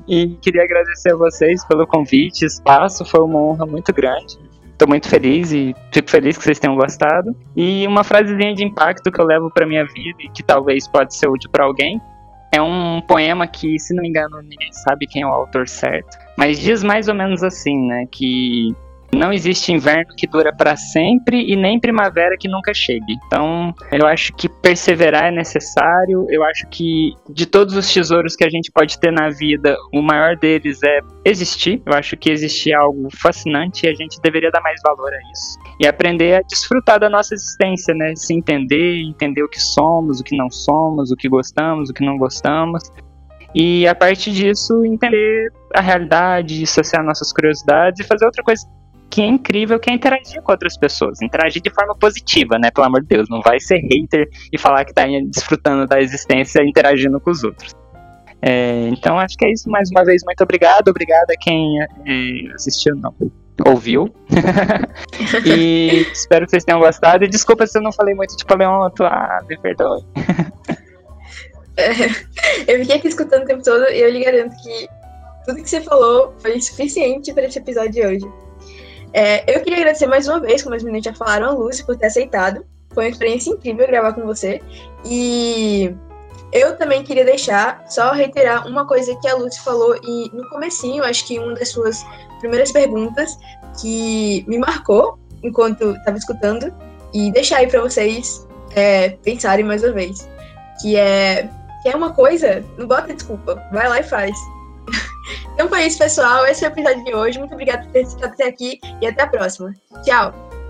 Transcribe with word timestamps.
E 0.09 0.37
queria 0.43 0.65
agradecer 0.65 1.13
a 1.13 1.17
vocês 1.17 1.65
pelo 1.67 1.87
convite, 1.87 2.45
espaço, 2.45 3.05
foi 3.05 3.21
uma 3.21 3.39
honra 3.39 3.65
muito 3.65 3.93
grande 3.93 4.52
Tô 4.79 4.87
muito 4.87 5.09
feliz 5.09 5.53
e 5.53 5.75
fico 5.93 6.11
feliz 6.11 6.37
que 6.37 6.45
vocês 6.45 6.59
tenham 6.59 6.77
gostado. 6.77 7.37
E 7.57 7.87
uma 7.87 8.03
frasezinha 8.03 8.55
de 8.55 8.65
impacto 8.65 9.11
que 9.11 9.21
eu 9.21 9.25
levo 9.25 9.51
para 9.51 9.67
minha 9.67 9.85
vida 9.85 10.19
e 10.21 10.29
que 10.29 10.43
talvez 10.43 10.89
pode 10.89 11.15
ser 11.15 11.29
útil 11.29 11.51
para 11.51 11.65
alguém 11.65 12.01
é 12.53 12.61
um 12.61 13.01
poema 13.01 13.47
que, 13.47 13.79
se 13.79 13.95
não 13.95 14.03
me 14.03 14.11
engano, 14.11 14.43
ninguém 14.43 14.71
sabe 14.73 15.07
quem 15.07 15.23
é 15.23 15.27
o 15.27 15.31
autor 15.31 15.67
certo, 15.67 16.19
mas 16.37 16.61
diz 16.61 16.83
mais 16.83 17.09
ou 17.09 17.15
menos 17.15 17.43
assim, 17.43 17.87
né, 17.87 18.05
que 18.13 18.77
não 19.15 19.33
existe 19.33 19.73
inverno 19.73 20.15
que 20.17 20.27
dura 20.27 20.53
para 20.53 20.75
sempre 20.75 21.45
e 21.51 21.55
nem 21.55 21.79
primavera 21.79 22.37
que 22.39 22.49
nunca 22.49 22.73
chegue. 22.73 23.15
Então, 23.27 23.75
eu 23.93 24.07
acho 24.07 24.33
que 24.33 24.49
perseverar 24.49 25.27
é 25.27 25.31
necessário. 25.31 26.27
Eu 26.31 26.43
acho 26.43 26.67
que 26.69 27.13
de 27.31 27.47
todos 27.47 27.77
os 27.77 27.93
tesouros 27.93 28.35
que 28.35 28.45
a 28.45 28.49
gente 28.49 28.73
pode 28.73 28.99
ter 28.99 29.13
na 29.13 29.29
vida, 29.29 29.77
o 29.93 30.01
maior 30.01 30.37
deles 30.37 30.83
é 30.83 31.01
existir. 31.25 31.83
Eu 31.85 31.93
acho 31.93 32.17
que 32.17 32.31
existir 32.31 32.73
é 32.73 32.75
algo 32.75 33.09
fascinante 33.21 33.87
e 33.87 33.89
a 33.89 33.95
gente 33.95 34.21
deveria 34.23 34.51
dar 34.51 34.61
mais 34.63 34.81
valor 34.83 35.13
a 35.13 35.33
isso. 35.33 35.59
E 35.79 35.87
aprender 35.87 36.35
a 36.35 36.43
desfrutar 36.43 36.99
da 36.99 37.11
nossa 37.11 37.35
existência, 37.35 37.95
né? 37.95 38.15
Se 38.17 38.35
entender, 38.35 39.03
entender 39.03 39.43
o 39.43 39.49
que 39.49 39.61
somos, 39.61 40.21
o 40.21 40.25
que 40.25 40.37
não 40.37 40.51
somos, 40.51 41.11
o 41.11 41.17
que 41.17 41.29
gostamos, 41.29 41.91
o 41.91 41.93
que 41.93 42.05
não 42.05 42.17
gostamos. 42.17 42.83
E 43.55 43.87
a 43.87 43.95
partir 43.95 44.33
disso, 44.33 44.85
entender 44.87 45.53
a 45.75 45.81
realidade, 45.83 46.63
associar 46.63 47.05
nossas 47.05 47.33
curiosidades 47.33 48.01
e 48.01 48.09
fazer 48.09 48.25
outra 48.25 48.43
coisa 48.43 48.67
que 49.13 49.21
é 49.21 49.27
incrível, 49.27 49.79
que 49.79 49.91
é 49.91 49.93
interagir 49.93 50.41
com 50.41 50.53
outras 50.53 50.79
pessoas. 50.79 51.21
Interagir 51.21 51.61
de 51.61 51.71
forma 51.71 51.95
positiva, 51.95 52.59
né? 52.59 52.71
Pelo 52.71 52.87
amor 52.87 53.03
de 53.03 53.09
Deus. 53.09 53.29
Não 53.29 53.43
vai 53.43 53.61
ser 53.61 53.77
hater 53.77 54.27
e 54.51 54.57
falar 54.57 54.87
que 54.87 54.95
tá 54.95 55.05
desfrutando 55.31 55.87
da 55.87 56.01
existência 56.01 56.65
interagindo 56.65 57.21
com 57.21 57.31
os 57.31 57.45
outros. 57.45 57.75
É, 58.41 58.89
então 58.89 59.19
acho 59.19 59.37
que 59.37 59.45
é 59.45 59.53
isso. 59.53 59.69
Mais 59.69 59.91
uma 59.91 60.03
vez, 60.03 60.23
muito 60.25 60.43
obrigado. 60.43 60.89
Obrigado 60.89 61.31
a 61.31 61.37
quem 61.39 61.79
é, 61.83 62.55
assistiu, 62.55 62.97
não. 62.97 63.15
Ouviu. 63.67 64.11
e 65.45 66.07
espero 66.11 66.47
que 66.47 66.53
vocês 66.53 66.65
tenham 66.65 66.81
gostado. 66.81 67.23
E 67.23 67.29
desculpa 67.29 67.67
se 67.67 67.77
eu 67.77 67.83
não 67.83 67.93
falei 67.93 68.15
muito 68.15 68.35
de 68.35 68.47
paleonto. 68.47 69.05
Ah, 69.05 69.41
me 69.47 69.59
perdoe. 69.59 70.03
Eu 72.69 72.81
fiquei 72.81 72.97
aqui 72.97 73.09
escutando 73.09 73.45
o 73.45 73.47
tempo 73.47 73.63
todo 73.65 73.85
e 73.89 73.99
eu 73.99 74.11
lhe 74.11 74.23
garanto 74.23 74.55
que 74.63 74.87
tudo 75.47 75.63
que 75.63 75.71
você 75.71 75.81
falou 75.81 76.35
foi 76.39 76.61
suficiente 76.61 77.33
para 77.33 77.47
esse 77.47 77.59
episódio 77.59 77.93
de 77.93 78.07
hoje. 78.07 78.42
É, 79.13 79.43
eu 79.55 79.61
queria 79.61 79.79
agradecer 79.79 80.07
mais 80.07 80.27
uma 80.27 80.41
vez, 80.41 80.63
como 80.63 80.75
as 80.75 80.83
meninas 80.83 81.05
já 81.05 81.15
falaram, 81.15 81.49
a 81.49 81.51
Lucy 81.53 81.85
por 81.85 81.97
ter 81.97 82.07
aceitado. 82.07 82.65
Foi 82.95 83.05
uma 83.05 83.11
experiência 83.11 83.51
incrível 83.51 83.87
gravar 83.87 84.13
com 84.13 84.23
você. 84.23 84.61
E 85.05 85.95
eu 86.53 86.77
também 86.77 87.03
queria 87.03 87.25
deixar, 87.25 87.85
só 87.89 88.13
reiterar 88.13 88.67
uma 88.67 88.87
coisa 88.87 89.17
que 89.17 89.29
a 89.29 89.35
Lucy 89.35 89.61
falou 89.61 89.97
e 90.03 90.31
no 90.35 90.49
comecinho, 90.51 91.03
acho 91.03 91.27
que 91.27 91.39
uma 91.39 91.55
das 91.55 91.71
suas 91.71 92.05
primeiras 92.41 92.71
perguntas 92.71 93.39
que 93.81 94.45
me 94.47 94.59
marcou 94.59 95.19
enquanto 95.43 95.93
estava 95.93 96.19
escutando 96.19 96.73
e 97.13 97.33
deixar 97.33 97.59
aí 97.59 97.67
para 97.67 97.81
vocês 97.81 98.47
é, 98.75 99.11
pensarem 99.23 99.65
mais 99.65 99.83
uma 99.83 99.93
vez, 99.93 100.29
que 100.81 100.97
é 100.97 101.49
que 101.83 101.89
é 101.89 101.97
uma 101.97 102.13
coisa, 102.13 102.65
não 102.79 102.87
bota 102.87 103.13
desculpa, 103.13 103.61
vai 103.73 103.89
lá 103.89 103.99
e 103.99 104.05
faz. 104.05 104.37
Então 105.55 105.69
foi 105.69 105.85
isso, 105.85 105.99
pessoal. 105.99 106.47
Esse 106.47 106.61
foi 106.61 106.69
o 106.69 106.73
episódio 106.73 107.05
de 107.05 107.15
hoje. 107.15 107.39
Muito 107.39 107.53
obrigada 107.53 107.85
por 107.85 107.93
ter 107.93 108.03
estado 108.03 108.33
até 108.33 108.45
aqui 108.47 108.81
e 109.01 109.07
até 109.07 109.23
a 109.23 109.27
próxima. 109.27 109.75
Tchau! 110.05 110.62